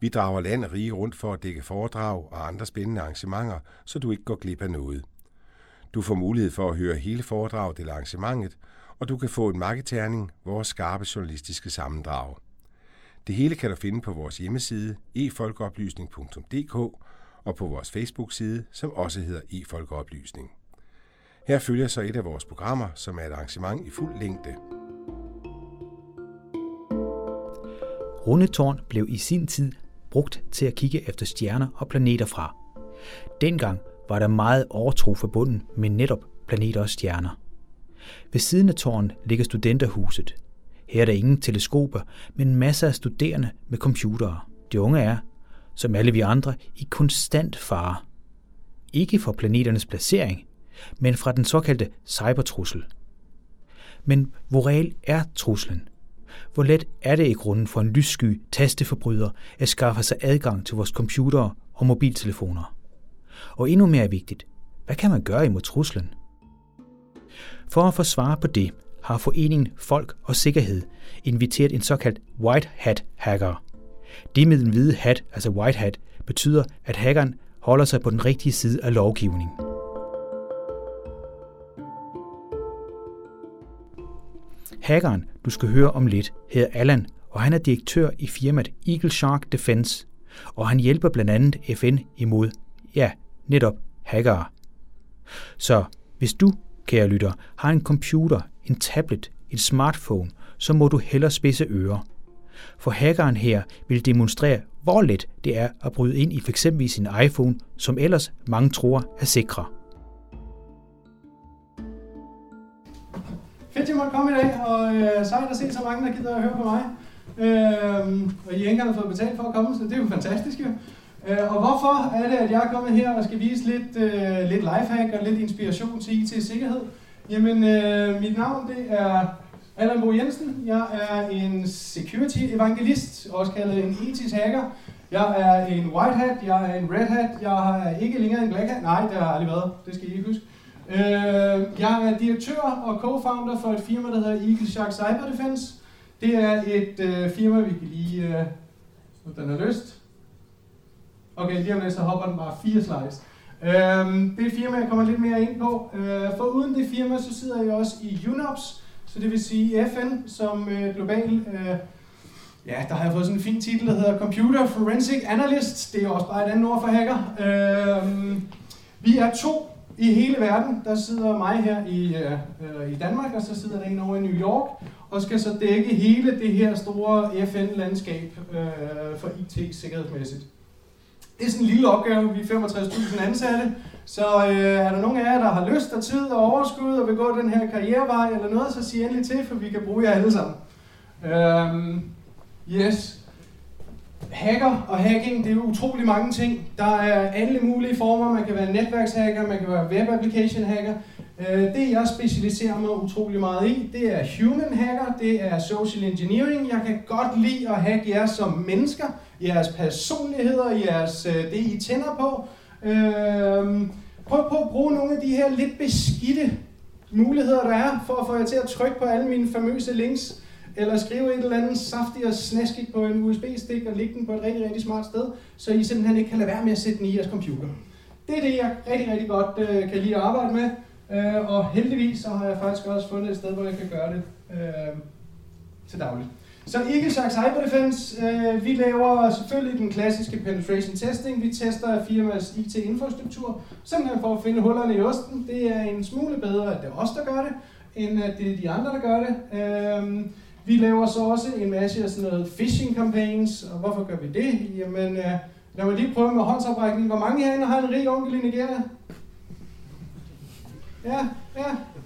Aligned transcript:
Vi 0.00 0.08
drager 0.08 0.40
land 0.40 0.64
og 0.64 0.72
rige 0.72 0.92
rundt 0.92 1.14
for 1.14 1.32
at 1.32 1.42
dække 1.42 1.62
foredrag 1.62 2.32
og 2.32 2.48
andre 2.48 2.66
spændende 2.66 3.00
arrangementer, 3.00 3.58
så 3.84 3.98
du 3.98 4.10
ikke 4.10 4.24
går 4.24 4.36
glip 4.36 4.62
af 4.62 4.70
noget. 4.70 5.04
Du 5.94 6.02
får 6.02 6.14
mulighed 6.14 6.50
for 6.50 6.70
at 6.70 6.76
høre 6.76 6.96
hele 6.96 7.22
foredraget 7.22 7.78
eller 7.78 7.92
arrangementet, 7.92 8.58
og 8.98 9.08
du 9.08 9.16
kan 9.16 9.28
få 9.28 9.48
en 9.48 9.58
marketerning, 9.58 10.30
vores 10.44 10.68
skarpe 10.68 11.06
journalistiske 11.16 11.70
sammendrag. 11.70 12.34
Det 13.26 13.34
hele 13.34 13.54
kan 13.54 13.70
du 13.70 13.76
finde 13.76 14.00
på 14.00 14.12
vores 14.12 14.38
hjemmeside 14.38 14.96
efolkeoplysning.dk 15.14 16.74
og 17.44 17.56
på 17.56 17.66
vores 17.66 17.90
Facebook-side, 17.90 18.64
som 18.70 18.92
også 18.92 19.20
hedder 19.20 19.40
efolkeoplysning. 19.50 20.50
Her 21.46 21.58
følger 21.58 21.86
så 21.86 22.00
et 22.00 22.16
af 22.16 22.24
vores 22.24 22.44
programmer, 22.44 22.88
som 22.94 23.18
er 23.18 23.22
et 23.22 23.32
arrangement 23.32 23.86
i 23.86 23.90
fuld 23.90 24.18
længde. 24.18 24.54
Rundetårn 28.26 28.80
blev 28.88 29.06
i 29.08 29.18
sin 29.18 29.46
tid 29.46 29.72
brugt 30.10 30.42
til 30.52 30.66
at 30.66 30.74
kigge 30.74 31.08
efter 31.08 31.26
stjerner 31.26 31.66
og 31.74 31.88
planeter 31.88 32.26
fra. 32.26 32.56
Dengang 33.40 33.78
var 34.08 34.18
der 34.18 34.28
meget 34.28 34.66
overtro 34.70 35.14
forbundet 35.14 35.62
med 35.76 35.90
netop 35.90 36.24
planeter 36.48 36.80
og 36.80 36.90
stjerner. 36.90 37.40
Ved 38.32 38.40
siden 38.40 38.68
af 38.68 38.74
tårnet 38.74 39.14
ligger 39.24 39.44
studenterhuset. 39.44 40.34
Her 40.88 41.00
er 41.00 41.04
der 41.04 41.12
ingen 41.12 41.40
teleskoper, 41.40 42.00
men 42.34 42.56
masser 42.56 42.88
af 42.88 42.94
studerende 42.94 43.50
med 43.68 43.78
computere. 43.78 44.40
De 44.72 44.80
unge 44.80 45.00
er, 45.00 45.16
som 45.74 45.94
alle 45.94 46.12
vi 46.12 46.20
andre, 46.20 46.54
i 46.76 46.86
konstant 46.90 47.56
fare. 47.56 47.96
Ikke 48.92 49.18
for 49.18 49.32
planeternes 49.32 49.86
placering, 49.86 50.44
men 50.98 51.14
fra 51.14 51.32
den 51.32 51.44
såkaldte 51.44 51.88
cybertrussel. 52.06 52.84
Men 54.04 54.32
hvor 54.48 54.66
reel 54.66 54.94
er 55.02 55.22
truslen? 55.34 55.88
Hvor 56.58 56.64
let 56.64 56.84
er 57.02 57.16
det 57.16 57.26
i 57.26 57.32
grunden 57.32 57.66
for 57.66 57.80
en 57.80 57.92
lyssky 57.92 58.40
tasteforbryder 58.52 59.30
at 59.58 59.68
skaffe 59.68 60.02
sig 60.02 60.16
adgang 60.20 60.66
til 60.66 60.76
vores 60.76 60.88
computere 60.88 61.54
og 61.74 61.86
mobiltelefoner? 61.86 62.74
Og 63.56 63.70
endnu 63.70 63.86
mere 63.86 64.10
vigtigt, 64.10 64.46
hvad 64.86 64.96
kan 64.96 65.10
man 65.10 65.22
gøre 65.22 65.46
imod 65.46 65.60
truslen? 65.60 66.14
For 67.68 67.82
at 67.82 67.94
få 67.94 68.02
svar 68.02 68.34
på 68.34 68.46
det, 68.46 68.70
har 69.02 69.18
foreningen 69.18 69.68
Folk 69.76 70.16
og 70.22 70.36
Sikkerhed 70.36 70.82
inviteret 71.24 71.72
en 71.72 71.80
såkaldt 71.80 72.20
white 72.40 72.68
hat 72.76 73.04
hacker. 73.16 73.62
Det 74.36 74.48
med 74.48 74.58
den 74.58 74.70
hvide 74.70 74.94
hat, 74.94 75.24
altså 75.32 75.50
white 75.50 75.78
hat, 75.78 75.98
betyder, 76.26 76.64
at 76.84 76.96
hackeren 76.96 77.34
holder 77.60 77.84
sig 77.84 78.00
på 78.00 78.10
den 78.10 78.24
rigtige 78.24 78.52
side 78.52 78.84
af 78.84 78.94
lovgivningen. 78.94 79.67
Hackeren, 84.82 85.24
du 85.44 85.50
skal 85.50 85.68
høre 85.68 85.90
om 85.90 86.06
lidt, 86.06 86.32
hedder 86.50 86.68
Allan, 86.72 87.06
og 87.30 87.40
han 87.40 87.52
er 87.52 87.58
direktør 87.58 88.10
i 88.18 88.26
firmaet 88.26 88.72
Eagle 88.86 89.10
Shark 89.10 89.52
Defense, 89.52 90.06
og 90.54 90.68
han 90.68 90.80
hjælper 90.80 91.08
blandt 91.08 91.30
andet 91.30 91.56
FN 91.76 91.98
imod, 92.16 92.50
ja, 92.94 93.10
netop 93.46 93.74
hackere. 94.02 94.44
Så 95.58 95.84
hvis 96.18 96.34
du, 96.34 96.52
kære 96.86 97.08
lytter, 97.08 97.32
har 97.56 97.70
en 97.70 97.82
computer, 97.82 98.40
en 98.64 98.76
tablet, 98.76 99.30
en 99.50 99.58
smartphone, 99.58 100.30
så 100.58 100.72
må 100.72 100.88
du 100.88 100.98
hellere 100.98 101.30
spidse 101.30 101.66
ører. 101.70 102.06
For 102.78 102.90
hackeren 102.90 103.36
her 103.36 103.62
vil 103.88 104.06
demonstrere, 104.06 104.60
hvor 104.82 105.02
let 105.02 105.28
det 105.44 105.58
er 105.58 105.68
at 105.80 105.92
bryde 105.92 106.16
ind 106.16 106.32
i 106.32 106.40
f.eks. 106.40 106.66
sin 106.86 107.08
iPhone, 107.22 107.54
som 107.76 107.98
ellers 107.98 108.32
mange 108.46 108.70
tror 108.70 109.14
er 109.18 109.24
sikre. 109.24 109.64
Fedt, 113.78 113.88
jeg 113.88 113.96
måtte 113.96 114.10
komme 114.10 114.30
i 114.30 114.34
dag, 114.34 114.60
og 114.66 114.94
øh, 114.94 115.26
sejt 115.26 115.50
at 115.50 115.56
se 115.56 115.72
så 115.72 115.80
mange, 115.84 116.06
der 116.06 116.16
gider 116.16 116.36
at 116.36 116.42
høre 116.42 116.56
på 116.56 116.64
mig. 116.64 116.82
Øh, 117.38 118.22
og 118.46 118.52
I 118.52 118.58
har 118.58 118.70
ikke 118.70 118.70
engang 118.70 118.94
fået 118.94 119.08
betalt 119.08 119.36
for 119.36 119.42
at 119.42 119.54
komme, 119.54 119.76
så 119.78 119.84
det 119.84 119.92
er 119.92 119.96
jo 119.96 120.08
fantastisk. 120.08 120.60
Øh, 121.28 121.38
og 121.54 121.60
hvorfor 121.60 122.16
er 122.16 122.30
det, 122.30 122.36
at 122.36 122.50
jeg 122.50 122.62
er 122.64 122.72
kommet 122.72 122.92
her 122.92 123.14
og 123.14 123.24
skal 123.24 123.40
vise 123.40 123.64
lidt, 123.64 123.96
øh, 123.96 124.48
lidt 124.48 124.60
lifehack 124.60 125.14
og 125.14 125.24
lidt 125.24 125.40
inspiration 125.40 126.00
til 126.00 126.22
IT-sikkerhed? 126.22 126.80
Jamen, 127.30 127.64
øh, 127.64 128.20
mit 128.20 128.38
navn 128.38 128.68
det 128.68 128.84
er 128.88 129.26
Allan 129.76 130.00
Bo 130.00 130.12
Jensen. 130.12 130.62
Jeg 130.66 130.82
er 131.10 131.28
en 131.28 131.68
security 131.68 132.38
evangelist, 132.38 133.28
også 133.32 133.52
kaldet 133.52 133.84
en 133.84 133.98
etisk 134.08 134.34
hacker. 134.34 134.62
Jeg 135.10 135.34
er 135.38 135.66
en 135.66 135.86
white 135.86 136.16
hat, 136.16 136.36
jeg 136.46 136.70
er 136.70 136.74
en 136.74 136.90
red 136.90 137.06
hat, 137.06 137.30
jeg 137.42 137.82
er 137.86 137.98
ikke 137.98 138.18
længere 138.18 138.42
en 138.42 138.48
black 138.48 138.70
hat. 138.70 138.82
Nej, 138.82 139.00
det 139.00 139.10
har 139.10 139.26
jeg 139.26 139.34
aldrig 139.34 139.48
været. 139.48 139.72
Det 139.86 139.94
skal 139.94 140.08
I 140.08 140.12
ikke 140.12 140.26
huske. 140.26 140.42
Øh, 140.88 141.80
jeg 141.80 142.12
er 142.12 142.18
direktør 142.18 142.60
og 142.60 143.00
co-founder 143.00 143.60
for 143.62 143.72
et 143.72 143.80
firma, 143.80 144.08
der 144.08 144.14
hedder 144.14 144.32
Eagle 144.32 144.70
Shark 144.70 144.92
Cyber 144.92 145.30
Defense. 145.30 145.74
Det 146.20 146.34
er 146.34 146.62
et 146.66 147.00
øh, 147.00 147.30
firma, 147.30 147.60
vi 147.60 147.70
kan 147.70 147.88
lige... 147.92 148.22
Øh, 148.22 148.44
den 149.36 149.48
har 149.48 149.66
lyst. 149.66 149.94
Okay, 151.36 151.62
lige 151.62 151.74
om 151.74 151.80
lidt, 151.80 151.94
så 151.94 152.00
hopper 152.00 152.26
den 152.26 152.36
bare 152.36 152.54
fire 152.64 152.82
slides. 152.82 153.22
Øhm, 153.62 154.36
det 154.36 154.42
er 154.42 154.46
et 154.46 154.52
firma, 154.52 154.78
jeg 154.78 154.88
kommer 154.88 155.04
lidt 155.04 155.20
mere 155.20 155.42
ind 155.42 155.58
på. 155.58 155.90
Øh, 155.94 156.36
for 156.36 156.44
uden 156.44 156.74
det 156.74 156.88
firma, 156.88 157.18
så 157.18 157.34
sidder 157.40 157.62
jeg 157.62 157.74
også 157.74 157.94
i 158.02 158.28
UNOPS, 158.28 158.84
så 159.06 159.20
det 159.20 159.30
vil 159.30 159.44
sige 159.44 159.86
FN 159.94 160.28
som 160.28 160.68
øh, 160.68 160.94
global... 160.94 161.46
Øh, 161.52 161.76
ja, 162.66 162.84
der 162.88 162.94
har 162.94 163.04
jeg 163.04 163.12
fået 163.12 163.24
sådan 163.24 163.38
en 163.38 163.42
fin 163.42 163.60
titel, 163.60 163.86
der 163.86 163.94
hedder 163.94 164.18
Computer 164.18 164.66
Forensic 164.66 165.24
Analyst. 165.26 165.92
Det 165.92 166.04
er 166.04 166.08
også 166.08 166.26
bare 166.26 166.46
et 166.46 166.52
andet 166.52 166.70
ord 166.70 166.80
for 166.80 166.88
hacker. 166.88 167.34
Øh, 167.40 168.38
vi 169.00 169.18
er 169.18 169.30
to 169.42 169.67
i 169.98 170.12
hele 170.12 170.36
verden. 170.38 170.82
Der 170.84 170.94
sidder 170.94 171.38
mig 171.38 171.56
her 171.56 171.86
i, 171.86 172.16
øh, 172.16 172.32
øh, 172.82 172.92
i 172.92 172.94
Danmark, 172.94 173.34
og 173.34 173.42
så 173.42 173.60
sidder 173.60 173.78
der 173.78 173.84
en 173.84 173.98
over 173.98 174.16
i 174.16 174.20
New 174.20 174.40
York, 174.40 174.70
og 175.10 175.22
skal 175.22 175.40
så 175.40 175.56
dække 175.60 175.94
hele 175.94 176.38
det 176.38 176.52
her 176.52 176.74
store 176.74 177.46
FN-landskab 177.46 178.32
øh, 178.52 179.18
for 179.18 179.28
IT 179.38 179.76
sikkerhedsmæssigt. 179.76 180.46
Det 181.38 181.46
er 181.46 181.50
sådan 181.50 181.66
en 181.66 181.70
lille 181.70 181.90
opgave, 181.90 182.34
vi 182.34 182.40
er 182.40 182.44
65.000 182.44 183.22
ansatte, 183.22 183.74
så 184.04 184.46
øh, 184.48 184.56
er 184.56 184.90
der 184.92 185.00
nogen 185.00 185.16
af 185.16 185.24
jer, 185.24 185.38
der 185.38 185.50
har 185.50 185.68
lyst 185.68 185.92
og 185.92 186.04
tid 186.04 186.26
og 186.26 186.52
overskud 186.52 186.98
og 186.98 187.08
vil 187.08 187.16
gå 187.16 187.38
den 187.40 187.50
her 187.50 187.70
karrierevej 187.70 188.28
eller 188.28 188.54
noget, 188.54 188.72
så 188.72 188.90
sig 188.90 189.02
endelig 189.02 189.26
til, 189.26 189.46
for 189.46 189.54
vi 189.54 189.68
kan 189.68 189.80
bruge 189.86 190.04
jer 190.04 190.10
alle 190.10 190.32
sammen. 190.32 190.54
Um, 191.24 192.04
yes. 192.70 193.17
Hacker 194.30 194.86
og 194.88 194.98
hacking, 194.98 195.44
det 195.44 195.50
er 195.50 195.54
jo 195.54 195.62
utrolig 195.62 196.06
mange 196.06 196.32
ting. 196.32 196.68
Der 196.78 196.96
er 196.96 197.30
alle 197.30 197.60
mulige 197.60 197.96
former. 197.96 198.32
Man 198.32 198.44
kan 198.44 198.54
være 198.54 198.72
netværkshacker, 198.72 199.46
man 199.46 199.58
kan 199.58 199.68
være 199.68 199.88
web 199.90 200.08
application 200.08 200.64
hacker. 200.64 200.94
Øh, 201.38 201.62
det 201.62 201.90
jeg 201.90 202.08
specialiserer 202.18 202.78
mig 202.78 202.90
utrolig 202.90 203.40
meget 203.40 203.68
i, 203.68 203.90
det 203.92 204.14
er 204.14 204.24
human 204.40 204.78
hacker, 204.78 205.14
det 205.20 205.42
er 205.42 205.58
social 205.58 206.04
engineering. 206.04 206.68
Jeg 206.68 206.80
kan 206.86 206.98
godt 207.06 207.40
lide 207.40 207.68
at 207.68 207.74
hacke 207.74 208.10
jer 208.10 208.26
som 208.26 208.64
mennesker, 208.66 209.04
jeres 209.42 209.68
personligheder, 209.68 210.70
jeres, 210.70 211.26
øh, 211.26 211.34
det 211.34 211.56
I 211.56 211.80
tænder 211.80 212.16
på. 212.20 212.44
Øhm, 212.88 213.92
prøv 214.26 214.48
på 214.50 214.56
at 214.56 214.68
bruge 214.70 214.94
nogle 214.94 215.16
af 215.16 215.20
de 215.22 215.28
her 215.28 215.50
lidt 215.50 215.78
beskidte 215.78 216.50
muligheder, 217.10 217.62
der 217.62 217.74
er, 217.74 218.04
for 218.06 218.14
at 218.14 218.26
få 218.26 218.36
jer 218.36 218.44
til 218.44 218.56
at 218.56 218.68
trykke 218.68 218.98
på 218.98 219.04
alle 219.04 219.28
mine 219.28 219.52
famøse 219.52 219.94
links, 219.94 220.42
eller 220.78 220.96
skrive 220.96 221.34
et 221.34 221.44
eller 221.44 221.56
andet 221.56 221.78
saftigt 221.78 222.26
og 222.26 222.34
snaskigt 222.34 222.92
på 222.92 223.04
en 223.04 223.22
USB-stik 223.22 223.86
og 223.86 223.96
lægge 223.96 224.14
den 224.14 224.26
på 224.26 224.32
et 224.32 224.42
rigtig, 224.42 224.64
rigtig 224.64 224.82
smart 224.82 225.06
sted, 225.06 225.24
så 225.56 225.72
I 225.72 225.84
simpelthen 225.84 226.16
ikke 226.16 226.30
kan 226.30 226.38
lade 226.38 226.50
være 226.50 226.64
med 226.64 226.72
at 226.72 226.78
sætte 226.78 226.98
den 226.98 227.06
i 227.06 227.16
jeres 227.16 227.28
computer. 227.30 227.68
Det 228.28 228.38
er 228.38 228.42
det, 228.42 228.56
jeg 228.56 228.76
rigtig, 228.90 229.12
rigtig 229.12 229.28
godt 229.28 229.58
øh, 229.58 229.90
kan 229.90 229.98
lide 229.98 230.16
at 230.16 230.22
arbejde 230.22 230.54
med, 230.54 230.70
øh, 231.12 231.50
og 231.50 231.70
heldigvis 231.70 232.20
så 232.20 232.28
har 232.28 232.46
jeg 232.46 232.58
faktisk 232.62 232.86
også 232.86 233.08
fundet 233.08 233.30
et 233.30 233.36
sted, 233.36 233.52
hvor 233.52 233.64
jeg 233.64 233.78
kan 233.78 233.88
gøre 233.88 234.12
det 234.12 234.22
øh, 234.50 234.98
til 235.88 236.00
dagligt. 236.00 236.28
Så 236.66 236.78
ikke 236.94 237.10
sagt 237.10 237.32
Cyber 237.32 237.64
Defense, 237.64 238.26
øh, 238.26 238.64
vi 238.64 238.74
laver 238.74 239.30
selvfølgelig 239.30 239.78
den 239.78 239.90
klassiske 239.90 240.36
penetration 240.44 240.96
testing. 240.96 241.42
Vi 241.42 241.52
tester 241.52 242.04
firmas 242.04 242.56
IT-infrastruktur, 242.56 243.60
simpelthen 243.84 244.20
for 244.20 244.36
at 244.36 244.42
finde 244.42 244.60
hullerne 244.60 244.96
i 244.96 245.00
osten. 245.00 245.46
Det 245.46 245.76
er 245.76 245.82
en 245.82 246.04
smule 246.04 246.36
bedre, 246.36 246.74
at 246.74 246.82
det 246.82 246.88
er 246.88 246.96
os, 246.96 247.10
der 247.10 247.24
gør 247.24 247.42
det, 247.42 247.52
end 247.96 248.22
at 248.22 248.38
det 248.38 248.52
er 248.52 248.56
de 248.56 248.70
andre, 248.70 248.92
der 248.92 249.00
gør 249.00 249.18
det. 249.18 249.60
Øh, 249.60 250.24
vi 250.68 250.76
laver 250.76 251.06
så 251.06 251.20
også 251.20 251.46
en 251.56 251.70
masse 251.70 252.04
af 252.04 252.10
sådan 252.10 252.30
noget 252.30 252.52
phishing 252.56 252.96
campaigns, 252.96 253.62
og 253.62 253.78
hvorfor 253.78 254.04
gør 254.04 254.16
vi 254.16 254.28
det? 254.28 254.78
Jamen, 254.78 255.16
øh, 255.16 255.32
lad 255.74 255.84
mig 255.84 255.94
lige 255.94 256.14
prøve 256.14 256.34
med 256.34 256.44
håndsoprækning. 256.44 257.06
Hvor 257.06 257.18
mange 257.18 257.44
herinde 257.44 257.66
har 257.66 257.78
en 257.78 257.90
rig 257.90 258.08
onkel 258.08 258.34
i 258.34 258.42
Nigeria? 258.46 258.82
Ja, 261.04 261.28
ja, 261.56 261.64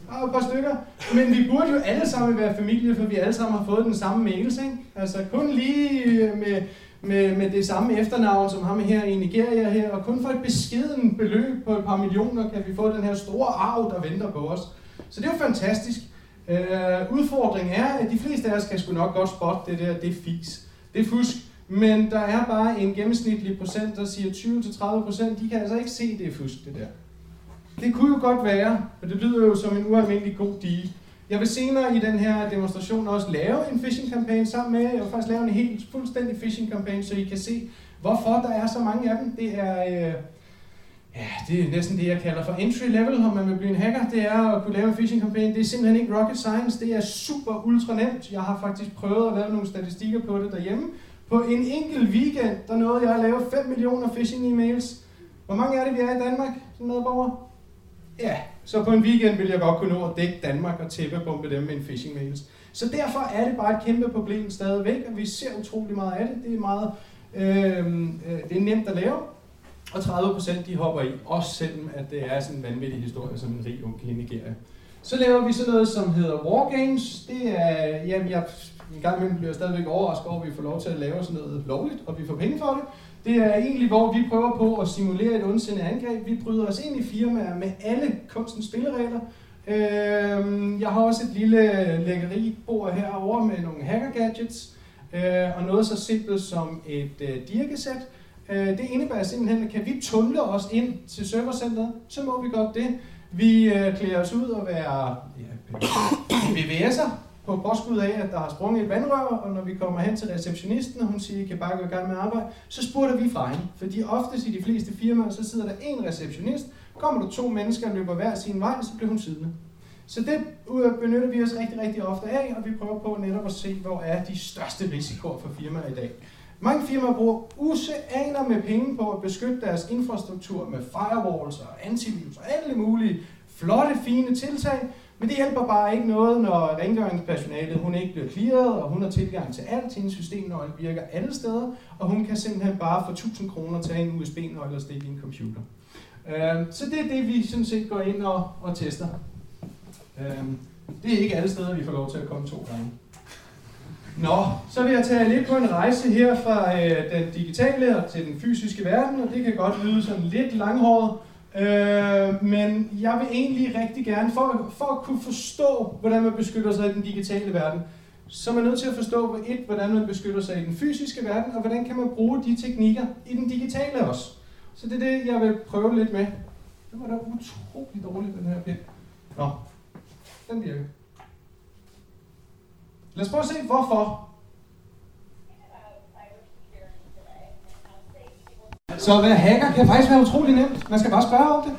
og 0.09 0.27
et 0.27 0.33
par 0.33 0.49
stykker. 0.51 0.77
Men 1.15 1.37
vi 1.37 1.49
burde 1.51 1.71
jo 1.71 1.79
alle 1.79 2.09
sammen 2.09 2.39
være 2.39 2.57
familie, 2.57 2.95
for 2.95 3.05
vi 3.05 3.17
alle 3.17 3.33
sammen 3.33 3.59
har 3.59 3.65
fået 3.65 3.85
den 3.85 3.95
samme 3.95 4.25
mails, 4.25 4.59
ikke? 4.59 4.77
Altså 4.97 5.19
kun 5.33 5.51
lige 5.51 6.05
øh, 6.05 6.39
med, 6.39 6.63
med, 7.01 7.37
med 7.37 7.51
det 7.51 7.67
samme 7.67 7.99
efternavn 7.99 8.51
som 8.51 8.63
ham 8.63 8.81
her 8.81 9.05
i 9.05 9.17
Nigeria 9.17 9.71
her, 9.71 9.91
og 9.91 10.05
kun 10.05 10.23
for 10.23 10.29
et 10.29 10.43
beskeden 10.43 11.17
beløb 11.17 11.65
på 11.65 11.79
et 11.79 11.85
par 11.85 11.97
millioner 11.97 12.51
kan 12.51 12.63
vi 12.67 12.75
få 12.75 12.97
den 12.97 13.03
her 13.03 13.15
store 13.15 13.47
arv, 13.47 13.93
der 13.95 14.11
venter 14.11 14.31
på 14.31 14.39
os. 14.39 14.61
Så 15.11 15.21
det 15.21 15.29
er 15.29 15.33
jo 15.33 15.39
fantastisk. 15.39 15.99
Øh, 16.53 17.13
udfordringen 17.13 17.75
er, 17.75 17.85
at 17.85 18.11
de 18.11 18.19
fleste 18.19 18.51
af 18.51 18.57
os 18.57 18.69
kan 18.69 18.79
sgu 18.79 18.93
nok 18.93 19.15
godt 19.15 19.29
spotte 19.29 19.73
det 19.73 19.79
der, 19.79 19.95
det 19.95 20.11
er 20.11 20.15
fis. 20.25 20.67
Det 20.95 21.01
er 21.01 21.05
fusk. 21.05 21.37
Men 21.69 22.11
der 22.11 22.19
er 22.19 22.45
bare 22.45 22.81
en 22.81 22.95
gennemsnitlig 22.95 23.59
procent, 23.59 23.97
der 23.97 24.05
siger 24.05 24.31
20-30 24.33 25.05
procent, 25.05 25.41
de 25.41 25.49
kan 25.49 25.61
altså 25.61 25.77
ikke 25.79 25.91
se, 25.91 26.19
det 26.19 26.27
er 26.27 26.33
fusk, 26.33 26.65
det 26.65 26.75
der. 26.75 26.87
Det 27.81 27.95
kunne 27.95 28.15
jo 28.15 28.21
godt 28.21 28.45
være, 28.45 28.87
og 29.03 29.09
det 29.09 29.17
lyder 29.17 29.47
jo 29.47 29.57
som 29.57 29.77
en 29.77 29.87
ualmindelig 29.87 30.37
god 30.37 30.55
deal. 30.63 30.89
Jeg 31.31 31.41
vil 31.41 31.49
senere 31.49 31.97
i 31.97 32.01
den 32.01 32.19
her 32.19 32.49
demonstration 32.51 33.09
også 33.09 33.31
lave 33.31 33.73
en 33.73 33.81
phishing 33.81 34.13
kampagne 34.13 34.47
sammen 34.47 34.73
med 34.73 34.81
jer. 34.81 34.93
Jeg 34.93 35.03
vil 35.03 35.11
faktisk 35.11 35.31
lave 35.31 35.43
en 35.43 35.49
helt 35.49 35.85
fuldstændig 35.93 36.37
phishing 36.37 36.73
kampagne, 36.73 37.05
så 37.05 37.15
I 37.15 37.25
kan 37.25 37.39
se, 37.39 37.71
hvorfor 38.01 38.31
der 38.31 38.51
er 38.51 38.67
så 38.67 38.79
mange 38.79 39.11
af 39.11 39.19
dem. 39.23 39.37
Det 39.37 39.59
er, 39.59 40.09
øh, 40.09 40.15
ja, 41.17 41.27
det 41.49 41.65
er 41.65 41.71
næsten 41.71 41.97
det, 41.97 42.07
jeg 42.07 42.21
kalder 42.23 42.45
for 42.45 42.53
entry 42.53 42.89
level, 42.89 43.15
om 43.15 43.35
man 43.35 43.51
vil 43.51 43.57
blive 43.57 43.71
en 43.71 43.77
hacker. 43.77 44.09
Det 44.11 44.23
er 44.23 44.49
at 44.49 44.63
kunne 44.63 44.75
lave 44.75 44.89
en 44.89 44.95
phishing 44.95 45.23
kampagne. 45.23 45.55
Det 45.55 45.61
er 45.61 45.65
simpelthen 45.65 46.01
ikke 46.01 46.19
rocket 46.19 46.39
science. 46.39 46.81
Det 46.81 46.95
er 46.95 47.01
super 47.01 47.67
ultra 47.67 47.95
nemt. 47.95 48.33
Jeg 48.33 48.41
har 48.41 48.59
faktisk 48.61 48.95
prøvet 48.95 49.33
at 49.33 49.39
lave 49.39 49.53
nogle 49.53 49.69
statistikker 49.69 50.21
på 50.21 50.39
det 50.39 50.53
derhjemme. 50.53 50.89
På 51.29 51.43
en 51.43 51.67
enkelt 51.67 52.11
weekend, 52.11 52.57
der 52.69 52.77
nåede 52.77 53.07
jeg 53.07 53.15
at 53.15 53.23
lave 53.23 53.41
5 53.51 53.67
millioner 53.69 54.09
phishing 54.09 54.47
emails. 54.47 54.97
Hvor 55.47 55.55
mange 55.55 55.79
er 55.79 55.85
det, 55.85 55.95
vi 55.95 56.01
er 56.01 56.17
i 56.17 56.19
Danmark 56.19 56.53
som 56.77 56.87
medborgere? 56.87 57.37
Ja, 58.21 58.37
så 58.65 58.85
på 58.85 58.91
en 58.91 59.03
weekend 59.03 59.37
vil 59.37 59.49
jeg 59.49 59.61
godt 59.61 59.79
kunne 59.79 59.95
nå 59.95 60.05
at 60.05 60.17
dække 60.17 60.39
Danmark 60.43 60.81
og 60.81 60.91
tæppebombe 60.91 61.51
dem 61.51 61.63
med 61.63 61.75
en 61.75 61.83
phishing 61.83 62.15
mails. 62.15 62.41
Så 62.73 62.89
derfor 62.89 63.21
er 63.35 63.49
det 63.49 63.57
bare 63.57 63.77
et 63.77 63.85
kæmpe 63.85 64.09
problem 64.09 64.51
stadigvæk, 64.51 65.03
og 65.11 65.17
vi 65.17 65.27
ser 65.27 65.47
utrolig 65.61 65.97
meget 65.97 66.13
af 66.13 66.29
det. 66.29 66.45
Det 66.45 66.55
er 66.55 66.61
meget 66.61 66.91
øh, 67.35 67.87
det 68.49 68.57
er 68.57 68.61
nemt 68.61 68.89
at 68.89 68.97
lave, 68.97 69.17
og 69.95 70.03
30 70.03 70.33
procent 70.35 70.67
de 70.67 70.77
hopper 70.77 71.03
i, 71.03 71.11
også 71.25 71.55
selvom 71.55 71.91
at 71.95 72.11
det 72.11 72.25
er 72.33 72.41
sådan 72.41 72.57
en 72.57 72.63
vanvittig 72.63 73.03
historie 73.03 73.39
som 73.39 73.49
en 73.49 73.63
rig 73.67 73.85
onkel 73.85 74.09
i 74.09 74.13
Nigeria. 74.13 74.55
Så 75.03 75.17
laver 75.17 75.47
vi 75.47 75.53
sådan 75.53 75.73
noget, 75.73 75.89
som 75.89 76.15
hedder 76.15 76.47
Wargames. 76.47 77.27
Det 77.29 77.61
er, 77.61 77.87
jamen 78.07 78.31
jeg, 78.31 78.45
en 78.97 79.03
gang 79.03 79.17
imellem 79.17 79.37
bliver 79.37 79.49
jeg 79.49 79.55
stadigvæk 79.55 79.87
overrasket 79.87 80.27
over, 80.27 80.43
at 80.43 80.49
vi 80.49 80.55
får 80.55 80.63
lov 80.63 80.81
til 80.81 80.89
at 80.89 80.99
lave 80.99 81.25
sådan 81.25 81.41
noget 81.41 81.65
lovligt, 81.67 82.03
og 82.07 82.19
vi 82.19 82.27
får 82.27 82.35
penge 82.35 82.59
for 82.59 82.67
det. 82.67 82.83
Det 83.25 83.37
er 83.37 83.55
egentlig, 83.55 83.89
hvor 83.89 84.13
vi 84.13 84.19
prøver 84.29 84.57
på 84.57 84.77
at 84.77 84.89
simulere 84.89 85.39
et 85.39 85.45
ondsindet 85.45 85.83
angreb. 85.83 86.27
Vi 86.27 86.41
bryder 86.45 86.67
os 86.67 86.81
ind 86.85 86.97
i 86.97 87.03
firmaer 87.03 87.55
med 87.55 87.71
alle 87.85 88.19
kunstens 88.29 88.67
spilleregler. 88.67 89.21
Øh, 89.67 90.81
jeg 90.81 90.89
har 90.89 91.01
også 91.01 91.23
et 91.23 91.37
lille 91.37 91.97
lækkeribord 92.07 92.93
herovre 92.93 93.47
med 93.47 93.59
nogle 93.59 93.83
hacker 93.83 94.11
gadgets, 94.11 94.77
øh, 95.13 95.57
og 95.57 95.63
noget 95.63 95.87
så 95.87 96.05
simpelt 96.05 96.41
som 96.41 96.83
et 96.87 97.21
øh, 97.21 97.49
dirkesæt. 97.49 98.09
Øh, 98.53 98.67
det 98.67 98.81
indebærer 98.91 99.23
simpelthen, 99.23 99.65
at 99.65 99.73
kan 99.73 99.87
vi 99.87 100.01
tumle 100.03 100.43
os 100.43 100.63
ind 100.73 100.95
til 101.09 101.29
servercenteret, 101.29 101.93
så 102.09 102.23
må 102.23 102.43
vi 102.43 102.49
godt 102.49 102.75
det. 102.75 102.99
Vi 103.33 103.65
øh, 103.65 103.97
klæder 103.97 104.21
os 104.21 104.33
ud 104.33 104.49
og 104.49 104.67
være 104.67 105.17
ja, 105.39 105.81
VVS'er, 106.31 107.11
på 107.47 107.57
påskud 107.57 107.99
af, 107.99 108.21
at 108.25 108.31
der 108.31 108.39
har 108.39 108.51
sprunget 108.51 108.83
et 108.83 108.89
vandrør, 108.89 109.21
og 109.21 109.51
når 109.55 109.63
vi 109.63 109.75
kommer 109.75 110.01
hen 110.01 110.17
til 110.17 110.29
receptionisten, 110.29 111.01
og 111.01 111.07
hun 111.07 111.21
siger, 111.21 111.39
at 111.39 111.45
I 111.45 111.49
kan 111.49 111.59
bare 111.59 111.77
gå 111.77 111.85
i 111.85 111.89
gang 111.89 112.09
med 112.09 112.17
arbejde, 112.17 112.47
så 112.69 112.91
spurgte 112.91 113.19
vi 113.19 113.31
fra 113.31 113.49
hende. 113.49 113.63
Fordi 113.77 114.03
oftest 114.03 114.47
i 114.47 114.59
de 114.59 114.63
fleste 114.63 114.97
firmaer, 114.97 115.31
så 115.31 115.51
sidder 115.51 115.67
der 115.67 115.75
en 115.83 116.05
receptionist, 116.07 116.67
kommer 116.99 117.23
der 117.23 117.31
to 117.31 117.49
mennesker 117.49 117.89
og 117.91 117.97
løber 117.97 118.15
hver 118.15 118.35
sin 118.35 118.61
vej, 118.61 118.83
så 118.83 118.91
bliver 118.97 119.09
hun 119.09 119.19
siddende. 119.19 119.49
Så 120.07 120.21
det 120.21 120.41
benytter 121.01 121.29
vi 121.29 121.43
os 121.43 121.55
rigtig, 121.61 121.81
rigtig 121.81 122.07
ofte 122.07 122.31
af, 122.31 122.55
og 122.57 122.65
vi 122.65 122.71
prøver 122.77 122.99
på 122.99 123.19
netop 123.21 123.47
at 123.47 123.53
se, 123.53 123.75
hvor 123.75 124.01
er 124.01 124.25
de 124.25 124.39
største 124.39 124.91
risikoer 124.93 125.39
for 125.39 125.49
firmaer 125.61 125.89
i 125.89 125.95
dag. 125.95 126.11
Mange 126.65 126.87
firmaer 126.87 127.13
bruger 127.13 127.43
useaner 127.57 128.49
med 128.49 128.63
penge 128.63 128.97
på 128.97 129.11
at 129.11 129.23
beskytte 129.23 129.61
deres 129.61 129.91
infrastruktur 129.91 130.69
med 130.69 130.79
firewalls 130.93 131.59
og 131.59 131.67
antivirus 131.83 132.37
og 132.37 132.43
alle 132.49 132.75
mulige 132.75 133.21
flotte, 133.49 133.95
fine 134.05 134.35
tiltag, 134.35 134.79
men 135.19 135.29
det 135.29 135.37
hjælper 135.37 135.67
bare 135.67 135.95
ikke 135.95 136.09
noget, 136.09 136.41
når 136.41 136.79
rengøringspersonalet 136.79 137.79
hun 137.79 137.95
ikke 137.95 138.13
bliver 138.13 138.29
clearet, 138.29 138.83
og 138.83 138.89
hun 138.89 139.03
har 139.03 139.11
tilgang 139.11 139.55
til 139.55 139.63
alt. 139.63 139.95
Hendes 139.95 140.13
systemnøgle 140.15 140.73
virker 140.79 141.03
alle 141.13 141.35
steder, 141.35 141.71
og 141.99 142.09
hun 142.09 142.27
kan 142.27 142.37
simpelthen 142.37 142.77
bare 142.77 143.05
for 143.07 143.13
1000 143.13 143.51
kroner 143.51 143.83
tage 143.83 144.03
en 144.03 144.21
USB-nøgle 144.21 144.77
og 144.77 144.81
stikke 144.81 145.07
i 145.07 145.09
en 145.09 145.19
computer. 145.21 145.61
Øhm, 146.29 146.73
så 146.73 146.85
det 146.91 147.01
er 147.01 147.17
det, 147.17 147.27
vi 147.27 147.47
sådan 147.47 147.65
set 147.65 147.91
går 147.91 148.01
ind 148.01 148.23
og, 148.23 148.51
og 148.63 148.77
tester. 148.77 149.09
Øhm, 150.21 150.59
det 151.03 151.15
er 151.15 151.19
ikke 151.19 151.37
alle 151.37 151.51
steder, 151.51 151.77
vi 151.77 151.85
får 151.85 151.93
lov 151.93 152.11
til 152.11 152.19
at 152.19 152.29
komme 152.29 152.49
to 152.49 152.67
gange. 152.71 152.91
Nå, 154.19 154.45
så 154.71 154.83
vil 154.83 154.93
jeg 154.93 155.05
tage 155.05 155.29
lidt 155.29 155.49
på 155.49 155.57
en 155.57 155.71
rejse 155.71 156.13
her 156.13 156.37
fra 156.43 156.83
øh, 156.83 157.13
den 157.13 157.31
digitale 157.31 158.05
til 158.13 158.27
den 158.27 158.41
fysiske 158.41 158.85
verden, 158.85 159.21
og 159.21 159.29
det 159.35 159.45
kan 159.45 159.57
godt 159.57 159.85
lyde 159.85 160.03
sådan 160.03 160.23
lidt 160.23 160.57
langhåret. 160.57 161.19
Øh, 161.57 162.45
men 162.45 162.99
jeg 163.01 163.19
vil 163.21 163.29
egentlig 163.31 163.81
rigtig 163.81 164.05
gerne, 164.05 164.33
for, 164.33 164.73
for 164.77 164.85
at 164.85 165.03
kunne 165.03 165.21
forstå, 165.21 165.97
hvordan 166.01 166.23
man 166.23 166.33
beskytter 166.33 166.73
sig 166.73 166.91
i 166.91 166.93
den 166.93 167.03
digitale 167.03 167.55
verden, 167.55 167.81
så 168.29 168.51
er 168.51 168.55
man 168.55 168.65
nødt 168.65 168.81
til 168.81 168.89
at 168.89 168.95
forstå, 168.95 169.37
et, 169.47 169.61
hvordan 169.67 169.95
man 169.95 170.07
beskytter 170.07 170.41
sig 170.41 170.63
i 170.63 170.65
den 170.65 170.77
fysiske 170.77 171.25
verden, 171.25 171.55
og 171.55 171.61
hvordan 171.61 171.85
kan 171.85 171.97
man 171.97 172.09
bruge 172.15 172.45
de 172.45 172.63
teknikker 172.63 173.03
i 173.27 173.37
den 173.37 173.49
digitale 173.49 174.09
også. 174.09 174.31
Så 174.75 174.89
det 174.89 175.03
er 175.03 175.11
det, 175.11 175.27
jeg 175.27 175.41
vil 175.41 175.57
prøve 175.67 175.99
lidt 175.99 176.13
med. 176.13 176.27
Det 176.91 177.01
var 177.01 177.07
da 177.07 177.15
utrolig 177.15 178.05
dårligt, 178.05 178.35
den 178.39 178.47
her 178.47 178.61
pind. 178.61 178.77
Nå, 179.37 179.51
den 180.51 180.65
virker. 180.65 180.85
Lad 183.15 183.25
os 183.25 183.31
prøve 183.31 183.43
at 183.43 183.49
se, 183.49 183.55
hvorfor 183.67 184.29
Så 188.99 189.17
at 189.17 189.23
være 189.23 189.35
hacker 189.35 189.73
kan 189.73 189.87
faktisk 189.87 190.11
være 190.11 190.21
utrolig 190.21 190.55
nemt. 190.55 190.91
Man 190.91 190.99
skal 190.99 191.11
bare 191.11 191.23
spørge 191.23 191.49
om 191.49 191.65
det. 191.65 191.73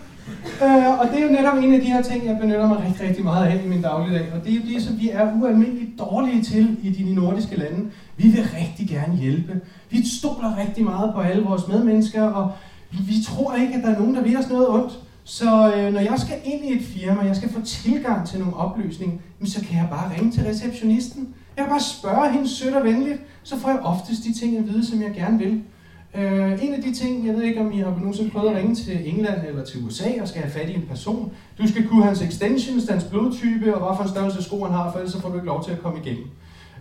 Øh, 0.66 1.00
og 1.00 1.08
det 1.12 1.20
er 1.20 1.24
jo 1.26 1.32
netop 1.32 1.58
en 1.58 1.74
af 1.74 1.82
de 1.82 1.86
her 1.86 2.02
ting, 2.02 2.26
jeg 2.26 2.38
benytter 2.42 2.68
mig 2.68 2.78
rigtig, 2.88 3.08
rigtig 3.08 3.24
meget 3.24 3.48
af 3.48 3.62
i 3.66 3.68
min 3.68 3.82
dagligdag. 3.82 4.34
Og 4.34 4.44
det 4.44 4.52
er 4.52 4.56
jo 4.56 4.62
det, 4.74 4.84
som 4.84 5.00
vi 5.00 5.10
er 5.10 5.42
ualmindeligt 5.42 6.00
dårlige 6.00 6.44
til 6.44 6.78
i 6.84 6.90
de 6.90 7.16
nordiske 7.16 7.56
lande. 7.56 7.90
Vi 8.18 8.28
vil 8.28 8.44
rigtig 8.60 8.90
gerne 8.90 9.18
hjælpe. 9.18 9.62
Vi 9.90 10.08
stoler 10.08 10.58
rigtig 10.58 10.84
meget 10.84 11.14
på 11.14 11.22
alle 11.22 11.44
vores 11.44 11.68
medmennesker, 11.68 12.24
og 12.24 12.52
vi 12.92 13.16
tror 13.28 13.56
ikke, 13.56 13.74
at 13.74 13.84
der 13.84 13.90
er 13.90 14.00
nogen, 14.00 14.16
der 14.16 14.22
vil 14.22 14.38
os 14.38 14.50
noget 14.50 14.70
ondt. 14.70 15.00
Så 15.24 15.74
øh, 15.76 15.94
når 15.94 16.00
jeg 16.00 16.20
skal 16.20 16.36
ind 16.44 16.66
i 16.66 16.74
et 16.74 16.84
firma, 16.84 17.22
jeg 17.22 17.36
skal 17.36 17.50
få 17.50 17.62
tilgang 17.62 18.28
til 18.28 18.40
nogle 18.40 18.56
oplysninger, 18.56 19.18
så 19.46 19.62
kan 19.62 19.78
jeg 19.78 19.88
bare 19.92 20.12
ringe 20.16 20.32
til 20.32 20.44
receptionisten. 20.44 21.34
Jeg 21.58 21.66
kan 21.66 21.72
bare 21.72 21.82
spørge 21.82 22.32
hende 22.32 22.50
sødt 22.50 22.76
og 22.76 22.84
venligt, 22.84 23.22
så 23.44 23.60
får 23.60 23.70
jeg 23.70 23.80
oftest 23.80 24.24
de 24.24 24.34
ting 24.40 24.58
at 24.58 24.68
vide, 24.68 24.86
som 24.86 25.02
jeg 25.02 25.14
gerne 25.14 25.38
vil. 25.38 25.64
Øh, 26.16 26.64
en 26.64 26.74
af 26.74 26.82
de 26.82 26.94
ting, 26.94 27.28
jeg 27.28 27.36
ved 27.36 27.44
ikke 27.44 27.62
om 27.62 27.72
I 27.72 27.78
har 27.78 27.90
nogensinde 27.90 28.32
prøvet 28.32 28.50
at 28.50 28.56
ringe 28.56 28.76
til 28.76 29.10
England 29.10 29.48
eller 29.48 29.66
til 29.66 29.86
USA 29.86 30.22
og 30.22 30.28
skal 30.28 30.42
have 30.42 30.52
fat 30.52 30.70
i 30.70 30.74
en 30.74 30.86
person. 30.90 31.32
Du 31.58 31.68
skal 31.68 31.88
kunne 31.88 32.06
hans 32.06 32.22
extensions, 32.22 32.90
hans 32.90 33.04
blodtype 33.04 33.76
og 33.76 33.88
hvad 33.88 33.98
for 33.98 34.04
en 34.04 34.10
størrelse 34.10 34.44
sko 34.44 34.64
han 34.64 34.74
har, 34.74 34.92
for 34.92 35.00
ellers 35.00 35.14
så 35.14 35.22
får 35.22 35.30
du 35.30 35.36
ikke 35.36 35.48
lov 35.48 35.64
til 35.64 35.72
at 35.72 35.80
komme 35.80 36.00
igennem. 36.00 36.26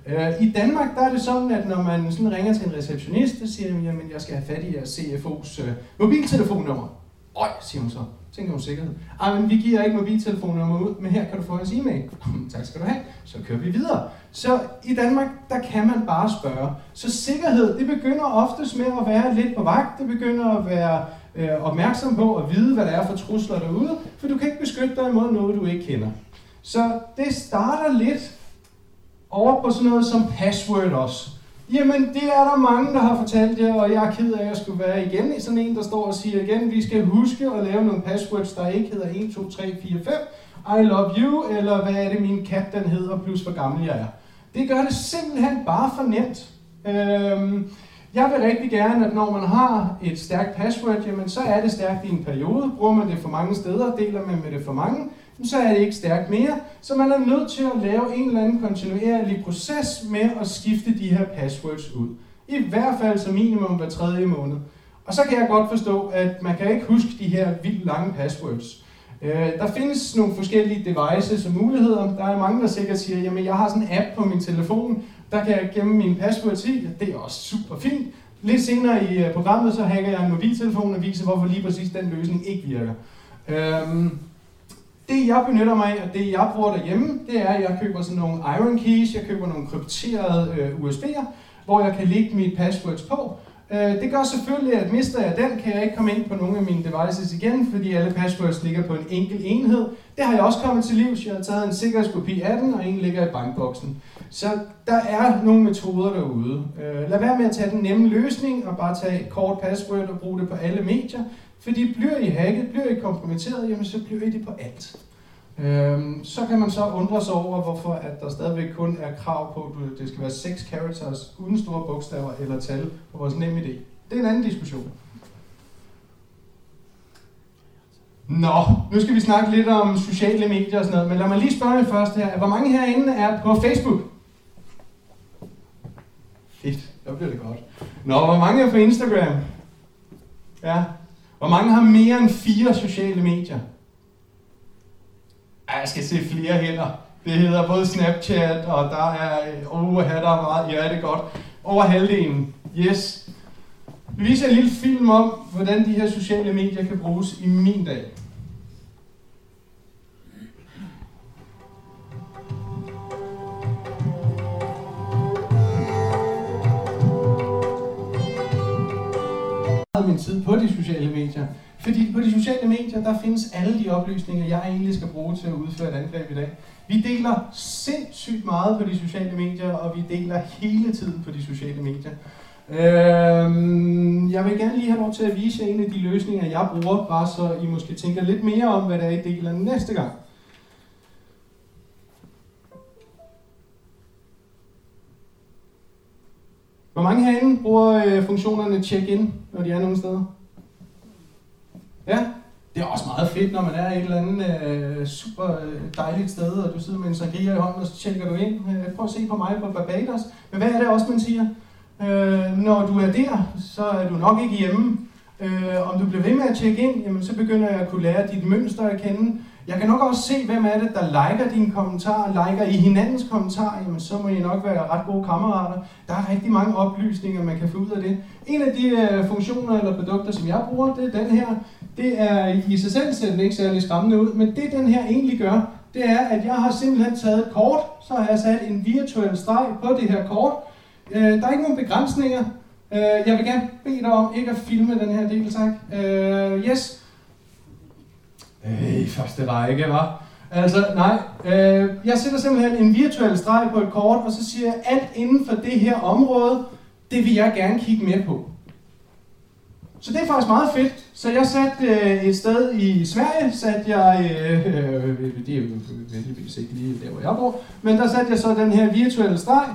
Uh, 0.07 0.47
I 0.47 0.53
Danmark 0.53 0.95
der 0.95 1.01
er 1.01 1.13
det 1.13 1.21
sådan, 1.21 1.51
at 1.51 1.69
når 1.69 1.83
man 1.83 2.13
sådan 2.13 2.33
ringer 2.33 2.53
til 2.55 2.67
en 2.67 2.75
receptionist, 2.75 3.39
så 3.39 3.55
siger 3.55 3.75
man, 3.75 3.87
at 3.87 4.13
jeg 4.13 4.21
skal 4.21 4.35
have 4.35 4.47
fat 4.47 4.65
i 4.65 4.77
jeres 4.77 4.99
CFO's 4.99 5.63
øh, 5.63 5.69
mobiltelefonnummer. 6.01 6.89
Øj, 7.37 7.49
siger 7.61 7.83
hun 7.83 7.91
så. 7.91 7.99
Tænker 8.37 8.53
hun 8.53 8.61
sikkerhed. 8.61 8.93
Ej, 9.21 9.41
men 9.41 9.51
vi 9.51 9.57
giver 9.57 9.83
ikke 9.83 9.97
mobiltelefonnummer 9.97 10.81
ud, 10.81 10.95
men 11.01 11.11
her 11.11 11.25
kan 11.25 11.39
du 11.39 11.43
få 11.43 11.57
hans 11.57 11.73
e-mail. 11.73 12.03
tak 12.55 12.65
skal 12.65 12.81
du 12.81 12.87
have. 12.87 13.01
Så 13.25 13.39
kører 13.47 13.59
vi 13.59 13.71
videre. 13.71 14.09
Så 14.31 14.59
i 14.85 14.95
Danmark, 14.95 15.29
der 15.49 15.61
kan 15.61 15.87
man 15.87 16.07
bare 16.07 16.31
spørge. 16.41 16.71
Så 16.93 17.11
sikkerhed, 17.11 17.79
det 17.79 17.87
begynder 17.87 18.25
oftest 18.25 18.79
med 18.79 18.87
at 18.87 19.07
være 19.07 19.35
lidt 19.35 19.57
på 19.57 19.63
vagt. 19.63 19.99
Det 19.99 20.07
begynder 20.07 20.59
at 20.59 20.67
være 20.67 21.05
øh, 21.35 21.63
opmærksom 21.63 22.17
på 22.17 22.35
at 22.37 22.57
vide, 22.57 22.75
hvad 22.75 22.85
der 22.85 22.91
er 22.91 23.07
for 23.07 23.17
trusler 23.17 23.59
derude, 23.59 23.99
for 24.19 24.29
du 24.29 24.39
kan 24.39 24.47
ikke 24.47 24.61
beskytte 24.61 24.97
dig 24.97 25.09
imod 25.09 25.33
noget, 25.33 25.57
du 25.61 25.67
ikke 25.67 25.87
kender. 25.87 26.11
Så 26.63 27.01
det 27.17 27.35
starter 27.35 27.93
lidt 27.93 28.39
over 29.31 29.63
på 29.63 29.71
sådan 29.71 29.91
noget 29.91 30.07
som 30.07 30.25
password 30.39 30.93
også. 30.93 31.31
Jamen, 31.73 32.15
det 32.15 32.23
er 32.23 32.45
der 32.45 32.57
mange, 32.57 32.93
der 32.93 32.99
har 32.99 33.17
fortalt 33.17 33.59
jer, 33.59 33.75
og 33.75 33.93
jeg 33.93 34.07
er 34.07 34.11
ked 34.11 34.33
af, 34.33 34.41
at 34.41 34.49
jeg 34.49 34.57
skulle 34.57 34.79
være 34.79 35.07
igen 35.07 35.35
i 35.37 35.41
sådan 35.41 35.59
en, 35.59 35.77
der 35.77 35.83
står 35.83 36.05
og 36.05 36.15
siger 36.15 36.43
igen, 36.43 36.71
vi 36.71 36.83
skal 36.83 37.05
huske 37.05 37.51
at 37.51 37.65
lave 37.65 37.85
nogle 37.85 38.03
passwords, 38.03 38.53
der 38.53 38.69
ikke 38.69 38.91
hedder 38.93 39.09
1, 39.15 39.35
2, 39.35 39.51
3, 39.51 39.77
4, 39.83 40.01
5, 40.05 40.13
I 40.81 40.83
love 40.83 41.11
you, 41.19 41.45
eller 41.59 41.83
hvad 41.83 42.05
er 42.05 42.09
det, 42.09 42.21
min 42.21 42.47
kat 42.47 42.65
den 42.75 42.91
hedder, 42.91 43.19
plus 43.19 43.41
hvor 43.41 43.53
gammel 43.53 43.87
jeg 43.87 43.99
er. 43.99 44.07
Det 44.55 44.69
gør 44.69 44.83
det 44.83 44.95
simpelthen 44.95 45.59
bare 45.67 45.91
for 45.97 46.03
nemt. 46.03 46.49
Øhm, 46.87 47.71
jeg 48.15 48.33
vil 48.35 48.47
rigtig 48.47 48.71
gerne, 48.71 49.07
at 49.07 49.15
når 49.15 49.31
man 49.31 49.49
har 49.49 49.97
et 50.03 50.19
stærkt 50.19 50.57
password, 50.57 51.03
jamen 51.07 51.29
så 51.29 51.41
er 51.41 51.61
det 51.61 51.73
stærkt 51.73 52.05
i 52.05 52.11
en 52.11 52.25
periode. 52.25 52.71
Bruger 52.79 52.95
man 52.95 53.09
det 53.09 53.19
for 53.19 53.29
mange 53.29 53.55
steder, 53.55 53.97
deler 53.97 54.27
man 54.27 54.41
med 54.45 54.59
det 54.59 54.65
for 54.65 54.73
mange, 54.73 55.09
så 55.45 55.59
er 55.59 55.69
det 55.69 55.81
ikke 55.81 55.93
stærkt 55.93 56.31
mere. 56.31 56.59
Så 56.81 56.95
man 56.95 57.13
er 57.13 57.19
nødt 57.19 57.51
til 57.51 57.63
at 57.63 57.83
lave 57.83 58.17
en 58.17 58.29
eller 58.29 58.41
anden 58.41 58.61
kontinuerlig 58.61 59.43
proces 59.45 60.05
med 60.11 60.31
at 60.41 60.49
skifte 60.49 60.99
de 60.99 61.09
her 61.09 61.25
passwords 61.25 61.95
ud. 61.95 62.09
I 62.49 62.63
hvert 62.69 62.95
fald 63.01 63.19
som 63.19 63.35
minimum 63.35 63.77
hver 63.77 63.89
tredje 63.89 64.27
måned. 64.27 64.57
Og 65.05 65.15
så 65.15 65.23
kan 65.29 65.39
jeg 65.39 65.49
godt 65.51 65.71
forstå, 65.71 66.07
at 66.07 66.43
man 66.43 66.57
kan 66.57 66.71
ikke 66.75 66.87
huske 66.87 67.09
de 67.19 67.25
her 67.25 67.55
vildt 67.63 67.85
lange 67.87 68.13
passwords. 68.13 68.85
Øh, 69.23 69.53
der 69.59 69.73
findes 69.73 70.17
nogle 70.17 70.35
forskellige 70.35 70.85
devices 70.85 71.47
og 71.47 71.53
muligheder. 71.53 72.17
Der 72.17 72.25
er 72.25 72.39
mange, 72.39 72.63
der 72.63 72.69
sikkert 72.69 72.99
siger, 72.99 73.19
jamen 73.19 73.45
jeg 73.45 73.55
har 73.55 73.69
sådan 73.69 73.83
en 73.83 73.89
app 73.91 74.07
på 74.17 74.25
min 74.25 74.41
telefon, 74.41 75.03
der 75.33 75.45
kan 75.45 75.53
jeg 75.53 75.71
gemme 75.75 75.95
mine 75.95 76.15
passwords 76.15 76.65
i. 76.65 76.89
Det 77.01 77.09
er 77.09 77.17
også 77.17 77.43
super 77.43 77.77
fint. 77.77 78.07
Lidt 78.43 78.63
senere 78.63 79.13
i 79.13 79.25
øh, 79.25 79.33
programmet, 79.33 79.75
så 79.75 79.85
hacker 79.85 80.11
jeg 80.11 80.25
en 80.25 80.33
mobiltelefon 80.33 80.95
og 80.95 81.03
viser, 81.03 81.25
hvorfor 81.25 81.47
lige 81.47 81.63
præcis 81.63 81.91
den 81.91 82.13
løsning 82.17 82.49
ikke 82.49 82.69
virker. 82.69 82.93
Øhm, 83.49 84.19
det 85.13 85.27
jeg 85.27 85.45
benytter 85.49 85.75
mig 85.75 85.87
af, 85.87 86.03
og 86.09 86.15
det 86.15 86.33
jeg 86.33 86.51
bruger 86.55 86.77
derhjemme, 86.77 87.21
det 87.31 87.41
er, 87.41 87.49
at 87.49 87.61
jeg 87.61 87.79
køber 87.83 88.03
sådan 88.03 88.19
nogle 88.19 88.43
Iron 88.59 88.79
Keys, 88.79 89.15
jeg 89.15 89.23
køber 89.29 89.47
nogle 89.47 89.67
krypterede 89.67 90.55
øh, 90.59 90.81
USB'er, 90.81 91.25
hvor 91.65 91.85
jeg 91.85 91.95
kan 91.99 92.09
lægge 92.09 92.37
mit 92.37 92.57
passwords 92.57 93.03
på. 93.03 93.37
Øh, 93.73 93.79
det 93.79 94.11
gør 94.11 94.23
selvfølgelig, 94.23 94.75
at 94.75 94.93
mister 94.93 95.23
jeg 95.23 95.37
den, 95.37 95.59
kan 95.59 95.75
jeg 95.75 95.83
ikke 95.83 95.97
komme 95.97 96.13
ind 96.13 96.25
på 96.25 96.35
nogle 96.35 96.59
af 96.59 96.63
mine 96.63 96.85
devices 96.85 97.35
igen, 97.35 97.69
fordi 97.73 97.93
alle 97.93 98.13
passwords 98.13 98.63
ligger 98.63 98.83
på 98.83 98.95
en 98.95 99.07
enkelt 99.11 99.41
enhed. 99.45 99.87
Det 100.17 100.25
har 100.25 100.35
jeg 100.35 100.43
også 100.43 100.59
kommet 100.65 100.85
til 100.85 100.97
livs. 100.97 101.27
Jeg 101.27 101.35
har 101.35 101.43
taget 101.43 101.67
en 101.67 101.75
sikkerhedskopi 101.75 102.41
af 102.41 102.57
den, 102.57 102.75
og 102.75 102.89
en 102.89 102.99
ligger 102.99 103.27
i 103.27 103.31
bankboksen. 103.33 104.03
Så 104.31 104.47
der 104.87 105.01
er 105.09 105.43
nogle 105.45 105.63
metoder 105.63 106.13
derude. 106.13 106.63
Øh, 106.83 107.11
lad 107.11 107.19
være 107.19 107.39
med 107.39 107.47
at 107.47 107.57
tage 107.57 107.71
den 107.71 107.83
nemme 107.83 108.09
løsning 108.09 108.69
og 108.69 108.77
bare 108.77 108.97
tage 109.03 109.21
et 109.21 109.29
kort 109.29 109.59
password 109.61 110.09
og 110.09 110.21
bruge 110.21 110.41
det 110.41 110.49
på 110.49 110.55
alle 110.55 110.83
medier. 110.83 111.21
Fordi 111.63 111.93
bliver 111.93 112.19
I 112.19 112.27
hacket, 112.27 112.69
bliver 112.69 112.89
I 112.89 113.01
kompromitteret, 113.01 113.71
jamen 113.71 113.85
så 113.85 114.05
bliver 114.05 114.23
I 114.23 114.31
det 114.31 114.45
på 114.47 114.53
alt. 114.59 114.97
Øhm, 115.59 116.25
så 116.25 116.47
kan 116.47 116.61
man 116.61 116.71
så 116.71 116.87
undre 116.87 117.25
sig 117.25 117.35
over, 117.35 117.63
hvorfor 117.63 117.93
at 117.93 118.21
der 118.21 118.31
stadigvæk 118.31 118.75
kun 118.77 118.99
er 119.01 119.17
krav 119.17 119.55
på, 119.55 119.77
at 119.93 119.99
det 119.99 120.09
skal 120.09 120.21
være 120.21 120.31
6 120.31 120.61
characters 120.67 121.35
uden 121.39 121.59
store 121.59 121.87
bogstaver 121.87 122.33
eller 122.41 122.61
tal 122.61 122.91
på 123.13 123.19
vores 123.19 123.35
nemme 123.35 123.61
idé. 123.61 123.73
Det 124.11 124.17
er 124.17 124.21
en 124.21 124.27
anden 124.27 124.43
diskussion. 124.43 124.91
Nå, 128.29 128.65
nu 128.93 129.01
skal 129.01 129.15
vi 129.15 129.21
snakke 129.21 129.51
lidt 129.51 129.69
om 129.69 129.99
sociale 129.99 130.49
medier 130.49 130.79
og 130.79 130.85
sådan 130.85 130.97
noget, 130.97 131.11
men 131.11 131.19
lad 131.19 131.29
mig 131.29 131.39
lige 131.39 131.57
spørge 131.57 131.73
jer 131.73 131.85
først 131.85 132.17
her. 132.17 132.39
Hvor 132.39 132.47
mange 132.47 132.73
herinde 132.73 133.13
er 133.13 133.43
på 133.43 133.61
Facebook? 133.61 134.01
Fedt, 136.51 136.79
der 137.07 137.15
bliver 137.15 137.31
det 137.31 137.41
godt. 137.41 137.59
Nå, 138.05 138.25
hvor 138.25 138.39
mange 138.39 138.63
er 138.63 138.71
på 138.71 138.77
Instagram? 138.77 139.37
Ja. 140.63 140.85
Hvor 141.43 141.49
mange 141.49 141.73
har 141.73 141.81
mere 141.81 142.19
end 142.19 142.31
fire 142.31 142.75
sociale 142.75 143.23
medier? 143.23 143.59
Ej, 145.69 145.79
jeg 145.79 145.89
skal 145.89 146.05
se 146.05 146.25
flere 146.25 146.53
hænder. 146.53 146.87
Det 147.25 147.33
hedder 147.33 147.67
både 147.67 147.87
Snapchat, 147.87 148.65
og 148.67 148.91
der 148.91 149.13
er, 149.13 149.39
øh, 149.49 149.97
oh, 149.97 150.05
her 150.05 150.21
der 150.21 150.29
er 150.29 150.43
meget, 150.43 150.73
ja, 150.73 150.89
det 150.89 150.97
er 150.97 151.01
godt. 151.01 151.21
Over 151.65 151.85
halvdelen. 151.85 152.55
Yes. 152.77 153.31
Vi 154.17 154.25
viser 154.25 154.49
en 154.49 154.55
lille 154.55 154.71
film 154.71 155.11
om, 155.11 155.31
hvordan 155.53 155.85
de 155.85 155.93
her 155.93 156.11
sociale 156.11 156.53
medier 156.53 156.87
kan 156.87 156.99
bruges 156.99 157.41
i 157.41 157.47
min 157.47 157.85
dag. 157.85 158.05
Min 170.07 170.19
tid 170.19 170.45
på 170.45 170.57
de 170.57 170.77
sociale 170.77 171.11
medier. 171.11 171.47
Fordi 171.79 172.13
på 172.13 172.21
de 172.21 172.33
sociale 172.33 172.69
medier, 172.69 173.03
der 173.05 173.15
findes 173.25 173.53
alle 173.53 173.85
de 173.85 173.91
oplysninger, 173.91 174.47
jeg 174.47 174.63
egentlig 174.69 174.95
skal 174.95 175.09
bruge 175.09 175.37
til 175.37 175.47
at 175.47 175.53
udføre 175.53 175.89
et 175.89 175.95
angreb 175.95 176.31
i 176.31 176.35
dag. 176.35 176.49
Vi 176.89 177.01
deler 177.01 177.49
sindssygt 177.53 178.45
meget 178.45 178.79
på 178.79 178.91
de 178.91 178.99
sociale 178.99 179.37
medier, 179.37 179.73
og 179.73 179.97
vi 179.97 180.17
deler 180.17 180.41
hele 180.59 180.93
tiden 180.93 181.23
på 181.25 181.31
de 181.31 181.47
sociale 181.47 181.83
medier. 181.83 182.11
Øhm, 182.71 184.31
jeg 184.31 184.45
vil 184.45 184.59
gerne 184.59 184.77
lige 184.77 184.91
have 184.91 185.01
lov 185.01 185.15
til 185.15 185.25
at 185.25 185.37
vise 185.37 185.63
jer 185.63 185.69
en 185.69 185.85
af 185.85 185.91
de 185.91 185.99
løsninger, 185.99 186.47
jeg 186.47 186.69
bruger, 186.73 187.07
bare 187.07 187.27
så 187.27 187.57
I 187.63 187.67
måske 187.67 187.95
tænker 187.95 188.23
lidt 188.23 188.45
mere 188.45 188.69
om, 188.69 188.83
hvad 188.83 188.99
der 188.99 189.05
er, 189.05 189.11
I 189.11 189.23
deler 189.23 189.53
næste 189.53 189.95
gang. 189.95 190.13
Hvor 196.93 197.03
mange 197.03 197.25
herinde 197.25 197.63
bruger 197.63 198.05
øh, 198.07 198.27
funktionerne 198.27 198.83
check-in, 198.83 199.35
når 199.53 199.63
de 199.63 199.71
er 199.71 199.81
nogle 199.81 199.97
steder? 199.97 200.25
Ja, 202.07 202.19
det 202.75 202.83
er 202.83 202.87
også 202.87 203.05
meget 203.07 203.29
fedt, 203.29 203.53
når 203.53 203.63
man 203.63 203.75
er 203.75 203.91
et 203.91 204.03
eller 204.03 204.17
andet 204.17 204.61
øh, 204.67 205.07
super 205.07 205.45
øh, 205.45 205.81
dejligt 205.97 206.31
sted, 206.31 206.53
og 206.53 206.75
du 206.75 206.81
sidder 206.81 206.99
med 206.99 207.09
en 207.09 207.15
sangria 207.15 207.55
i 207.55 207.59
hånden, 207.59 207.83
og 207.83 207.87
så 207.87 207.97
tjekker 207.97 208.29
du 208.29 208.35
ind. 208.35 208.55
Øh, 208.55 208.95
prøv 208.95 209.05
at 209.05 209.11
se 209.11 209.27
på 209.27 209.37
mig 209.37 209.57
på 209.61 209.73
Barbados. 209.73 210.21
Men 210.51 210.61
hvad 210.61 210.71
er 210.71 210.79
det 210.79 210.89
også, 210.89 211.07
man 211.09 211.21
siger? 211.21 211.47
Øh, 212.03 212.59
når 212.59 212.87
du 212.87 212.99
er 212.99 213.13
der, 213.13 213.53
så 213.75 213.85
er 213.85 214.09
du 214.09 214.15
nok 214.15 214.41
ikke 214.43 214.57
hjemme. 214.57 214.99
Øh, 215.41 215.93
om 215.93 216.01
du 216.01 216.07
bliver 216.07 216.23
ved 216.23 216.35
med 216.35 216.45
at 216.51 216.57
tjekke 216.57 216.83
ind, 216.83 217.03
jamen, 217.03 217.25
så 217.25 217.37
begynder 217.37 217.69
jeg 217.69 217.81
at 217.81 217.89
kunne 217.89 218.03
lære 218.03 218.27
dit 218.33 218.47
mønster 218.47 218.89
at 218.89 219.03
kende. 219.03 219.41
Jeg 219.69 219.77
kan 219.77 219.89
nok 219.89 220.01
også 220.01 220.23
se, 220.23 220.47
hvem 220.47 220.65
er 220.65 220.79
det, 220.79 220.91
der 220.95 221.07
liker 221.07 221.51
dine 221.55 221.71
kommentarer, 221.71 222.51
liker 222.51 222.65
i 222.65 222.77
hinandens 222.77 223.27
kommentarer, 223.31 223.83
jamen 223.85 224.01
så 224.01 224.19
må 224.19 224.29
I 224.29 224.39
nok 224.39 224.65
være 224.65 224.89
ret 224.91 225.07
gode 225.07 225.25
kammerater. 225.25 225.81
Der 226.09 226.15
er 226.15 226.31
rigtig 226.31 226.53
mange 226.53 226.77
oplysninger, 226.77 227.43
man 227.43 227.59
kan 227.59 227.69
få 227.69 227.79
ud 227.79 227.91
af 227.91 228.03
det. 228.03 228.17
En 228.47 228.63
af 228.63 228.73
de 228.73 228.89
øh, 228.89 229.29
funktioner 229.29 229.79
eller 229.79 229.97
produkter, 229.97 230.33
som 230.33 230.49
jeg 230.49 230.61
bruger, 230.71 230.95
det 230.95 231.15
er 231.15 231.19
den 231.19 231.31
her. 231.31 231.47
Det 231.97 232.21
er 232.21 232.47
i 232.69 232.77
sig 232.77 232.93
selv 232.93 233.15
ser 233.15 233.31
den 233.31 233.41
ikke 233.41 233.55
særlig 233.55 233.83
skræmmende 233.83 234.21
ud, 234.21 234.33
men 234.33 234.47
det 234.47 234.73
den 234.73 234.89
her 234.89 235.05
egentlig 235.07 235.39
gør, 235.39 235.61
det 235.95 236.11
er, 236.11 236.19
at 236.19 236.45
jeg 236.45 236.55
har 236.55 236.73
simpelthen 236.73 237.17
taget 237.17 237.39
et 237.39 237.53
kort, 237.53 237.81
så 238.09 238.15
har 238.15 238.29
jeg 238.31 238.39
sat 238.39 238.71
en 238.71 238.87
virtuel 238.87 239.37
streg 239.37 239.67
på 239.83 239.97
det 240.01 240.11
her 240.11 240.27
kort. 240.27 240.53
Øh, 241.11 241.23
der 241.23 241.47
er 241.47 241.51
ikke 241.51 241.63
nogen 241.63 241.77
begrænsninger. 241.77 242.45
Øh, 242.93 243.01
jeg 243.27 243.39
vil 243.39 243.45
gerne 243.45 243.69
bede 243.85 243.99
dig 243.99 244.13
om 244.13 244.35
ikke 244.37 244.51
at 244.51 244.57
filme 244.57 244.99
den 244.99 245.09
her 245.09 245.29
del, 245.29 245.55
tak. 245.55 245.73
Øh, 245.95 246.69
yes, 246.69 247.02
Øh, 248.67 249.09
første 249.09 249.51
række, 249.51 249.89
var. 249.89 250.25
Altså, 250.51 250.85
nej. 250.95 251.19
Øh, 251.45 251.91
jeg 252.05 252.19
sætter 252.19 252.39
simpelthen 252.39 252.77
en 252.77 252.95
virtuel 252.95 253.39
streg 253.39 253.69
på 253.75 253.81
et 253.81 253.91
kort, 253.91 254.25
og 254.25 254.33
så 254.33 254.51
siger 254.51 254.67
jeg, 254.67 254.75
alt 254.85 255.09
inden 255.15 255.47
for 255.47 255.55
det 255.55 255.81
her 255.81 256.01
område, 256.01 256.65
det 257.11 257.25
vil 257.25 257.35
jeg 257.35 257.53
gerne 257.57 257.81
kigge 257.81 258.05
mere 258.05 258.23
på. 258.27 258.49
Så 260.01 260.13
det 260.13 260.23
er 260.23 260.27
faktisk 260.27 260.49
meget 260.49 260.71
fedt. 260.75 260.93
Så 261.15 261.33
jeg 261.33 261.47
satte 261.47 261.87
øh, 261.87 262.25
et 262.25 262.37
sted 262.37 262.75
i 262.75 263.07
Sverige, 263.07 263.53
satte 263.53 263.99
jeg, 263.99 264.31
øh, 264.51 264.67
øh, 264.67 265.19
det 265.47 265.55
er 265.55 265.59
jo 265.59 265.67
heldigvis 266.15 266.57
ikke 266.57 266.75
lige 266.75 266.95
der, 267.05 267.11
hvor 267.11 267.21
jeg 267.21 267.37
bor, 267.39 267.57
men 267.83 267.97
der 267.97 268.09
satte 268.09 268.31
jeg 268.31 268.39
så 268.39 268.55
den 268.55 268.73
her 268.73 268.93
virtuelle 268.93 269.39
streg, 269.39 269.69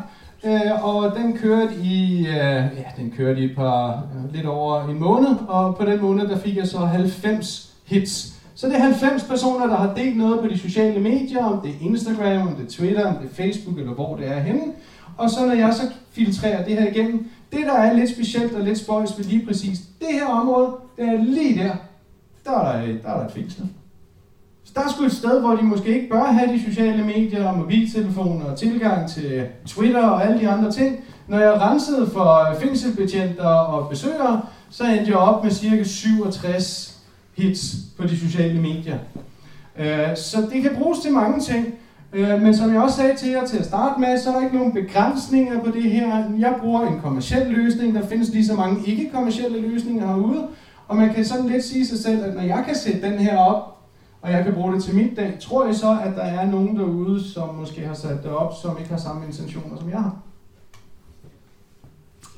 øh, 0.43 0.85
og 0.85 1.15
den 1.15 1.37
kørte 1.37 1.75
i, 1.83 2.19
øh, 2.19 2.33
ja, 2.33 2.83
den 2.97 3.13
kørte 3.17 3.41
i 3.41 3.45
et 3.45 3.55
par, 3.55 3.89
øh, 3.89 4.33
lidt 4.33 4.45
over 4.45 4.89
en 4.89 4.99
måned, 4.99 5.35
og 5.47 5.75
på 5.75 5.85
den 5.85 6.01
måned, 6.01 6.27
der 6.27 6.37
fik 6.37 6.57
jeg 6.57 6.67
så 6.67 6.77
90 6.77 7.73
hits. 7.85 8.36
Så 8.57 8.67
det 8.67 8.75
er 8.75 8.79
90 8.79 9.23
personer, 9.23 9.67
der 9.67 9.75
har 9.75 9.93
delt 9.93 10.17
noget 10.17 10.39
på 10.39 10.47
de 10.47 10.57
sociale 10.57 10.99
medier, 10.99 11.45
om 11.45 11.61
det 11.61 11.69
er 11.69 11.85
Instagram, 11.85 12.47
om 12.47 12.55
det 12.55 12.65
er 12.65 12.69
Twitter, 12.69 13.05
om 13.05 13.15
det 13.15 13.29
er 13.29 13.33
Facebook, 13.33 13.77
eller 13.77 13.93
hvor 13.93 14.15
det 14.15 14.27
er 14.27 14.39
henne. 14.39 14.61
Og 15.17 15.29
så 15.29 15.45
når 15.45 15.53
jeg 15.53 15.73
så 15.73 15.81
filtrerer 16.11 16.65
det 16.65 16.73
her 16.73 16.87
igennem, 16.87 17.29
det 17.51 17.59
der 17.65 17.73
er 17.73 17.93
lidt 17.93 18.09
specielt 18.09 18.55
og 18.55 18.63
lidt 18.63 18.77
spøjs 18.77 19.17
ved 19.17 19.25
lige 19.25 19.45
præcis 19.45 19.79
det 19.99 20.07
her 20.11 20.25
område, 20.25 20.71
det 20.97 21.05
er 21.05 21.23
lige 21.23 21.63
der, 21.63 21.71
der 22.45 22.51
er 22.51 22.85
der, 22.85 22.93
der, 23.03 23.09
er 23.09 23.17
der 23.17 23.25
et 23.25 23.31
fængsel. 23.31 23.63
Så 24.63 24.71
der 24.75 24.81
er 24.81 24.89
sgu 24.89 25.03
et 25.03 25.11
sted, 25.11 25.39
hvor 25.39 25.55
de 25.55 25.63
måske 25.63 25.95
ikke 25.95 26.09
bør 26.09 26.23
have 26.23 26.53
de 26.53 26.63
sociale 26.63 27.03
medier 27.03 27.47
og 27.47 27.57
mobiltelefoner 27.57 28.45
og 28.45 28.57
tilgang 28.57 29.09
til 29.09 29.45
Twitter 29.65 30.03
og 30.07 30.25
alle 30.25 30.39
de 30.39 30.49
andre 30.49 30.71
ting. 30.71 30.95
Når 31.27 31.39
jeg 31.39 31.61
rensede 31.61 32.09
for 32.13 32.49
øh, 32.49 32.61
fængselbetjenter 32.61 33.45
og 33.45 33.89
besøgere, 33.89 34.41
så 34.69 34.83
endte 34.83 35.11
jeg 35.11 35.17
op 35.17 35.43
med 35.43 35.51
cirka 35.51 35.83
67 35.83 36.96
hits 37.37 37.75
på 37.97 38.03
de 38.03 38.17
sociale 38.17 38.61
medier. 38.61 38.97
Øh, 39.77 40.17
så 40.17 40.49
det 40.53 40.61
kan 40.61 40.75
bruges 40.75 40.99
til 40.99 41.13
mange 41.13 41.41
ting. 41.41 41.65
Øh, 42.13 42.41
men 42.41 42.55
som 42.55 42.73
jeg 42.73 42.81
også 42.81 42.95
sagde 42.95 43.15
til 43.15 43.29
jer 43.29 43.45
til 43.45 43.57
at 43.57 43.65
starte 43.65 43.99
med, 43.99 44.17
så 44.17 44.29
er 44.29 44.35
der 44.35 44.43
ikke 44.43 44.57
nogen 44.57 44.73
begrænsninger 44.73 45.63
på 45.63 45.71
det 45.71 45.91
her. 45.91 46.29
Jeg 46.39 46.55
bruger 46.61 46.87
en 46.87 46.99
kommersiel 47.01 47.47
løsning. 47.47 47.95
Der 47.95 48.07
findes 48.07 48.29
lige 48.29 48.45
så 48.45 48.53
mange 48.53 48.87
ikke-kommersielle 48.87 49.61
løsninger 49.61 50.07
herude. 50.07 50.47
Og 50.87 50.95
man 50.95 51.13
kan 51.13 51.25
sådan 51.25 51.47
lidt 51.47 51.63
sige 51.63 51.87
sig 51.87 51.99
selv, 51.99 52.23
at 52.23 52.35
når 52.35 52.41
jeg 52.41 52.63
kan 52.65 52.75
sætte 52.75 53.01
den 53.01 53.19
her 53.19 53.37
op, 53.37 53.77
og 54.21 54.31
jeg 54.31 54.43
kan 54.43 54.53
bruge 54.53 54.73
det 54.73 54.83
til 54.83 54.95
mit 54.95 55.17
dag, 55.17 55.37
tror 55.39 55.65
jeg 55.65 55.75
så, 55.75 55.99
at 56.03 56.15
der 56.15 56.23
er 56.23 56.51
nogen 56.51 56.77
derude, 56.77 57.23
som 57.23 57.55
måske 57.55 57.87
har 57.87 57.93
sat 57.93 58.23
det 58.23 58.31
op, 58.31 58.53
som 58.61 58.77
ikke 58.77 58.89
har 58.89 58.97
samme 58.97 59.25
intentioner, 59.25 59.79
som 59.79 59.89
jeg 59.89 60.01
har. 60.01 60.15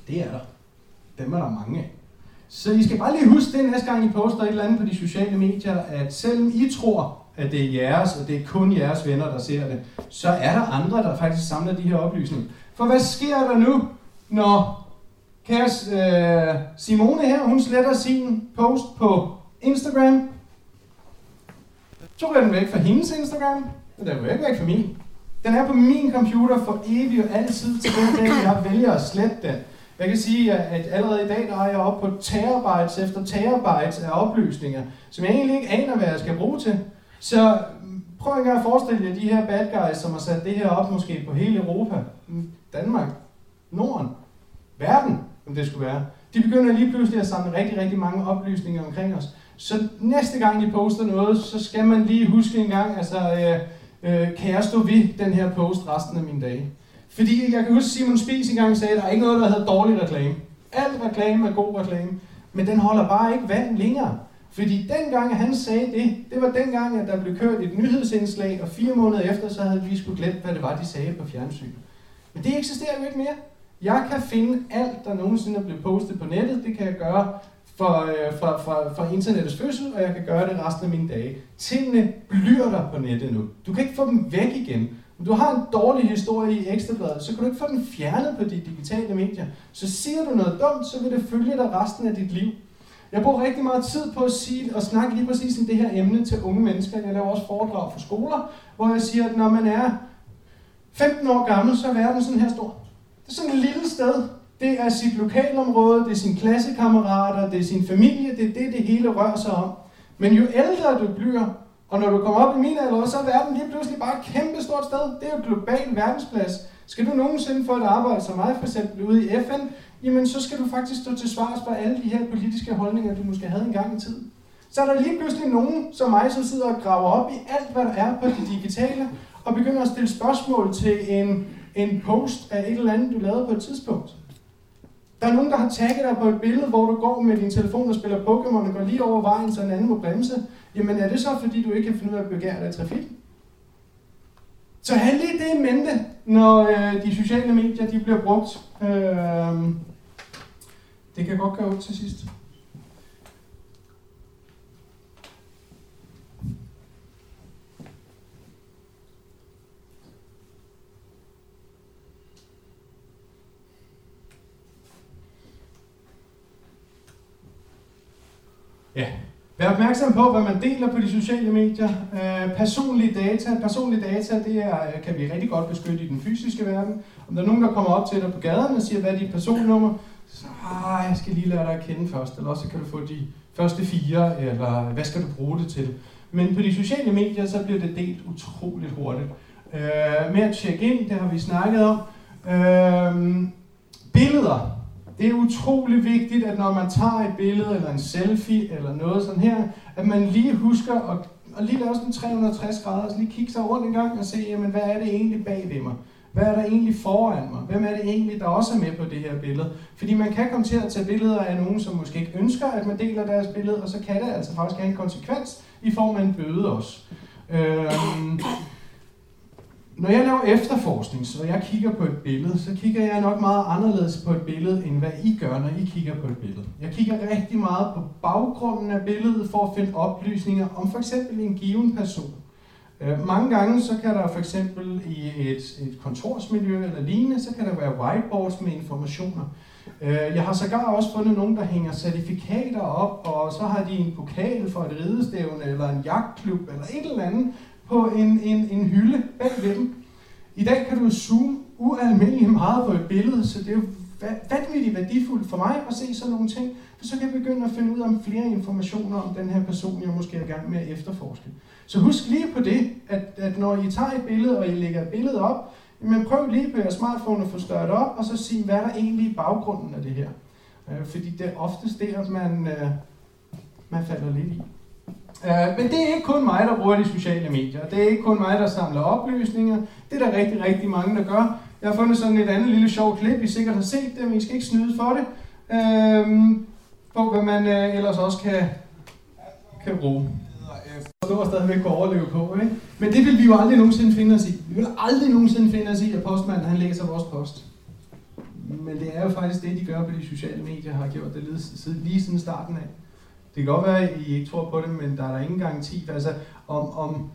Det 0.08 0.22
er 0.22 0.32
der. 0.32 0.40
Dem 1.24 1.34
er 1.34 1.38
der 1.38 1.50
mange 1.50 1.80
af. 1.80 1.92
Så 2.50 2.72
I 2.72 2.84
skal 2.84 2.98
bare 2.98 3.18
lige 3.18 3.30
huske 3.30 3.58
det 3.58 3.72
næste 3.72 3.86
gang 3.86 4.06
I 4.06 4.10
poster 4.10 4.42
et 4.42 4.50
eller 4.50 4.64
andet 4.64 4.80
på 4.80 4.86
de 4.86 4.98
sociale 4.98 5.38
medier, 5.38 5.78
at 5.90 6.14
selvom 6.14 6.52
I 6.54 6.70
tror, 6.70 7.18
at 7.38 7.52
det 7.52 7.62
er 7.62 7.72
jeres, 7.72 8.16
og 8.16 8.28
det 8.28 8.36
er 8.36 8.46
kun 8.46 8.78
jeres 8.78 9.08
venner, 9.08 9.32
der 9.32 9.40
ser 9.40 9.68
det, 9.68 9.80
så 10.10 10.30
er 10.30 10.54
der 10.54 10.62
andre, 10.62 10.98
der 10.98 11.18
faktisk 11.18 11.48
samler 11.48 11.74
de 11.76 11.82
her 11.82 11.96
oplysninger. 11.96 12.46
For 12.76 12.86
hvad 12.86 13.00
sker 13.00 13.38
der 13.38 13.58
nu, 13.58 13.88
når 14.30 14.88
kæres 15.48 15.90
øh, 15.94 16.56
Simone 16.78 17.26
her, 17.26 17.44
hun 17.44 17.62
sletter 17.62 17.94
sin 17.94 18.44
post 18.56 18.84
på 18.98 19.32
Instagram, 19.62 20.30
så 22.18 22.32
ryger 22.32 22.42
den 22.42 22.52
væk 22.52 22.72
fra 22.72 22.80
hendes 22.80 23.12
Instagram, 23.12 23.66
og 23.98 24.06
den 24.06 24.18
er 24.18 24.22
væk 24.22 24.58
fra 24.58 24.66
min. 24.66 24.98
Den 25.44 25.56
er 25.56 25.68
på 25.68 25.74
min 25.74 26.12
computer 26.12 26.66
for 26.66 26.84
evigt 26.88 27.26
og 27.26 27.38
altid 27.38 27.80
til 27.80 27.92
den 27.92 28.16
dag, 28.16 28.44
jeg 28.44 28.62
vælger 28.72 28.92
at 28.92 29.02
slette 29.02 29.36
den. 29.44 29.56
Jeg 30.00 30.08
kan 30.08 30.18
sige, 30.18 30.54
at 30.54 30.88
allerede 30.92 31.26
i 31.26 31.28
dag 31.28 31.48
der 31.50 31.56
har 31.56 31.68
jeg 31.68 31.78
op 31.78 32.02
på 32.02 32.10
terabytes 32.22 32.98
efter 32.98 33.26
terabytes 33.26 34.00
af 34.00 34.10
oplysninger, 34.12 34.84
som 35.10 35.26
jeg 35.26 35.34
egentlig 35.34 35.56
ikke 35.56 35.70
aner, 35.70 35.98
hvad 35.98 36.08
jeg 36.08 36.20
skal 36.20 36.38
bruge 36.38 36.60
til. 36.60 36.80
Så 37.20 37.58
mm, 37.84 38.04
prøv 38.20 38.34
engang 38.38 38.58
at 38.58 38.64
forestille 38.64 39.10
jer 39.10 39.16
de 39.16 39.20
her 39.20 39.46
bad 39.46 39.66
guys, 39.66 39.98
som 39.98 40.12
har 40.12 40.20
sat 40.20 40.44
det 40.44 40.54
her 40.54 40.70
op 40.70 40.92
måske 40.92 41.24
på 41.28 41.34
hele 41.34 41.60
Europa, 41.60 41.96
mm, 42.28 42.52
Danmark, 42.74 43.10
Norden, 43.72 44.10
verden, 44.78 45.20
om 45.48 45.56
det 45.56 45.68
skulle 45.68 45.86
være. 45.86 46.06
De 46.34 46.42
begynder 46.42 46.74
lige 46.74 46.92
pludselig 46.92 47.20
at 47.20 47.28
samle 47.28 47.58
rigtig, 47.58 47.78
rigtig 47.78 48.00
mange 48.00 48.28
oplysninger 48.28 48.86
omkring 48.86 49.16
os. 49.16 49.26
Så 49.58 49.88
næste 50.00 50.40
gang 50.40 50.64
I 50.64 50.72
poster 50.72 51.06
noget, 51.06 51.38
så 51.38 51.64
skal 51.64 51.86
man 51.86 52.06
lige 52.06 52.28
huske 52.28 52.58
en 52.58 52.70
gang, 52.70 52.98
altså, 52.98 53.18
øh, 53.18 53.60
øh, 54.04 54.38
kan 54.38 54.52
jeg 54.52 54.64
stå 54.64 54.84
ved 54.84 55.18
den 55.18 55.34
her 55.34 55.52
post 55.52 55.88
resten 55.88 56.18
af 56.18 56.24
mine 56.24 56.42
dage? 56.42 56.72
Fordi 57.10 57.54
jeg 57.54 57.64
kan 57.64 57.74
huske, 57.74 57.90
Simon 57.90 58.18
Spies 58.18 58.50
engang 58.50 58.78
sagde, 58.78 58.94
at 58.94 59.02
der 59.02 59.08
er 59.08 59.12
ikke 59.12 59.26
noget, 59.26 59.42
der 59.42 59.50
hedder 59.50 59.66
dårlig 59.66 60.02
reklame. 60.02 60.36
Alt 60.72 61.02
reklame 61.04 61.48
er 61.48 61.54
god 61.54 61.80
reklame, 61.80 62.12
men 62.54 62.68
den 62.68 62.80
holder 62.80 63.08
bare 63.08 63.34
ikke 63.34 63.50
vand 63.50 63.78
længere. 63.78 64.20
Fordi 64.52 64.88
dengang 64.98 65.38
han 65.38 65.56
sagde 65.56 65.92
det, 65.92 66.16
det 66.34 66.42
var 66.42 66.52
dengang, 66.52 67.00
at 67.00 67.08
der 67.08 67.22
blev 67.22 67.38
kørt 67.38 67.64
et 67.64 67.78
nyhedsindslag, 67.78 68.60
og 68.62 68.68
fire 68.68 68.96
måneder 68.96 69.22
efter, 69.22 69.50
så 69.50 69.62
havde 69.62 69.84
vi 69.84 69.98
sgu 69.98 70.16
glemt, 70.16 70.44
hvad 70.44 70.54
det 70.54 70.62
var, 70.62 70.76
de 70.76 70.86
sagde 70.86 71.14
på 71.14 71.28
fjernsyn. 71.28 71.72
Men 72.34 72.44
det 72.44 72.58
eksisterer 72.58 73.00
jo 73.00 73.06
ikke 73.06 73.18
mere. 73.18 73.36
Jeg 73.82 74.08
kan 74.12 74.22
finde 74.22 74.64
alt, 74.70 75.06
der 75.06 75.14
nogensinde 75.14 75.60
er 75.60 75.64
blevet 75.64 75.84
postet 75.84 76.20
på 76.20 76.26
nettet. 76.26 76.64
Det 76.66 76.78
kan 76.78 76.86
jeg 76.86 76.96
gøre 76.96 77.34
for, 77.76 78.06
øh, 78.06 78.40
fra, 78.40 78.62
fra, 78.62 78.94
fra 78.94 79.14
internettets 79.14 79.58
fødsel, 79.58 79.94
og 79.96 80.02
jeg 80.02 80.14
kan 80.16 80.26
gøre 80.26 80.50
det 80.50 80.66
resten 80.66 80.86
af 80.86 80.98
mine 80.98 81.10
dage. 81.10 81.38
Tingene 81.58 82.14
bliver 82.30 82.70
der 82.72 82.92
på 82.94 83.02
nettet 83.02 83.34
nu. 83.34 83.44
Du 83.68 83.74
kan 83.74 83.84
ikke 83.84 83.96
få 83.96 84.06
dem 84.06 84.32
væk 84.32 84.56
igen. 84.56 84.90
Du 85.26 85.34
har 85.34 85.56
en 85.56 85.62
dårlig 85.74 86.10
historie 86.10 86.60
i 86.60 86.68
Ekstrabladet, 86.68 87.24
så 87.24 87.32
kan 87.32 87.40
du 87.40 87.46
ikke 87.46 87.60
få 87.60 87.68
den 87.70 87.86
fjernet 87.86 88.36
på 88.38 88.44
de 88.44 88.62
digitale 88.66 89.16
medier. 89.16 89.46
Så 89.72 89.92
siger 89.92 90.26
du 90.26 90.36
noget 90.36 90.60
dumt, 90.62 90.88
så 90.88 91.04
vil 91.04 91.12
det 91.12 91.26
følge 91.30 91.58
dig 91.58 91.72
resten 91.74 92.08
af 92.08 92.16
dit 92.16 92.32
liv. 92.32 92.52
Jeg 93.12 93.22
bruger 93.22 93.44
rigtig 93.44 93.64
meget 93.64 93.86
tid 93.86 94.12
på 94.12 94.24
at 94.24 94.32
sige 94.32 94.76
og 94.76 94.82
snakke 94.82 95.16
lige 95.16 95.28
præcis 95.28 95.60
om 95.60 95.66
det 95.66 95.76
her 95.76 95.90
emne 95.94 96.26
til 96.26 96.44
unge 96.44 96.62
mennesker. 96.62 97.00
Jeg 97.00 97.14
laver 97.14 97.26
også 97.26 97.48
foredrag 97.48 97.94
for 97.94 98.00
skoler, 98.00 98.52
hvor 98.76 98.90
jeg 98.92 99.02
siger, 99.02 99.30
at 99.30 99.38
når 99.38 99.50
man 99.50 99.68
er 99.68 99.92
15 100.94 101.28
år 101.28 101.46
gammel, 101.48 101.78
så 101.78 101.88
er 101.88 101.94
verden 101.94 102.24
sådan 102.24 102.40
her 102.40 102.50
stor. 102.50 102.76
Det 103.26 103.32
er 103.32 103.36
sådan 103.36 103.52
et 103.52 103.58
lille 103.58 103.90
sted. 103.90 104.14
Det 104.60 104.82
er 104.82 104.90
sit 104.90 105.18
lokalområde, 105.18 106.04
det 106.04 106.12
er 106.12 106.16
sine 106.16 106.36
klassekammerater, 106.36 107.50
det 107.50 107.60
er 107.60 107.64
sin 107.64 107.88
familie, 107.88 108.36
det 108.36 108.46
er 108.50 108.54
det, 108.54 108.74
det 108.74 108.84
hele 108.84 109.10
rører 109.10 109.38
sig 109.38 109.52
om. 109.52 109.72
Men 110.18 110.34
jo 110.34 110.44
ældre 110.44 111.00
du 111.00 111.14
bliver, 111.14 111.46
og 111.90 112.00
når 112.00 112.10
du 112.10 112.18
kommer 112.18 112.42
op 112.46 112.58
i 112.58 112.60
min 112.60 112.78
alder, 112.78 113.06
så 113.06 113.18
er 113.18 113.26
verden 113.26 113.58
lige 113.58 113.72
pludselig 113.72 114.00
bare 114.00 114.20
et 114.20 114.26
kæmpe 114.26 114.64
stort 114.64 114.86
sted. 114.86 115.00
Det 115.20 115.28
er 115.32 115.38
jo 115.38 115.44
global 115.44 115.96
verdensplads. 115.96 116.54
Skal 116.86 117.06
du 117.06 117.14
nogensinde 117.14 117.66
få 117.66 117.78
et 117.78 117.84
arbejde 117.84 118.24
som 118.24 118.36
mig, 118.36 118.56
for 118.60 118.66
eksempel 118.66 119.06
ude 119.06 119.26
i 119.26 119.30
FN, 119.30 119.62
jamen 120.04 120.28
så 120.28 120.42
skal 120.44 120.58
du 120.58 120.68
faktisk 120.70 121.02
stå 121.02 121.16
til 121.16 121.30
svars 121.30 121.60
for 121.68 121.74
alle 121.74 121.96
de 122.04 122.10
her 122.10 122.26
politiske 122.32 122.74
holdninger, 122.74 123.16
du 123.16 123.24
måske 123.24 123.48
havde 123.48 123.66
engang 123.66 123.98
i 123.98 124.00
tiden. 124.00 124.32
Så 124.72 124.82
er 124.82 124.86
der 124.86 125.02
lige 125.02 125.18
pludselig 125.20 125.50
nogen 125.50 125.88
som 125.94 126.10
mig, 126.10 126.32
som 126.32 126.44
sidder 126.44 126.66
og 126.66 126.82
graver 126.82 127.10
op 127.10 127.32
i 127.32 127.36
alt, 127.50 127.70
hvad 127.74 127.84
der 127.84 127.94
er 127.94 128.18
på 128.22 128.28
det 128.28 128.48
digitale, 128.52 129.10
og 129.46 129.56
begynder 129.56 129.82
at 129.82 129.88
stille 129.88 130.10
spørgsmål 130.10 130.74
til 130.74 131.20
en, 131.20 131.46
en 131.76 132.02
post 132.06 132.52
af 132.52 132.72
et 132.72 132.78
eller 132.78 132.94
andet, 132.94 133.14
du 133.14 133.20
lavede 133.20 133.46
på 133.46 133.54
et 133.54 133.62
tidspunkt. 133.62 134.12
Der 135.22 135.28
er 135.28 135.34
nogen, 135.34 135.52
der 135.52 135.58
har 135.58 135.70
tagget 135.70 136.04
dig 136.10 136.18
på 136.22 136.30
et 136.30 136.42
billede, 136.42 136.68
hvor 136.68 136.86
du 136.86 136.96
går 136.96 137.22
med 137.22 137.38
din 137.38 137.52
telefon 137.52 137.90
og 137.90 137.96
spiller 137.96 138.18
Pokémon 138.18 138.68
og 138.68 138.74
går 138.74 138.84
lige 138.84 139.04
over 139.04 139.22
vejen, 139.22 139.54
så 139.54 139.62
en 139.62 139.72
anden 139.72 139.90
må 139.90 140.00
bremse. 140.00 140.34
Jamen 140.76 141.00
er 141.00 141.10
det 141.10 141.20
så, 141.20 141.30
fordi 141.42 141.64
du 141.64 141.72
ikke 141.72 141.92
kan 141.92 142.00
finde 142.00 142.14
ud 142.14 142.18
af 142.18 142.24
at 142.24 142.30
begære 142.30 142.62
dig 142.62 142.70
i 142.70 142.74
trafikken? 142.74 143.18
Så 144.82 144.96
have 144.96 145.18
lige 145.18 145.40
det 145.40 145.56
i 145.56 145.62
mente, 145.62 146.06
når 146.26 146.58
øh, 146.58 147.04
de 147.04 147.16
sociale 147.16 147.54
medier 147.54 147.88
de 147.88 148.00
bliver 148.00 148.22
brugt. 148.22 148.60
Øh, 148.82 148.90
det 151.16 151.26
kan 151.26 151.38
godt 151.38 151.58
gøre 151.60 151.76
ud 151.76 151.82
til 151.82 151.98
sidst. 151.98 152.26
Ja. 168.96 169.12
Vær 169.60 169.70
opmærksom 169.70 170.14
på, 170.14 170.32
hvad 170.32 170.42
man 170.42 170.62
deler 170.62 170.92
på 170.92 171.00
de 171.00 171.12
sociale 171.22 171.52
medier. 171.52 171.90
Øh, 172.14 172.56
personlige 172.58 173.14
data. 173.14 173.50
Personlige 173.62 174.02
data, 174.02 174.44
det 174.44 174.56
er, 174.56 174.78
øh, 174.88 175.02
kan 175.04 175.18
vi 175.18 175.32
rigtig 175.34 175.50
godt 175.50 175.70
beskytte 175.70 176.04
i 176.04 176.08
den 176.08 176.22
fysiske 176.22 176.66
verden. 176.66 176.94
Om 177.30 177.36
der 177.36 177.42
er 177.42 177.48
nogen, 177.48 177.62
der 177.62 177.74
kommer 177.74 177.90
op 177.90 178.12
til 178.12 178.22
dig 178.22 178.34
på 178.34 178.40
gaden 178.40 178.76
og 178.76 178.82
siger, 178.82 179.02
hvad 179.02 179.14
er 179.14 179.20
dit 179.20 179.32
personnummer, 179.32 179.94
så 180.28 180.46
ah, 180.86 181.06
jeg 181.10 181.18
skal 181.18 181.34
lige 181.34 181.50
lære 181.50 181.64
dig 181.64 181.74
at 181.74 181.86
kende 181.88 182.08
først, 182.08 182.38
eller 182.38 182.50
også 182.50 182.68
kan 182.68 182.80
du 182.80 182.86
få 182.86 183.00
de 183.00 183.18
første 183.54 183.86
fire, 183.86 184.42
eller 184.42 184.82
hvad 184.82 185.04
skal 185.04 185.22
du 185.22 185.28
bruge 185.38 185.60
det 185.60 185.68
til. 185.68 185.90
Men 186.32 186.56
på 186.56 186.62
de 186.62 186.76
sociale 186.76 187.12
medier, 187.12 187.46
så 187.46 187.64
bliver 187.64 187.80
det 187.80 187.96
delt 187.96 188.18
utroligt 188.34 188.92
hurtigt. 188.92 189.28
Øh, 189.74 190.34
med 190.34 190.42
at 190.42 190.56
tjekke 190.56 190.94
ind, 190.94 191.10
det 191.10 191.18
har 191.20 191.30
vi 191.32 191.40
snakket 191.40 191.84
om. 191.84 192.00
Øh, 192.50 193.44
billeder. 194.14 194.79
Det 195.20 195.28
er 195.28 195.34
utrolig 195.34 196.04
vigtigt, 196.04 196.46
at 196.46 196.58
når 196.58 196.74
man 196.74 196.90
tager 196.90 197.20
et 197.20 197.34
billede, 197.38 197.76
eller 197.76 197.92
en 197.92 198.00
selfie, 198.00 198.74
eller 198.74 198.96
noget 198.96 199.24
sådan 199.24 199.42
her, 199.42 199.56
at 199.96 200.08
man 200.08 200.26
lige 200.26 200.56
husker 200.56 200.94
at, 200.94 201.18
at 201.58 201.66
lige 201.66 201.80
lave 201.80 201.96
sådan 201.96 202.12
360 202.12 202.84
grader, 202.84 203.10
så 203.10 203.18
lige 203.18 203.32
kigge 203.32 203.52
sig 203.52 203.70
rundt 203.70 203.86
en 203.86 203.94
gang 203.94 204.20
og 204.20 204.26
se, 204.26 204.46
jamen, 204.50 204.72
hvad 204.72 204.82
er 204.82 205.00
det 205.00 205.08
egentlig 205.08 205.46
bag 205.46 205.70
ved 205.74 205.82
mig? 205.82 205.94
Hvad 206.32 206.44
er 206.44 206.56
der 206.56 206.64
egentlig 206.64 206.96
foran 206.96 207.52
mig? 207.52 207.62
Hvem 207.62 207.84
er 207.84 207.90
det 207.90 208.02
egentlig, 208.04 208.40
der 208.40 208.46
også 208.46 208.74
er 208.74 208.80
med 208.80 208.92
på 208.92 209.06
det 209.06 209.20
her 209.20 209.40
billede? 209.42 209.72
Fordi 209.96 210.14
man 210.14 210.34
kan 210.34 210.48
komme 210.52 210.66
til 210.66 210.78
at 210.86 210.92
tage 210.92 211.06
billeder 211.06 211.40
af 211.40 211.56
nogen, 211.56 211.80
som 211.80 211.96
måske 211.96 212.20
ikke 212.20 212.40
ønsker, 212.40 212.68
at 212.68 212.88
man 212.88 213.00
deler 213.00 213.26
deres 213.26 213.48
billede, 213.48 213.84
og 213.84 213.90
så 213.90 213.98
kan 214.08 214.24
det 214.24 214.34
altså 214.34 214.56
faktisk 214.56 214.80
have 214.80 214.92
en 214.92 214.98
konsekvens 214.98 215.64
i 215.82 215.92
form 215.92 216.16
af 216.16 216.22
en 216.22 216.34
bøde 216.34 216.72
også. 216.72 217.00
Øhm, 217.50 218.40
når 220.00 220.10
jeg 220.10 220.26
laver 220.26 220.42
efterforskning, 220.42 221.28
så 221.28 221.44
jeg 221.44 221.64
kigger 221.72 221.92
på 221.92 222.04
et 222.04 222.18
billede, 222.24 222.60
så 222.60 222.70
kigger 222.76 223.06
jeg 223.06 223.22
nok 223.22 223.42
meget 223.42 223.66
anderledes 223.68 224.24
på 224.28 224.32
et 224.34 224.42
billede, 224.42 224.86
end 224.86 225.00
hvad 225.00 225.12
I 225.24 225.38
gør, 225.40 225.60
når 225.60 225.70
I 225.80 225.86
kigger 225.86 226.16
på 226.16 226.28
et 226.28 226.38
billede. 226.38 226.66
Jeg 226.82 226.92
kigger 226.92 227.16
rigtig 227.32 227.60
meget 227.60 227.94
på 227.96 228.02
baggrunden 228.22 228.92
af 228.92 229.06
billedet 229.06 229.50
for 229.50 229.68
at 229.68 229.76
finde 229.76 229.96
oplysninger 229.96 230.68
om 230.76 230.92
for 230.92 230.98
eksempel 230.98 231.40
en 231.40 231.54
given 231.54 231.96
person. 231.96 232.34
Øh, 233.02 233.28
mange 233.28 233.58
gange 233.58 233.82
så 233.82 233.94
kan 234.02 234.10
der 234.16 234.28
for 234.28 234.40
eksempel 234.40 235.02
i 235.08 235.50
et, 235.52 235.58
et 235.58 235.98
kontorsmiljø 236.04 236.84
eller 236.84 237.02
lignende, 237.02 237.44
så 237.44 237.56
kan 237.56 237.66
der 237.66 237.76
være 237.76 238.00
whiteboards 238.00 238.62
med 238.62 238.72
informationer. 238.72 239.44
Øh, 240.02 240.36
jeg 240.36 240.44
har 240.44 240.54
sågar 240.54 240.84
også 240.84 241.10
fundet 241.16 241.38
nogen, 241.38 241.58
der 241.58 241.66
hænger 241.66 241.92
certifikater 241.92 242.82
op, 242.82 243.28
og 243.28 243.54
så 243.54 243.64
har 243.64 243.84
de 243.84 243.98
en 243.98 244.14
pokal 244.16 244.72
for 244.72 244.80
et 244.80 244.98
ridestævne, 245.00 245.64
eller 245.66 245.90
en 245.90 246.02
jagtklub, 246.06 246.60
eller 246.60 246.84
et 246.84 247.12
eller 247.12 247.24
andet, 247.24 247.54
på 247.90 248.12
en, 248.16 248.40
en, 248.40 248.70
en 248.72 248.86
hylde 248.86 249.24
bag 249.40 249.52
ved 249.64 249.76
dem. 249.76 249.96
I 250.56 250.64
dag 250.64 250.86
kan 250.90 251.00
du 251.00 251.10
zoome 251.10 251.58
ualmindeligt 251.78 252.52
meget 252.52 252.86
på 252.86 252.92
et 252.92 253.06
billede, 253.10 253.48
så 253.48 253.60
det 253.60 253.70
er 253.70 253.74
jo 253.74 253.82
vanvittigt 254.50 254.96
værdifuldt 254.96 255.50
for 255.50 255.58
mig 255.58 255.76
at 255.90 255.94
se 255.94 256.14
sådan 256.16 256.32
nogle 256.32 256.50
ting, 256.50 256.72
for 256.98 257.06
så 257.06 257.18
kan 257.18 257.34
jeg 257.34 257.42
begynde 257.42 257.66
at 257.66 257.72
finde 257.72 257.94
ud 257.94 258.00
af 258.00 258.10
flere 258.24 258.48
informationer 258.48 259.22
om 259.22 259.36
den 259.36 259.50
her 259.50 259.64
person, 259.64 260.02
jeg 260.02 260.10
måske 260.10 260.38
er 260.38 260.44
i 260.44 260.48
gang 260.48 260.70
med 260.70 260.80
at 260.80 260.88
efterforske. 260.88 261.46
Så 261.86 262.00
husk 262.00 262.30
lige 262.30 262.46
på 262.56 262.60
det, 262.64 262.90
at, 263.08 263.34
at 263.38 263.58
når 263.58 263.76
I 263.76 263.92
tager 263.92 264.12
et 264.12 264.24
billede, 264.28 264.60
og 264.60 264.68
I 264.68 264.72
lægger 264.72 265.02
et 265.02 265.08
billede 265.08 265.42
op, 265.42 265.74
men 266.00 266.26
prøv 266.26 266.48
lige 266.48 266.72
på 266.72 266.78
jeres 266.78 266.94
smartphone 266.94 267.44
at 267.44 267.50
få 267.50 267.60
størret 267.60 267.90
op, 267.90 268.18
og 268.18 268.26
så 268.26 268.38
sige, 268.38 268.64
hvad 268.64 268.76
er 268.76 268.88
der 268.88 268.94
egentlig 268.94 269.26
i 269.26 269.34
baggrunden 269.34 269.96
af 269.96 270.02
det 270.02 270.12
her. 270.12 270.30
Øh, 270.92 271.06
fordi 271.06 271.30
det 271.30 271.48
er 271.48 271.58
oftest 271.58 272.00
det, 272.00 272.08
at 272.08 272.30
man, 272.30 272.68
øh, 272.68 272.90
man 273.90 274.06
falder 274.06 274.34
lidt 274.34 274.48
i. 274.48 274.62
Uh, 275.44 275.78
men 275.78 275.92
det 275.92 276.00
er 276.00 276.16
ikke 276.16 276.26
kun 276.26 276.46
mig, 276.46 276.68
der 276.70 276.76
bruger 276.76 276.96
de 276.96 277.10
sociale 277.10 277.50
medier. 277.50 277.86
Det 277.86 278.04
er 278.04 278.10
ikke 278.10 278.24
kun 278.24 278.40
mig, 278.40 278.60
der 278.60 278.68
samler 278.68 279.02
oplysninger. 279.02 279.78
Det 280.12 280.22
er 280.22 280.26
der 280.30 280.38
rigtig, 280.38 280.64
rigtig 280.64 280.90
mange, 280.90 281.16
der 281.16 281.24
gør. 281.24 281.60
Jeg 281.82 281.90
har 281.90 281.96
fundet 281.96 282.18
sådan 282.18 282.38
et 282.38 282.50
andet 282.50 282.70
lille 282.70 282.90
sjovt 282.90 283.20
klip, 283.20 283.42
I 283.42 283.48
sikkert 283.48 283.76
har 283.76 283.82
set 283.82 284.12
det, 284.18 284.28
men 284.28 284.38
I 284.38 284.42
skal 284.42 284.56
ikke 284.56 284.68
snyde 284.68 284.98
for 284.98 285.18
det. 285.18 285.26
Øhm, 285.78 286.52
uh, 286.52 286.58
på 287.16 287.32
hvad 287.32 287.42
man 287.42 287.64
uh, 287.64 287.96
ellers 287.96 288.18
også 288.18 288.38
kan, 288.38 288.70
kan 289.86 289.98
bruge 289.98 290.30
stå 291.30 291.36
og 291.36 291.48
stadigvæk 291.48 291.82
kunne 291.82 291.94
overleve 291.94 292.28
på. 292.28 292.58
Ikke? 292.62 292.76
Men 293.00 293.14
det 293.14 293.26
vil 293.26 293.38
vi 293.38 293.44
jo 293.44 293.58
aldrig 293.58 293.78
nogensinde 293.78 294.14
finde 294.14 294.36
os 294.36 294.50
i. 294.50 294.52
Vi 294.70 294.76
vil 294.76 294.88
aldrig 294.98 295.30
nogensinde 295.30 295.72
finde 295.72 295.92
os 295.92 296.02
i, 296.02 296.14
at 296.14 296.24
postmanden 296.24 296.66
han 296.66 296.78
læser 296.78 297.06
vores 297.06 297.24
post. 297.24 297.66
Men 298.68 299.00
det 299.00 299.18
er 299.18 299.24
jo 299.24 299.30
faktisk 299.30 299.64
det, 299.64 299.80
de 299.80 299.86
gør 299.86 300.04
på 300.04 300.12
de 300.20 300.28
sociale 300.28 300.64
medier, 300.64 300.94
har 300.94 301.08
gjort 301.08 301.34
det 301.34 301.44
lige, 301.44 302.04
lige 302.04 302.22
siden 302.22 302.40
starten 302.40 302.76
af. 302.76 302.88
Det 303.60 303.66
kan 303.66 303.76
godt 303.76 303.88
være, 303.88 304.10
at 304.10 304.22
I 304.22 304.36
ikke 304.36 304.50
tror 304.50 304.70
på 304.70 304.82
det, 304.82 304.90
men 304.90 305.18
der 305.18 305.24
er 305.24 305.32
der 305.32 305.40
ingen 305.40 305.60
garanti. 305.60 306.10
Altså, 306.10 306.34
om, 306.68 306.90
om, 306.90 307.30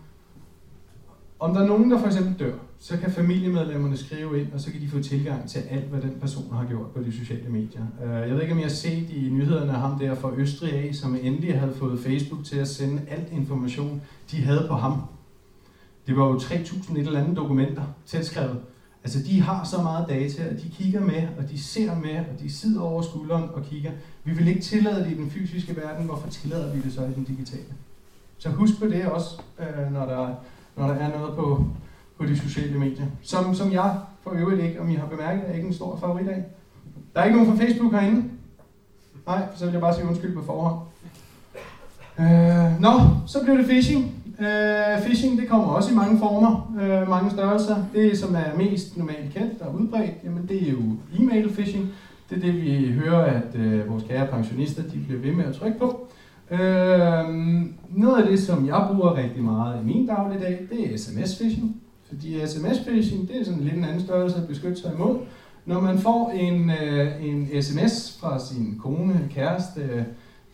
om 1.38 1.54
der 1.54 1.62
er 1.62 1.66
nogen, 1.66 1.90
der 1.90 1.98
for 1.98 2.06
eksempel 2.06 2.38
dør, 2.38 2.52
så 2.78 2.96
kan 2.96 3.10
familiemedlemmerne 3.10 3.96
skrive 3.96 4.40
ind, 4.40 4.52
og 4.52 4.60
så 4.60 4.72
kan 4.72 4.80
de 4.80 4.88
få 4.88 5.02
tilgang 5.02 5.48
til 5.48 5.58
alt, 5.58 5.84
hvad 5.84 6.00
den 6.00 6.16
person 6.20 6.52
har 6.52 6.64
gjort 6.64 6.90
på 6.90 7.02
de 7.02 7.12
sociale 7.12 7.48
medier. 7.48 7.82
Øh, 8.04 8.28
jeg 8.28 8.34
ved 8.34 8.42
ikke, 8.42 8.52
om 8.52 8.58
I 8.58 8.62
har 8.62 8.68
set 8.68 9.10
i 9.10 9.28
nyhederne 9.32 9.72
ham 9.72 9.98
der 9.98 10.14
fra 10.14 10.32
Østrig 10.36 10.72
af, 10.72 10.94
som 10.94 11.16
endelig 11.22 11.58
havde 11.58 11.74
fået 11.74 12.00
Facebook 12.00 12.44
til 12.44 12.56
at 12.56 12.68
sende 12.68 13.02
alt 13.08 13.32
information, 13.32 14.02
de 14.30 14.42
havde 14.42 14.66
på 14.68 14.74
ham. 14.74 15.02
Det 16.06 16.16
var 16.16 16.26
jo 16.26 16.36
3.000 16.36 16.92
et 16.92 17.06
eller 17.06 17.20
andet 17.20 17.36
dokumenter 17.36 17.82
tilskrevet. 18.06 18.60
Altså, 19.04 19.18
de 19.22 19.40
har 19.40 19.64
så 19.64 19.82
meget 19.82 20.08
data, 20.08 20.48
og 20.50 20.62
de 20.62 20.68
kigger 20.68 21.00
med, 21.00 21.22
og 21.38 21.50
de 21.50 21.62
ser 21.62 21.94
med, 21.94 22.18
og 22.18 22.40
de 22.40 22.52
sidder 22.52 22.80
over 22.80 23.02
skulderen 23.02 23.44
og 23.54 23.62
kigger. 23.62 23.90
Vi 24.24 24.32
vil 24.32 24.48
ikke 24.48 24.60
tillade 24.60 25.04
det 25.04 25.10
i 25.10 25.14
den 25.14 25.30
fysiske 25.30 25.76
verden, 25.76 26.06
hvorfor 26.06 26.28
tillader 26.28 26.74
vi 26.74 26.80
det 26.80 26.92
så 26.92 27.00
i 27.02 27.12
den 27.14 27.24
digitale? 27.24 27.74
Så 28.38 28.48
husk 28.48 28.78
på 28.78 28.86
det 28.86 29.06
også, 29.06 29.42
øh, 29.58 29.92
når 29.92 30.06
der, 30.06 30.34
når 30.76 30.86
der 30.86 30.94
er 30.94 31.18
noget 31.18 31.36
på, 31.36 31.66
på 32.18 32.26
de 32.26 32.38
sociale 32.38 32.78
medier. 32.78 33.06
Som, 33.22 33.54
som 33.54 33.72
jeg 33.72 33.96
for 34.22 34.30
øvrigt 34.30 34.62
ikke, 34.62 34.80
om 34.80 34.90
I 34.90 34.94
har 34.94 35.06
bemærket, 35.06 35.48
er 35.48 35.52
ikke 35.52 35.66
en 35.66 35.74
stor 35.74 35.96
favorit 35.96 36.28
af. 36.28 36.44
Der 37.14 37.20
er 37.20 37.24
ikke 37.24 37.36
nogen 37.36 37.56
fra 37.56 37.64
Facebook 37.64 37.92
herinde. 37.92 38.24
Nej, 39.26 39.42
så 39.56 39.64
vil 39.64 39.72
jeg 39.72 39.80
bare 39.80 39.94
sige 39.94 40.08
undskyld 40.08 40.34
på 40.34 40.44
forhånd. 40.44 40.80
Øh, 42.18 42.80
nå, 42.80 42.90
så 43.26 43.42
bliver 43.42 43.56
det 43.56 43.66
phishing. 43.66 44.23
Øh, 44.40 45.02
phishing, 45.02 45.40
det 45.40 45.48
kommer 45.48 45.66
også 45.66 45.92
i 45.92 45.94
mange 45.94 46.18
former, 46.18 46.74
øh, 46.80 47.10
mange 47.10 47.30
størrelser. 47.30 47.76
Det, 47.94 48.18
som 48.18 48.34
er 48.34 48.56
mest 48.56 48.96
normalt 48.96 49.34
kendt 49.34 49.62
og 49.62 49.74
udbredt, 49.74 50.14
jamen 50.24 50.46
det 50.48 50.68
er 50.68 50.70
jo 50.70 50.78
e-mail 51.18 51.52
phishing. 51.52 51.88
Det 52.30 52.36
er 52.36 52.40
det, 52.40 52.62
vi 52.62 52.92
hører, 52.92 53.24
at 53.24 53.60
øh, 53.60 53.90
vores 53.90 54.04
kære 54.08 54.26
pensionister, 54.26 54.82
de 54.82 54.98
bliver 55.06 55.20
ved 55.20 55.32
med 55.32 55.44
at 55.44 55.54
trykke 55.54 55.78
på. 55.78 56.06
Øh, 56.50 56.58
noget 57.90 58.22
af 58.22 58.28
det, 58.28 58.40
som 58.40 58.66
jeg 58.66 58.86
bruger 58.92 59.16
rigtig 59.16 59.42
meget 59.42 59.80
i 59.82 59.86
min 59.86 60.06
dagligdag, 60.06 60.66
det 60.70 60.92
er 60.92 60.96
sms-phishing. 60.96 61.76
Fordi 62.08 62.40
sms-phishing, 62.40 63.28
det 63.28 63.40
er 63.40 63.44
sådan 63.44 63.60
lidt 63.60 63.74
en 63.74 63.84
anden 63.84 64.00
størrelse 64.00 64.36
at 64.36 64.48
beskytte 64.48 64.80
sig 64.80 64.92
imod. 64.94 65.18
Når 65.66 65.80
man 65.80 65.98
får 65.98 66.30
en, 66.30 66.70
øh, 66.70 67.24
en 67.24 67.62
sms 67.62 68.18
fra 68.20 68.38
sin 68.38 68.80
kone, 68.82 69.28
kæreste, 69.34 70.04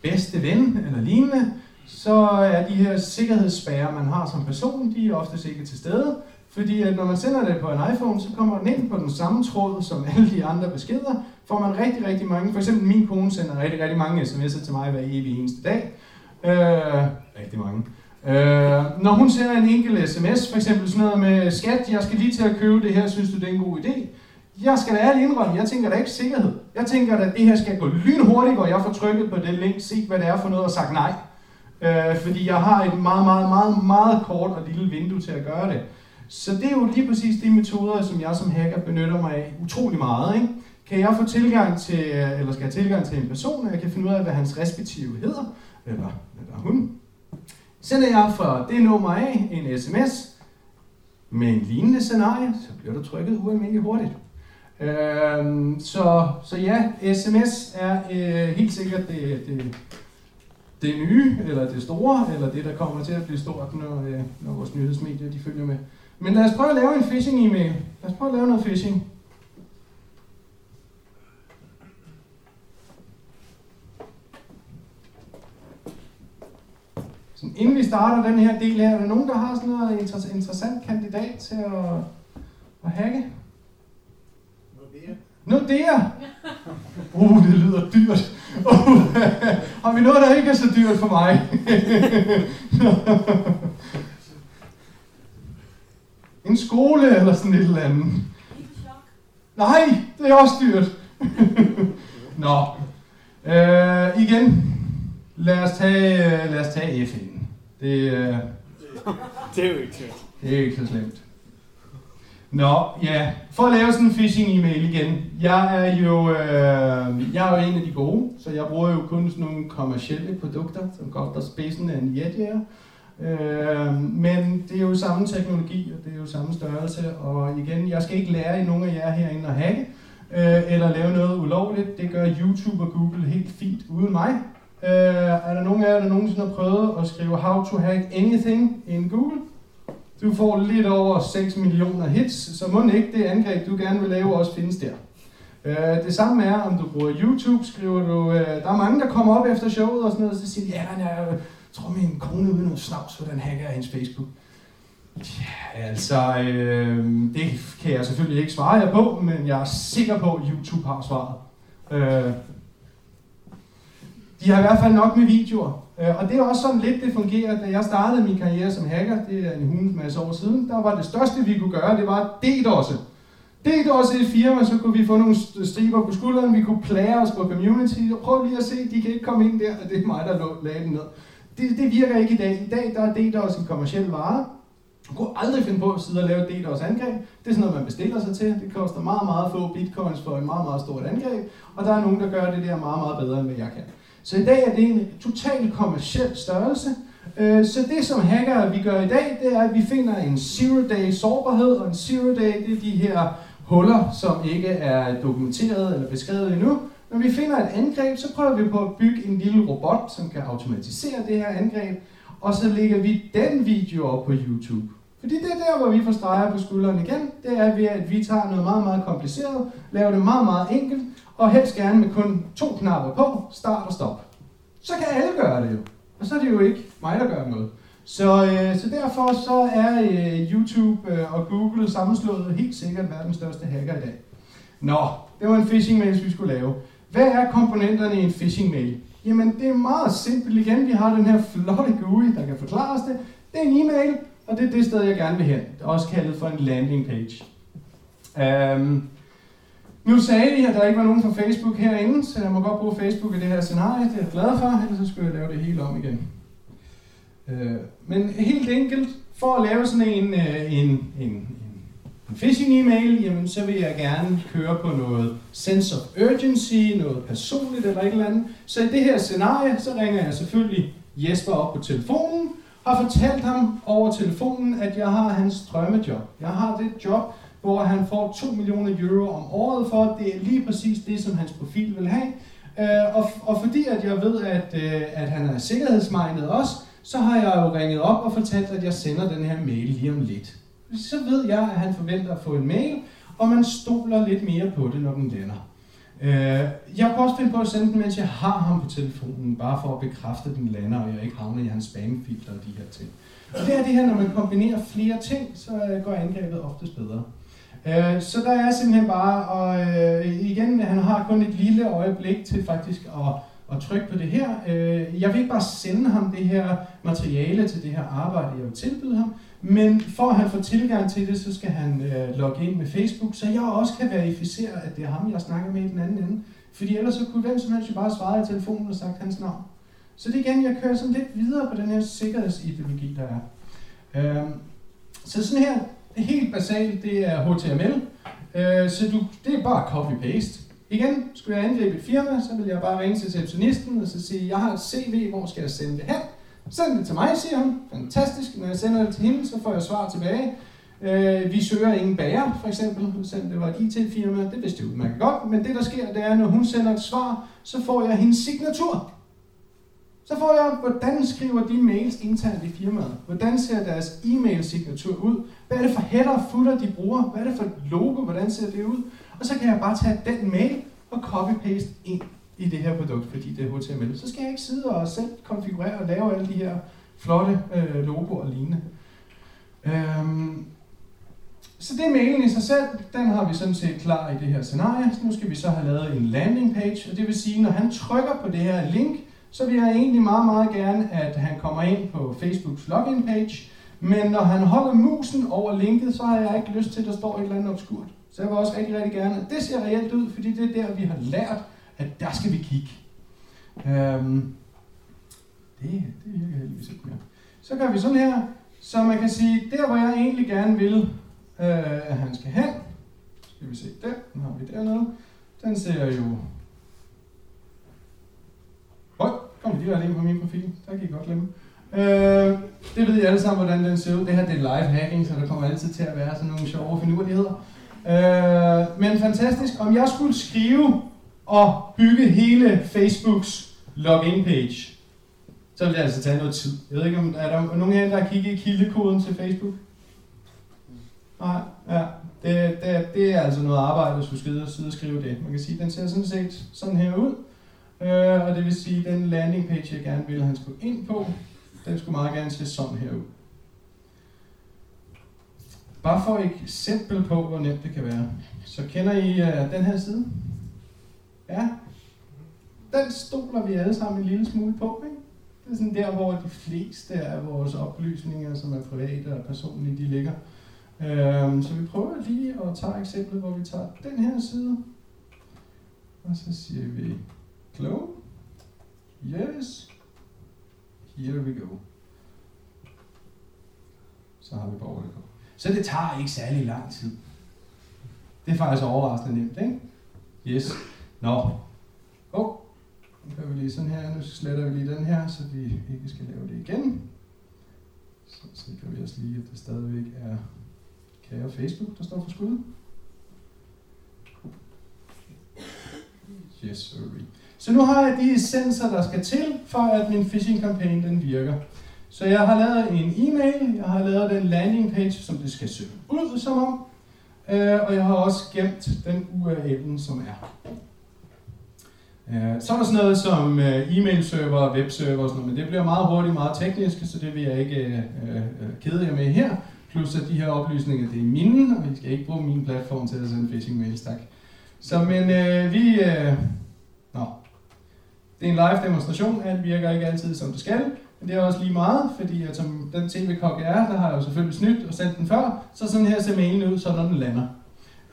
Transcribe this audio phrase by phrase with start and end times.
[0.01, 1.53] bedste ven eller lignende,
[1.85, 6.17] så er de her sikkerhedsspærrer, man har som person, de er ofte ikke til stede.
[6.53, 9.11] Fordi at når man sender det på en iPhone, så kommer den ind på den
[9.11, 11.23] samme tråd som alle de andre beskeder.
[11.45, 14.73] Får man rigtig, rigtig mange, for eksempel min kone sender rigtig, rigtig mange sms'er til
[14.73, 15.91] mig hver evig eneste dag.
[16.43, 17.03] Øh,
[17.39, 17.83] rigtig mange.
[18.27, 22.19] Øh, når hun sender en enkelt sms, for eksempel sådan noget med, skat, jeg skal
[22.19, 24.07] lige til at købe det her, synes du det er en god idé?
[24.63, 26.53] Jeg skal da ærligt indrømme, jeg tænker da ikke sikkerhed.
[26.75, 29.75] Jeg tænker at det her skal gå lynhurtigt, hvor jeg får trykket på det link,
[29.79, 31.13] se hvad det er for noget og sagt nej.
[31.81, 35.45] Øh, fordi jeg har et meget, meget, meget, meget kort og lille vindue til at
[35.45, 35.81] gøre det.
[36.27, 39.53] Så det er jo lige præcis de metoder, som jeg som hacker benytter mig af
[39.63, 40.35] utrolig meget.
[40.35, 40.47] Ikke?
[40.89, 43.81] Kan jeg få tilgang til, øh, eller skal jeg tilgang til en person, og jeg
[43.81, 45.53] kan finde ud af, hvad hans respektive hedder,
[45.85, 46.09] eller,
[46.41, 46.91] eller hun.
[47.81, 50.37] Sender jeg fra det nummer af en sms
[51.29, 54.11] med en lignende scenarie, så bliver der trykket ualmindeligt hurtigt.
[54.79, 59.75] Øhm, så, så ja, sms er øh, helt sikkert det, det,
[60.81, 64.21] det nye, eller det store, eller det, der kommer til at blive stort, når, øh,
[64.41, 65.77] når vores nyhedsmedier de følger med.
[66.19, 67.73] Men lad os prøve at lave en phishing-e-mail.
[68.03, 69.03] Lad os prøve at lave noget phishing.
[77.35, 79.99] Så inden vi starter den her del her, er der nogen, der har sådan noget
[80.33, 81.95] interessant kandidat til at,
[82.83, 83.25] at hacke?
[85.45, 85.99] Nordea?
[87.13, 88.40] Uh, det lyder dyrt.
[88.57, 89.15] Uh,
[89.83, 91.49] har vi noget, der ikke er så dyrt for mig?
[96.45, 98.05] en skole eller sådan et eller andet.
[99.55, 100.85] Nej, det er også dyrt.
[102.37, 102.65] Nå.
[103.45, 104.67] Uh, igen.
[105.35, 106.17] Lad os tage,
[106.51, 107.47] lad os tage FN.
[107.79, 108.37] Det, uh,
[109.55, 110.13] det er jo ikke.
[110.41, 111.21] Det er ikke så slemt.
[112.51, 113.31] Nå, ja.
[113.51, 115.15] For at lave sådan en phishing-e-mail igen.
[115.41, 119.01] Jeg er jo øh, jeg er jo en af de gode, så jeg bruger jo
[119.09, 122.59] kun sådan nogle kommersielle produkter, som koster spidsen af en jetjager.
[123.21, 127.17] Øh, men det er jo samme teknologi, og det er jo samme størrelse.
[127.17, 129.87] Og igen, jeg skal ikke lære i nogen af jer herinde at hacke,
[130.31, 131.97] øh, eller lave noget ulovligt.
[131.97, 134.29] Det gør YouTube og Google helt fint uden mig.
[134.83, 134.89] Øh,
[135.49, 138.83] er der nogen af jer, der nogensinde har prøvet at skrive How to hack anything
[138.87, 139.37] in Google?
[140.21, 144.09] Du får lidt over 6 millioner hits, så må ikke det angreb, du gerne vil
[144.09, 144.91] lave, også findes der.
[145.65, 149.07] Uh, det samme er, om du bruger YouTube, skriver du, uh, der er mange, der
[149.07, 151.27] kommer op efter showet og sådan noget, og så siger de, ja, jeg
[151.73, 154.27] tror min kone uden noget snavs, hvordan hacker jeg hendes Facebook.
[155.17, 160.19] Ja, altså, øh, det kan jeg selvfølgelig ikke svare jer på, men jeg er sikker
[160.19, 161.35] på, at YouTube har svaret.
[161.91, 162.33] Øh,
[164.43, 165.80] de har i hvert fald nok med videoer.
[165.99, 167.59] Øh, og det er også sådan lidt, det fungerer.
[167.59, 170.81] Da jeg startede min karriere som hacker, det er en hunds masse år siden, der
[170.81, 172.95] var det største, vi kunne gøre, det var DDoS'e.
[173.67, 177.31] DDoS'e i firma, så kunne vi få nogle striber på skulderen, vi kunne plage os
[177.31, 180.03] på community, og prøv lige at se, de kan ikke komme ind der, og det
[180.03, 181.01] er mig, der lagde den ned.
[181.57, 182.67] Det, det virker ikke i dag.
[182.67, 184.45] I dag der er DDoS en kommersiel vare.
[185.09, 187.13] Du kunne aldrig finde på at sidde og lave et DDoS-angreb.
[187.43, 188.47] Det er sådan noget, man bestiller sig til.
[188.47, 191.49] Det koster meget, meget få bitcoins for et meget, meget stort angreb.
[191.75, 193.83] Og der er nogen, der gør det der meget, meget bedre, end hvad jeg kan.
[194.23, 196.89] Så i dag er det en total kommersiel størrelse.
[197.37, 200.37] Øh, så det som hacker vi gør i dag, det er, at vi finder en
[200.37, 203.27] zero-day sårbarhed, og en zero-day det er de her
[203.65, 206.79] huller, som ikke er dokumenteret eller beskrevet endnu.
[207.11, 210.29] Når vi finder et angreb, så prøver vi på at bygge en lille robot, som
[210.29, 211.99] kan automatisere det her angreb,
[212.41, 214.87] og så lægger vi den video op på YouTube.
[215.19, 218.11] Fordi det er der, hvor vi får streger på skulderen igen, det er ved, at
[218.11, 221.01] vi tager noget meget, meget kompliceret, laver det meget, meget enkelt,
[221.41, 224.25] og helst gerne med kun to knapper på, start og stop.
[224.81, 225.77] Så kan alle gøre det jo.
[226.19, 227.69] Og så er det jo ikke mig, der gør noget.
[228.03, 233.35] Så, øh, så derfor så er øh, YouTube øh, og Google sammenslået helt sikkert verdens
[233.35, 234.13] største hacker i dag.
[234.81, 235.07] Nå,
[235.39, 236.73] det var en phishing mail, vi skulle lave.
[237.11, 238.97] Hvad er komponenterne i en phishing mail?
[239.25, 240.87] Jamen, det er meget simpelt igen.
[240.87, 243.19] Vi har den her flotte GUI, der kan forklare os det.
[243.51, 245.59] Det er en e-mail, og det er det sted, jeg gerne vil hen.
[245.59, 247.43] Det er også kaldet for en landing page.
[248.75, 249.09] Um,
[250.05, 252.79] nu sagde vi, at der ikke var nogen fra Facebook herinde, så jeg må godt
[252.79, 254.05] bruge Facebook i det her scenarie.
[254.05, 256.19] Det er jeg glad for, ellers så skulle jeg lave det hele om igen.
[257.47, 261.47] Uh, men helt enkelt, for at lave sådan en, øh, en, en, en
[262.31, 267.85] en phishing-e-mail, jamen så vil jeg gerne køre på noget sense of urgency, noget personligt
[267.85, 268.43] eller et eller andet.
[268.65, 272.49] Så i det her scenarie, så ringer jeg selvfølgelig Jesper op på telefonen,
[272.87, 276.21] har fortalt ham over telefonen, at jeg har hans drømmejob.
[276.41, 280.17] Jeg har det job, hvor han får 2 millioner euro om året for.
[280.19, 282.27] Det er lige præcis det, som hans profil vil have.
[282.79, 287.17] Øh, og, og fordi at jeg ved, at, øh, at han er sikkerhedsmindet også, så
[287.17, 290.21] har jeg jo ringet op og fortalt, at jeg sender den her mail lige om
[290.21, 290.55] lidt.
[291.09, 292.97] Så ved jeg, at han forventer at få en mail,
[293.37, 295.67] og man stoler lidt mere på det, når den lander.
[296.21, 299.55] Øh, jeg kan også finde på at sende den, mens jeg har ham på telefonen,
[299.55, 302.57] bare for at bekræfte, at den lander, og jeg ikke havner i hans spamfilter og
[302.65, 303.09] de her ting.
[303.53, 306.95] Og det er det her, når man kombinerer flere ting, så øh, går angrebet oftest
[306.95, 307.23] bedre.
[307.85, 312.45] Øh, så der er simpelthen bare, og øh, igen, han har kun et lille øjeblik
[312.45, 313.33] til faktisk at,
[313.75, 314.49] at trykke på det her.
[314.67, 318.65] Øh, jeg vil ikke bare sende ham det her materiale til det her arbejde, jeg
[318.65, 322.37] vil tilbyde ham, men for at han får tilgang til det, så skal han øh,
[322.37, 325.71] logge ind med Facebook, så jeg også kan verificere, at det er ham, jeg snakker
[325.71, 326.43] med i den anden ende.
[326.73, 329.39] Fordi ellers så kunne hvem som helst jo bare svare i telefonen og sagt hans
[329.39, 329.63] navn.
[330.15, 333.39] Så det igen, jeg kører sådan lidt videre på den her sikkerhedsideologi, der er.
[334.15, 334.49] Øh,
[335.25, 335.79] så sådan her,
[336.17, 338.01] helt basalt, det er HTML.
[338.55, 340.61] Øh, så du, det er bare copy-paste.
[340.89, 344.27] Igen, skulle jeg angribe et firma, så vil jeg bare ringe til receptionisten og så
[344.27, 346.21] sige, jeg har et CV, hvor skal jeg sende det hen?
[346.69, 347.79] Send det til mig, siger hun.
[347.93, 348.57] Fantastisk.
[348.57, 350.53] Når jeg sender det til hende, så får jeg svar tilbage.
[351.01, 353.05] Øh, vi søger ingen bager, for eksempel.
[353.51, 355.49] Det var et IT-firma, det vidste jeg udmærket godt.
[355.49, 358.37] Men det, der sker, det er, når hun sender et svar, så får jeg hendes
[358.37, 359.11] signatur.
[360.31, 363.17] Så får jeg, hvordan skriver de mails internt i firmaet?
[363.25, 365.43] Hvordan ser deres e-mail-signatur ud?
[365.67, 367.21] Hvad er det for header og footer, de bruger?
[367.21, 368.23] Hvad er det for et logo?
[368.23, 369.03] Hvordan ser det ud?
[369.39, 372.21] Og så kan jeg bare tage den mail og copy-paste ind
[372.57, 374.19] i det her produkt, fordi det er HTML.
[374.19, 376.75] Så skal jeg ikke sidde og selv konfigurere og lave alle de her
[377.17, 378.81] flotte øh, logoer og lignende.
[379.85, 380.65] Øhm,
[381.79, 384.47] så det er mailen i sig selv, den har vi sådan set klar i det
[384.47, 385.11] her scenarie.
[385.13, 387.69] Så nu skal vi så have lavet en landing page, og det vil sige, når
[387.69, 389.19] han trykker på det her link,
[389.51, 393.71] så vil jeg egentlig meget, meget gerne, at han kommer ind på Facebooks login page,
[393.99, 397.17] men når han holder musen over linket, så har jeg ikke lyst til, at der
[397.17, 398.07] står et eller andet obskurt.
[398.31, 400.87] Så jeg vil også rigtig, rigtig gerne, at det ser reelt ud, fordi det er
[400.87, 401.57] der, vi har lært,
[401.97, 402.89] at der skal vi kigge.
[403.85, 404.53] Øhm,
[405.81, 407.17] det, det virker heldigvis ikke mere.
[407.61, 408.41] Så gør vi sådan her,
[408.81, 411.01] så man kan sige, der hvor jeg egentlig gerne vil,
[411.59, 412.69] øh, at han skal hen,
[413.41, 415.07] skal vi se der, nu har vi dernede,
[415.63, 416.23] den ser jo
[419.63, 420.69] kom lige ind på min profil.
[420.85, 421.47] Der kan I godt glemme.
[421.93, 422.59] Øh,
[422.95, 424.25] det ved I alle sammen, hvordan den ser ud.
[424.25, 426.67] Det her det er live hacking, så der kommer altid til at være sådan nogle
[426.67, 427.65] sjove finurligheder.
[428.07, 429.73] Øh, men fantastisk.
[429.79, 431.01] Om jeg skulle skrive
[431.45, 434.97] og bygge hele Facebooks login page,
[435.75, 436.71] så ville det altså tage noget tid.
[436.91, 439.35] Jeg ved ikke, om er der nogen af jer, der har kigget i kildekoden til
[439.35, 439.73] Facebook?
[441.39, 442.05] Nej, ja.
[442.43, 445.37] Det, det, det er altså noget arbejde, at skulle sidde og skrive det.
[445.43, 447.35] Man kan sige, at den ser sådan set sådan her ud.
[448.01, 451.07] Øh, og det vil sige, at den landing page, jeg gerne ville, han skulle ind
[451.07, 451.25] på,
[451.85, 453.21] den skulle meget gerne se sådan her ud.
[456.03, 458.29] Bare for et eksempel på, hvor nemt det kan være.
[458.65, 460.25] Så kender I uh, den her side?
[461.49, 461.69] Ja.
[462.93, 465.17] Den stoler vi alle sammen en lille smule på, ikke?
[465.65, 469.97] Det er sådan der, hvor de fleste af vores oplysninger, som er private og personlige,
[469.97, 470.31] de ligger.
[470.99, 474.77] Øhm, så vi prøver lige at tage eksemplet, hvor vi tager den her side,
[476.23, 477.13] og så siger vi
[477.81, 478.21] Hello?
[479.25, 479.89] Yes.
[481.15, 481.77] Here we go.
[484.39, 485.19] Så har vi borgerne på.
[485.57, 487.17] Så det tager ikke særlig lang tid.
[488.45, 489.79] Det er faktisk overraskende nemt, ikke?
[490.47, 490.71] Yes.
[491.21, 491.29] Nå.
[491.29, 491.51] Åh.
[492.33, 492.55] Oh.
[493.25, 494.15] Nu gør vi lige sådan her.
[494.15, 497.09] Nu sletter vi lige den her, så vi ikke skal lave det igen.
[498.27, 500.37] Så sikrer vi os lige, at det stadigvæk er
[501.23, 502.57] kære Facebook, der står for skud.
[506.63, 507.21] Yes, sorry.
[507.61, 511.21] Så nu har jeg de essenser, der skal til, for at min phishing kampagne den
[511.23, 511.53] virker.
[512.09, 515.69] Så jeg har lavet en e-mail, jeg har lavet den landing page, som det skal
[515.69, 516.85] se ud som om,
[517.49, 520.49] øh, og jeg har også gemt den URL'en, som er.
[522.33, 525.57] Øh, så er der sådan noget som øh, e-mail-server og webserver og sådan noget, men
[525.57, 528.03] det bliver meget hurtigt, meget teknisk, så det vil jeg ikke
[528.81, 529.55] kede jer med her.
[529.91, 533.07] Plus at de her oplysninger, det er mine, og I skal ikke bruge min platform
[533.07, 534.19] til at sende phishing mails, tak.
[534.79, 536.33] Så men øh, vi, øh,
[537.13, 537.25] nå,
[538.41, 540.81] det er en live demonstration, alt virker ikke altid som det skal,
[541.19, 544.09] men det er også lige meget, fordi at som den tv-kok jeg er, der har
[544.09, 546.91] jeg jo selvfølgelig snydt og sendt den før, så sådan her ser mailen ud, så
[546.95, 547.47] når den lander.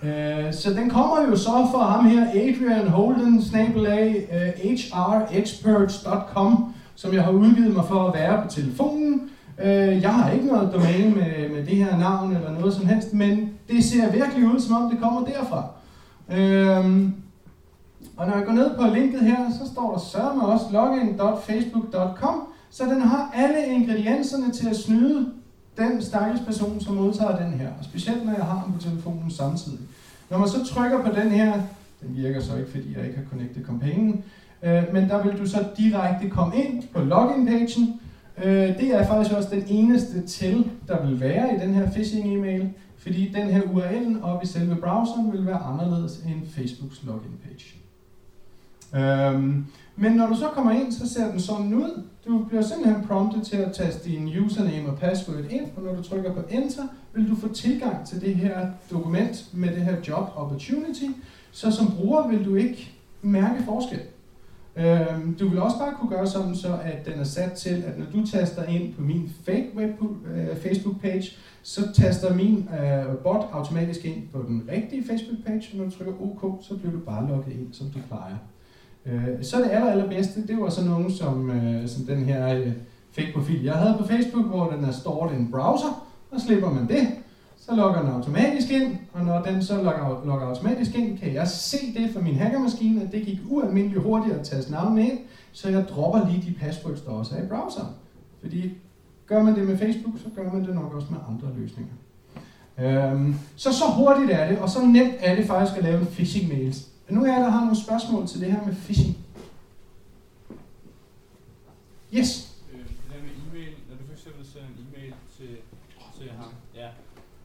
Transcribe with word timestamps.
Øh, 0.02 0.52
så 0.52 0.74
den 0.74 0.90
kommer 0.90 1.16
jo 1.30 1.36
så 1.36 1.68
fra 1.72 1.90
ham 1.90 2.06
her, 2.06 2.26
Adrian 2.30 2.88
Holden, 2.88 3.42
snabelag, 3.42 4.28
uh, 4.30 4.70
øh, 4.70 4.78
hrexperts.com, 5.30 6.74
som 6.94 7.14
jeg 7.14 7.22
har 7.22 7.30
udgivet 7.30 7.74
mig 7.74 7.84
for 7.84 8.08
at 8.08 8.14
være 8.14 8.42
på 8.42 8.48
telefonen. 8.48 9.30
Øh, 9.62 10.02
jeg 10.02 10.14
har 10.14 10.30
ikke 10.30 10.46
noget 10.46 10.72
domæne 10.72 11.14
med, 11.14 11.48
med 11.48 11.66
det 11.66 11.76
her 11.76 11.98
navn 11.98 12.36
eller 12.36 12.52
noget 12.52 12.74
som 12.74 12.86
helst, 12.86 13.14
men 13.14 13.50
det 13.68 13.84
ser 13.84 14.12
virkelig 14.12 14.46
ud, 14.46 14.60
som 14.60 14.76
om 14.76 14.90
det 14.90 15.00
kommer 15.00 15.24
derfra. 15.24 15.64
Øh, 16.36 17.08
og 18.18 18.26
når 18.26 18.36
jeg 18.36 18.44
går 18.46 18.52
ned 18.52 18.76
på 18.76 18.94
linket 18.94 19.20
her, 19.20 19.50
så 19.50 19.72
står 19.72 19.92
der 19.92 19.98
sørme 19.98 20.46
også 20.46 20.66
login.facebook.com, 20.72 22.48
så 22.70 22.84
den 22.84 23.00
har 23.00 23.32
alle 23.34 23.66
ingredienserne 23.66 24.52
til 24.52 24.68
at 24.68 24.76
snyde 24.76 25.32
den 25.76 26.02
stakkels 26.02 26.40
person, 26.46 26.80
som 26.80 26.94
modtager 26.94 27.44
den 27.44 27.52
her. 27.52 27.68
Og 27.78 27.84
specielt 27.84 28.24
når 28.24 28.32
jeg 28.32 28.44
har 28.44 28.62
den 28.64 28.74
på 28.74 28.80
telefonen 28.82 29.30
samtidig. 29.30 29.78
Når 30.30 30.38
man 30.38 30.48
så 30.48 30.64
trykker 30.64 31.02
på 31.02 31.12
den 31.20 31.30
her, 31.30 31.52
den 32.02 32.16
virker 32.16 32.40
så 32.40 32.56
ikke, 32.56 32.70
fordi 32.70 32.96
jeg 32.96 33.06
ikke 33.06 33.18
har 33.18 33.24
connectet 33.30 33.66
kampagnen, 33.66 34.24
øh, 34.62 34.82
men 34.92 35.08
der 35.08 35.22
vil 35.22 35.38
du 35.38 35.46
så 35.46 35.64
direkte 35.76 36.28
komme 36.28 36.56
ind 36.56 36.82
på 36.94 37.00
login-pagen. 37.00 38.00
Øh, 38.44 38.78
det 38.78 38.94
er 38.94 39.06
faktisk 39.06 39.36
også 39.36 39.48
den 39.50 39.64
eneste 39.68 40.26
til, 40.26 40.70
der 40.88 41.06
vil 41.06 41.20
være 41.20 41.56
i 41.56 41.58
den 41.58 41.74
her 41.74 41.90
phishing-e-mail, 41.90 42.70
fordi 42.96 43.32
den 43.34 43.48
her 43.48 43.62
URL 43.62 44.22
oppe 44.22 44.44
i 44.44 44.46
selve 44.46 44.76
browseren 44.76 45.32
vil 45.32 45.46
være 45.46 45.58
anderledes 45.58 46.16
end 46.16 46.48
Facebooks 46.50 47.02
login-page. 47.02 47.87
Øhm, 48.94 49.66
men 49.96 50.12
når 50.12 50.26
du 50.26 50.34
så 50.34 50.48
kommer 50.48 50.72
ind, 50.72 50.92
så 50.92 51.08
ser 51.08 51.30
den 51.30 51.40
sådan 51.40 51.74
ud. 51.74 52.02
Du 52.26 52.44
bliver 52.44 52.62
simpelthen 52.62 53.04
promptet 53.06 53.46
til 53.46 53.56
at 53.56 53.72
taste 53.72 54.10
din 54.10 54.38
username 54.44 54.88
og 54.88 54.98
password 54.98 55.44
ind, 55.50 55.66
og 55.76 55.82
når 55.82 55.94
du 55.94 56.02
trykker 56.02 56.34
på 56.34 56.40
Enter, 56.50 56.82
vil 57.14 57.30
du 57.30 57.36
få 57.36 57.48
tilgang 57.48 58.06
til 58.06 58.20
det 58.20 58.34
her 58.34 58.68
dokument 58.90 59.48
med 59.52 59.68
det 59.68 59.82
her 59.82 59.96
job 60.08 60.30
opportunity. 60.36 61.04
Så 61.52 61.70
som 61.70 61.92
bruger 61.92 62.28
vil 62.28 62.44
du 62.44 62.54
ikke 62.54 62.92
mærke 63.22 63.62
forskel. 63.64 64.00
Øhm, 64.76 65.34
du 65.34 65.48
vil 65.48 65.58
også 65.58 65.78
bare 65.78 65.94
kunne 66.00 66.10
gøre 66.10 66.26
sådan, 66.26 66.56
så 66.56 66.78
at 66.84 67.06
den 67.06 67.20
er 67.20 67.24
sat 67.24 67.52
til, 67.52 67.84
at 67.86 67.98
når 67.98 68.06
du 68.12 68.26
taster 68.26 68.64
ind 68.64 68.94
på 68.94 69.02
min 69.02 69.32
fake 69.44 69.70
web, 69.76 69.90
øh, 70.34 70.56
Facebook 70.56 71.00
page, 71.00 71.36
så 71.62 71.92
taster 71.92 72.34
min 72.34 72.68
øh, 72.80 73.16
bot 73.16 73.48
automatisk 73.52 74.04
ind 74.04 74.28
på 74.32 74.44
den 74.48 74.68
rigtige 74.72 75.04
Facebook 75.04 75.44
page, 75.46 75.68
og 75.72 75.78
når 75.78 75.84
du 75.84 75.90
trykker 75.90 76.12
OK, 76.22 76.64
så 76.64 76.76
bliver 76.76 76.92
du 76.92 76.98
bare 76.98 77.28
logget 77.28 77.52
ind, 77.52 77.72
som 77.72 77.86
du 77.86 77.98
plejer. 78.08 78.36
Øh, 79.12 79.44
så 79.44 79.56
det 79.56 79.70
aller, 79.70 79.90
allerbedste, 79.90 80.46
det 80.46 80.60
var 80.60 80.70
så 80.70 80.84
nogen 80.84 81.12
som, 81.12 81.50
øh, 81.50 81.88
som 81.88 82.04
den 82.06 82.24
her 82.24 82.58
øh, 82.58 82.72
fake 83.12 83.32
profil, 83.34 83.64
jeg 83.64 83.74
havde 83.74 83.96
på 83.98 84.06
Facebook, 84.06 84.46
hvor 84.46 84.70
den 84.70 84.84
er 84.84 84.92
stored 84.92 85.32
i 85.32 85.36
en 85.36 85.50
browser, 85.50 86.06
og 86.30 86.40
slipper 86.40 86.70
man 86.70 86.88
det, 86.88 87.08
så 87.56 87.74
logger 87.74 88.00
den 88.00 88.10
automatisk 88.10 88.70
ind, 88.70 88.96
og 89.12 89.24
når 89.24 89.42
den 89.42 89.62
så 89.62 89.82
logger, 89.82 90.22
logger 90.26 90.46
automatisk 90.46 90.94
ind, 90.94 91.18
kan 91.18 91.34
jeg 91.34 91.48
se 91.48 91.76
det 91.96 92.10
fra 92.14 92.20
min 92.20 92.34
hackermaskine, 92.34 93.02
at 93.02 93.12
det 93.12 93.22
gik 93.22 93.38
ualmindeligt 93.48 94.02
hurtigt 94.02 94.34
at 94.34 94.46
tage 94.46 94.70
navnene 94.70 95.08
ind, 95.08 95.18
så 95.52 95.68
jeg 95.68 95.84
dropper 95.88 96.28
lige 96.30 96.44
de 96.46 96.54
passwords, 96.60 97.00
der 97.00 97.10
også 97.10 97.36
er 97.36 97.42
i 97.42 97.46
browseren. 97.46 97.88
Fordi 98.40 98.72
gør 99.26 99.42
man 99.42 99.54
det 99.54 99.68
med 99.68 99.78
Facebook, 99.78 100.14
så 100.18 100.28
gør 100.36 100.52
man 100.52 100.66
det 100.66 100.74
nok 100.74 100.94
også 100.94 101.06
med 101.10 101.18
andre 101.28 101.60
løsninger. 101.60 101.92
Øhm, 102.78 103.34
så 103.56 103.72
så 103.72 103.84
hurtigt 103.84 104.30
er 104.30 104.48
det, 104.48 104.58
og 104.58 104.68
så 104.68 104.86
nemt 104.86 105.14
er 105.20 105.34
det 105.36 105.44
faktisk 105.44 105.78
at 105.78 105.84
lave 105.84 106.00
en 106.00 106.06
phishing 106.06 106.48
mails. 106.48 106.88
Nu 107.16 107.20
er 107.24 107.38
der 107.44 107.50
har 107.56 107.62
nogle 107.66 107.82
spørgsmål 107.86 108.22
til 108.26 108.40
det 108.40 108.48
her 108.52 108.62
med 108.66 108.74
phishing? 108.84 109.14
Yes? 112.16 112.30
Øh, 112.72 112.84
det 113.00 113.08
der 113.12 113.20
med 113.26 113.32
e-mail, 113.42 113.72
når 113.88 113.96
du 114.00 114.04
for 114.10 114.16
eksempel 114.18 114.42
sender 114.52 114.68
en 114.74 114.78
e-mail 114.84 115.12
til, 115.36 115.52
til 116.18 116.28
ham, 116.40 116.50
ja, 116.80 116.88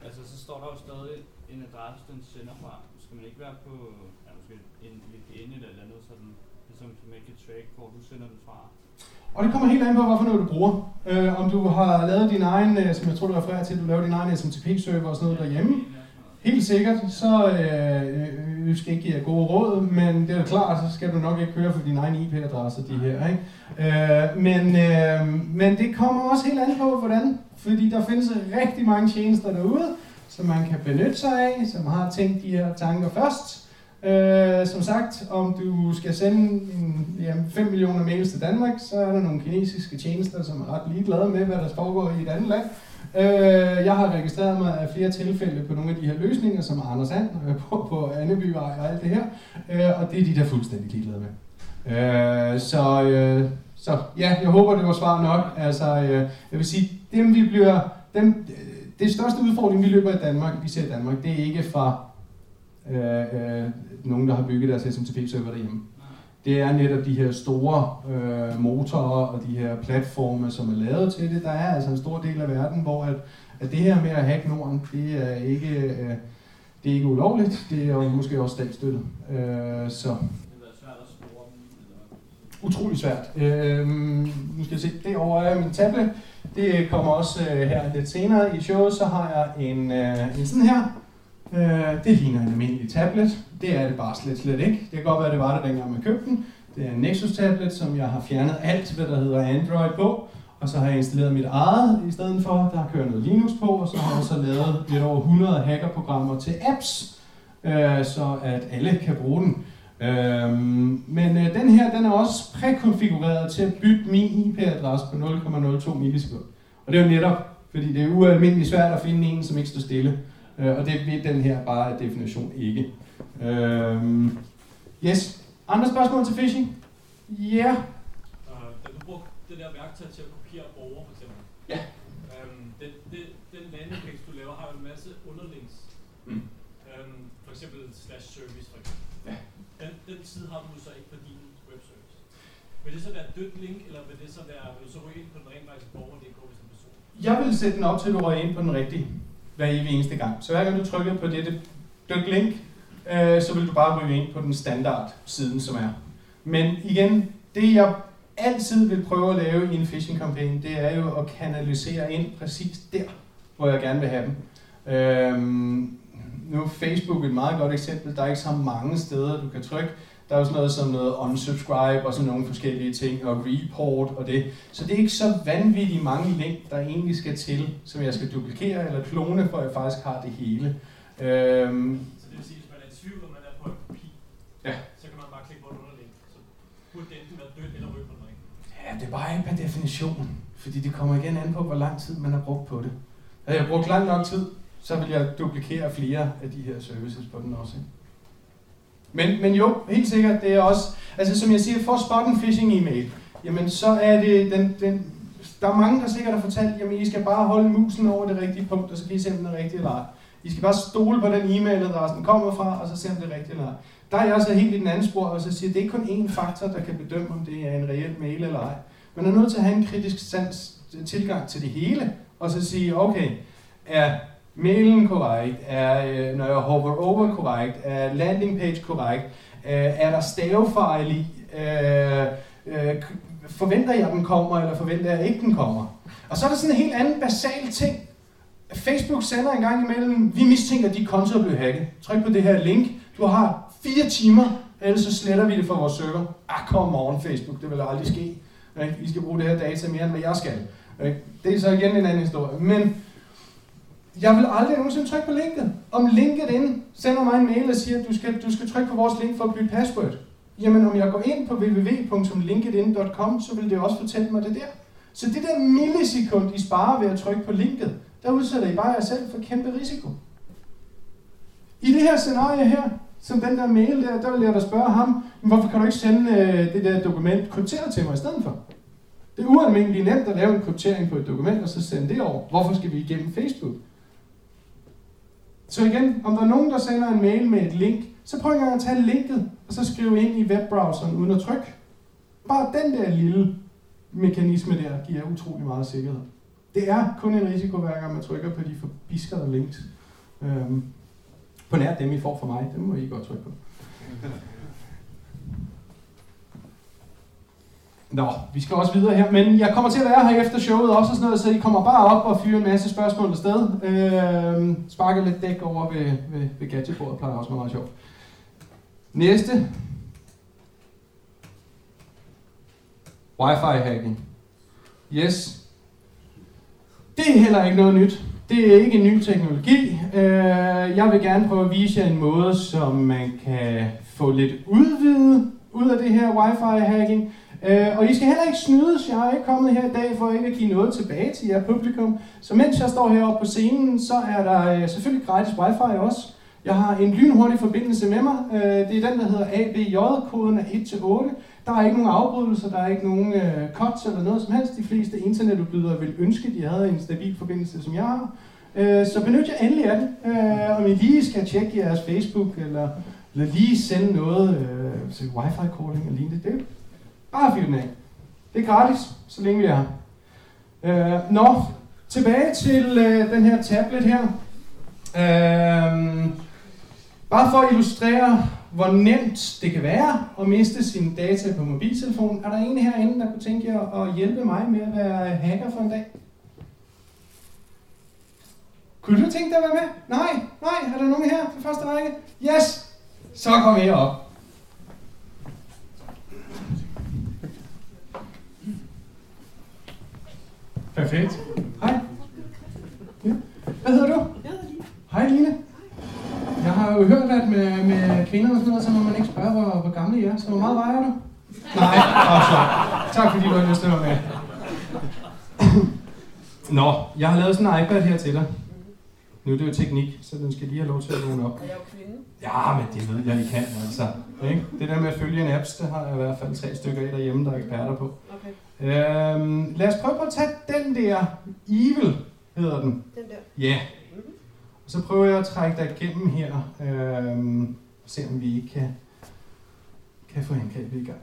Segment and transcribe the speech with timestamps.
[0.06, 1.18] altså så står der jo stadig
[1.54, 2.74] en adresse, den sender fra.
[3.04, 3.74] Skal man ikke være på
[4.26, 4.56] ja, måske
[4.88, 6.30] en VPN eller et andet, sådan,
[6.70, 8.58] ligesom så man kan track, hvor du sender den fra?
[9.36, 10.72] Og det kommer helt an på, hvorfor noget du bruger.
[11.12, 13.88] Øh, om du har lavet din egen, øh, som jeg tror du refererer til, du
[13.92, 15.76] laver din egen SMTP-server og sådan noget derhjemme.
[16.44, 20.78] Helt sikkert, så øh, vi skal ikke give jer gode råd, men det er klart,
[20.78, 23.28] så skal du nok ikke køre for din egen IP-adresse, de her.
[23.28, 23.40] Ikke?
[23.80, 27.40] Øh, men, øh, men det kommer også helt an på, hvordan.
[27.58, 28.30] Fordi der findes
[28.62, 29.88] rigtig mange tjenester derude,
[30.30, 33.64] som man kan benytte sig af, som har tænkt de her tanker først.
[34.04, 38.96] Øh, som sagt, om du skal sende en, ja, 5 millioner mails til Danmark, så
[38.96, 42.30] er der nogle kinesiske tjenester, som er ret ligeglade med, hvad der foregår i et
[42.30, 42.64] andet land.
[43.18, 46.82] Øh, jeg har registreret mig af flere tilfælde på nogle af de her løsninger, som
[46.92, 49.24] Anders And øh, på, på Annebyvej og alt det her,
[49.72, 51.30] øh, og det er de der fuldstændig ligeglade med.
[51.86, 55.66] Øh, så, øh, så ja, jeg håber, det var svar nok.
[55.66, 56.10] Altså, øh,
[56.52, 57.80] jeg vil sige, dem vi bliver,
[58.16, 58.56] dem, øh,
[59.00, 62.06] det største udfordring, vi løber i Danmark, vi ser i Danmark, det er ikke fra
[62.92, 63.70] øh, øh,
[64.04, 65.82] nogen, der har bygget deres SMTP-server derhjemme
[66.46, 71.14] det er netop de her store øh, motorer og de her platforme, som er lavet
[71.14, 71.44] til det.
[71.44, 73.16] Der er altså en stor del af verden, hvor at,
[73.60, 76.10] at det her med at hacke Norden, det er ikke, øh,
[76.84, 79.02] det er ikke ulovligt, det er måske også statsstøttet.
[79.32, 80.16] Øh, så
[82.64, 83.32] utrolig svært.
[83.36, 86.12] Øh, nu skal jeg se, derovre er øh, min tablet.
[86.56, 90.46] Det kommer også øh, her lidt senere i showet, så har jeg en, øh, en
[90.46, 91.03] sådan her.
[91.56, 93.38] Øh, det ligner en almindelig tablet.
[93.62, 94.88] Det er det bare slet, slet ikke.
[94.92, 96.46] Det kan godt være, det var det dengang man købte den.
[96.76, 100.28] Det er en Nexus tablet, som jeg har fjernet alt, hvad der hedder Android på.
[100.60, 102.54] Og så har jeg installeret mit eget i stedet for.
[102.54, 106.40] Der kører noget Linux på, og så har jeg så lavet lidt over 100 hackerprogrammer
[106.40, 107.20] til apps,
[107.64, 109.64] øh, så at alle kan bruge den.
[110.00, 115.18] Øhm, men øh, den her, den er også prækonfigureret til at bytte min IP-adresse på
[115.28, 116.44] 0,02 millisekund.
[116.86, 119.70] Og det er jo netop, fordi det er ualmindeligt svært at finde en, som ikke
[119.70, 120.20] står stille.
[120.60, 122.94] Øh, og det vil den her bare af definition ikke.
[123.42, 124.38] Øhm,
[125.08, 125.22] yes.
[125.68, 126.66] Andre spørgsmål til phishing?
[127.30, 127.72] Ja.
[127.72, 127.76] Yeah.
[128.84, 131.40] Da du brugte det der værktøj til at kopiere borger, for eksempel.
[131.74, 131.80] Ja.
[132.34, 135.76] Øhm, den, den, den landingpage, du laver, har jo en masse underlinks.
[136.26, 136.42] Mm.
[136.90, 139.06] Øhm, for eksempel slash service, for eksempel.
[139.30, 139.36] Ja.
[139.82, 142.18] Den, den side har du så ikke på din webservice.
[142.84, 145.00] Vil det så være et dødt link, eller vil det så være, vil du så
[145.06, 146.94] ryge ind på den rent faktisk borger.dk hvis en person?
[147.28, 149.06] Jeg vil sætte den op til, at du ind på den rigtige
[149.56, 150.34] hver evig eneste gang.
[150.42, 151.62] Så hver gang du trykker på dette
[152.10, 152.56] dødt link,
[153.14, 155.90] øh, så vil du bare ryge ind på den standard siden, som er.
[156.44, 157.94] Men igen, det jeg
[158.38, 162.26] altid vil prøve at lave i en phishing kampagne, det er jo at kanalisere ind
[162.40, 163.04] præcis der,
[163.58, 164.36] hvor jeg gerne vil have dem.
[164.94, 165.98] Øhm,
[166.50, 168.16] nu er Facebook et meget godt eksempel.
[168.16, 169.90] Der er ikke så mange steder, du kan trykke.
[170.34, 174.10] Der er jo sådan noget som noget unsubscribe og sådan nogle forskellige ting, og report
[174.18, 174.46] og det.
[174.72, 178.34] Så det er ikke så vanvittigt mange link, der egentlig skal til, som jeg skal
[178.34, 180.76] duplikere eller klone, for at jeg faktisk har det hele.
[181.20, 182.06] Øhm,
[183.02, 184.12] tvivl, om man er på en kopi,
[184.66, 184.74] ja.
[184.98, 186.12] så kan man bare klikke på et underlink.
[186.34, 186.38] Så
[186.94, 188.36] burde det enten være dødt eller rødt på den
[188.86, 190.30] Ja, det er bare ikke per definition.
[190.56, 192.92] Fordi det kommer igen an på, hvor lang tid man har brugt på det.
[193.46, 194.46] Havde jeg brugt lang nok tid,
[194.82, 197.74] så vil jeg duplikere flere af de her services på den også.
[197.78, 198.03] Ikke?
[199.14, 202.40] Men, men jo, helt sikkert, det er også, altså som jeg siger, for spot en
[202.40, 203.12] phishing e-mail,
[203.46, 205.06] jamen så er det, den, den,
[205.62, 208.42] der er mange, der sikkert har fortalt, jamen I skal bare holde musen over det
[208.42, 210.04] rigtige punkt, og så kan I se, om den er rigtig eller ej.
[210.44, 213.26] I skal bare stole på den e-mailadresse, den kommer fra, og så se, om det
[213.32, 213.74] er rigtigt eller ej.
[214.12, 215.84] Der er jeg altså helt i den anden spor, og så siger, at det er
[215.84, 218.74] ikke kun én faktor, der kan bedømme, om det er en reel mail eller ej.
[219.16, 222.66] Man er nødt til at have en kritisk sans, tilgang til det hele, og så
[222.66, 223.30] sige, okay,
[223.86, 224.16] er
[224.56, 229.24] mailen korrekt, er, øh, når jeg hover over korrekt, er landing page korrekt,
[229.66, 231.26] øh, er der stavefejl i,
[231.58, 232.26] øh,
[232.66, 232.96] øh,
[233.48, 236.00] forventer jeg, den kommer, eller forventer jeg ikke, den kommer.
[236.30, 238.10] Og så er der sådan en helt anden basal ting.
[238.74, 241.88] Facebook sender en gang imellem, vi mistænker, at de konto er blevet hacket.
[242.02, 242.88] Tryk på det her link.
[243.18, 244.44] Du har fire timer,
[244.82, 246.26] ellers så sletter vi det fra vores server.
[246.50, 248.38] Ah, kom morgen Facebook, det vil aldrig ske.
[249.02, 250.54] I skal bruge det her data mere, end hvad jeg skal.
[251.44, 252.60] Det er så igen en anden historie.
[252.60, 253.03] Men
[254.22, 255.74] jeg vil aldrig nogensinde trykke på linket.
[255.92, 258.90] Om linket ind sender mig en mail og siger, at du skal, du skal trykke
[258.90, 260.14] på vores link for at bytte password.
[260.60, 264.68] Jamen, om jeg går ind på www.linkedin.com, så vil det også fortælle mig det der.
[265.14, 268.88] Så det der millisekund, I sparer ved at trykke på linket, der udsætter I bare
[268.88, 270.10] jer selv for kæmpe risiko.
[271.82, 272.90] I det her scenarie her,
[273.22, 275.98] som den der mail der, der vil jeg da spørge ham, hvorfor kan du ikke
[275.98, 278.58] sende øh, det der dokument krypteret til mig i stedet for?
[279.38, 282.22] Det er ualmindeligt nemt at lave en kryptering på et dokument, og så sende det
[282.22, 282.42] over.
[282.50, 283.74] Hvorfor skal vi igennem Facebook?
[285.74, 288.52] Så igen, om der er nogen, der sender en mail med et link, så prøv
[288.52, 291.74] at tage linket, og så skrive ind i webbrowseren uden at trykke.
[292.48, 293.56] Bare den der lille
[294.12, 296.20] mekanisme der giver utrolig meget sikkerhed.
[296.76, 299.82] Det er kun en risiko, hver gang man trykker på de forbiskede links.
[300.42, 300.84] Øhm,
[301.70, 303.52] på nær dem, I får fra mig, dem må I godt trykke på.
[308.14, 310.90] Nå, vi skal også videre her, men jeg kommer til at være her efter showet
[310.90, 313.68] også og sådan noget, så I kommer bare op og fyrer en masse spørgsmål afsted.
[313.84, 317.90] Øh, sparker lidt dæk over ved, ved, ved gadgetbordet, plejer også meget sjovt.
[319.14, 319.52] Næste.
[323.42, 324.20] Wi-Fi hacking.
[325.14, 325.68] Yes.
[327.18, 328.24] Det er heller ikke noget nyt.
[328.50, 330.00] Det er ikke en ny teknologi.
[330.14, 330.24] Øh,
[330.98, 335.52] jeg vil gerne prøve at vise jer en måde, som man kan få lidt udvidet
[335.72, 337.34] ud af det her Wi-Fi hacking.
[337.68, 339.10] Øh, og I skal heller ikke snydes.
[339.10, 341.64] Jeg er ikke kommet her i dag for ikke at give noget tilbage til jer
[341.64, 342.20] publikum.
[342.42, 346.34] Så mens jeg står heroppe på scenen, så er der øh, selvfølgelig gratis wifi også.
[346.66, 348.38] Jeg har en lynhurtig forbindelse med mig.
[348.54, 349.96] Øh, det er den, der hedder ABJ.
[350.30, 351.30] Koden er 1-8.
[351.66, 354.78] Der er ikke nogen afbrydelser, der er ikke nogen øh, cuts eller noget som helst.
[354.78, 358.30] De fleste internetudbydere vil ønske, at de havde en stabil forbindelse, som jeg har.
[358.76, 360.10] Øh, så benyt jer endelig af det.
[360.32, 362.90] Øh, om I lige skal tjekke jeres Facebook, eller,
[363.34, 366.50] eller lige sende noget øh, til wifi-calling eller lignende.
[366.50, 366.66] Det
[367.34, 367.90] Bare fyr den af.
[368.54, 369.76] Det er gratis, så længe vi er
[370.84, 371.16] her.
[371.16, 371.64] Øh, nå,
[372.10, 374.22] tilbage til øh, den her tablet her.
[375.16, 376.28] Øh,
[377.30, 382.46] bare for at illustrere, hvor nemt det kan være at miste sine data på mobiltelefonen,
[382.46, 385.72] er der en herinde, der kunne tænke jer at hjælpe mig med at være hacker
[385.72, 386.06] for en dag?
[389.02, 390.18] Kunne du tænke dig at være med?
[390.18, 392.12] Nej, nej, er der nogen her på første række?
[392.42, 392.96] Yes!
[393.36, 394.23] Så kom her
[400.96, 401.40] Perfekt.
[401.82, 402.00] Hej.
[403.26, 403.32] Ja.
[403.82, 404.26] Hvad hedder du?
[404.44, 404.86] Jeg hedder Line.
[405.12, 405.58] Hej Line.
[406.64, 409.28] Jeg har jo hørt, at med, med kvinder og sådan noget, så må man ikke
[409.28, 410.38] spørge, hvor, hvor gammel I er.
[410.38, 411.14] Så hvor meget vejer du?
[411.76, 411.96] Nej,
[412.36, 412.58] altså.
[413.14, 414.18] Tak fordi du har lyst til at være med.
[416.72, 418.46] Nå, jeg har lavet sådan en iPad her til dig.
[419.46, 421.52] Nu er det jo teknik, så den skal lige have lov til at vågne op.
[421.52, 422.18] Og jeg er jo kvinde.
[422.42, 424.08] Ja, men det ved jeg, I kan altså.
[424.44, 424.64] Ikke?
[424.80, 427.02] Det der med at følge en apps, det har jeg i hvert fald tre stykker
[427.02, 428.14] af derhjemme, der er eksperter på.
[428.30, 428.54] Okay,
[428.84, 431.26] Øhm, lad os prøve på at tage den der
[431.68, 432.18] Evil,
[432.56, 433.04] hedder den.
[433.16, 433.64] den der.
[433.64, 433.70] Ja.
[433.70, 433.82] Yeah.
[434.86, 438.96] Så prøver jeg at trække dig igennem her, øhm, og se om vi ikke kan,
[440.34, 441.20] kan få angrebet i gang.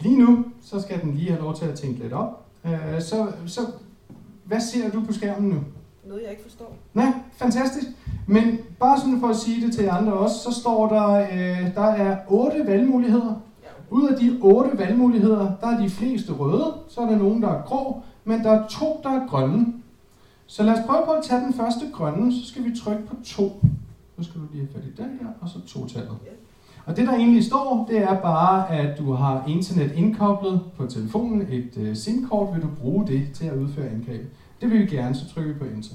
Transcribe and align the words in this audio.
Lige 0.00 0.18
nu, 0.18 0.44
så 0.62 0.80
skal 0.80 1.00
den 1.00 1.14
lige 1.14 1.30
have 1.30 1.42
lov 1.42 1.56
til 1.56 1.64
at 1.64 1.74
tænke 1.78 2.00
lidt 2.00 2.12
op. 2.12 2.46
Øh, 2.64 3.00
så, 3.00 3.32
så 3.46 3.60
hvad 4.44 4.60
ser 4.60 4.90
du 4.90 5.04
på 5.04 5.12
skærmen 5.12 5.50
nu? 5.50 5.60
Noget, 6.04 6.22
jeg 6.22 6.30
ikke 6.30 6.42
forstår. 6.42 6.76
Nej, 6.94 7.12
fantastisk. 7.36 7.86
Men 8.26 8.58
bare 8.80 9.00
sådan 9.00 9.20
for 9.20 9.28
at 9.28 9.36
sige 9.36 9.66
det 9.66 9.74
til 9.74 9.88
andre 9.88 10.12
også, 10.12 10.36
så 10.36 10.60
står 10.60 10.88
der, 10.88 11.08
øh, 11.14 11.74
der 11.74 11.86
er 11.86 12.18
otte 12.28 12.66
valgmuligheder. 12.66 13.42
Ud 13.90 14.08
af 14.08 14.18
de 14.18 14.38
otte 14.40 14.78
valgmuligheder, 14.78 15.52
der 15.60 15.66
er 15.66 15.80
de 15.80 15.90
fleste 15.90 16.32
røde, 16.32 16.74
så 16.88 17.00
er 17.00 17.10
der 17.10 17.18
nogen, 17.18 17.42
der 17.42 17.48
er 17.48 17.62
grå, 17.62 18.02
men 18.24 18.44
der 18.44 18.50
er 18.50 18.66
to, 18.66 19.00
der 19.02 19.10
er 19.10 19.26
grønne. 19.28 19.66
Så 20.46 20.62
lad 20.62 20.72
os 20.72 20.86
prøve 20.86 21.02
på 21.06 21.10
at 21.12 21.24
tage 21.24 21.40
den 21.40 21.54
første 21.54 21.84
grønne, 21.92 22.32
så 22.32 22.48
skal 22.48 22.64
vi 22.64 22.76
trykke 22.76 23.06
på 23.06 23.16
to. 23.24 23.64
Så 24.18 24.24
skal 24.24 24.40
du 24.40 24.46
lige 24.52 24.66
have 24.66 24.72
fat 24.72 24.84
i 24.84 25.02
den 25.02 25.18
her, 25.20 25.28
og 25.40 25.48
så 25.48 25.60
to-tallet. 25.66 26.16
Og 26.86 26.96
det 26.96 27.06
der 27.06 27.14
egentlig 27.14 27.44
står, 27.44 27.86
det 27.90 27.98
er 27.98 28.20
bare, 28.20 28.70
at 28.70 28.98
du 28.98 29.12
har 29.12 29.44
internet 29.48 29.92
indkoblet 29.96 30.60
på 30.76 30.86
telefonen, 30.86 31.42
et 31.50 31.76
uh, 31.76 31.96
SIM-kort, 31.96 32.54
vil 32.54 32.62
du 32.62 32.68
bruge 32.80 33.06
det 33.06 33.28
til 33.34 33.46
at 33.46 33.56
udføre 33.56 33.88
angreb. 33.88 34.32
Det 34.60 34.70
vil 34.70 34.78
vi 34.78 34.86
gerne, 34.86 35.14
så 35.14 35.34
trykker 35.34 35.52
vi 35.52 35.58
på 35.58 35.64
Enter. 35.64 35.94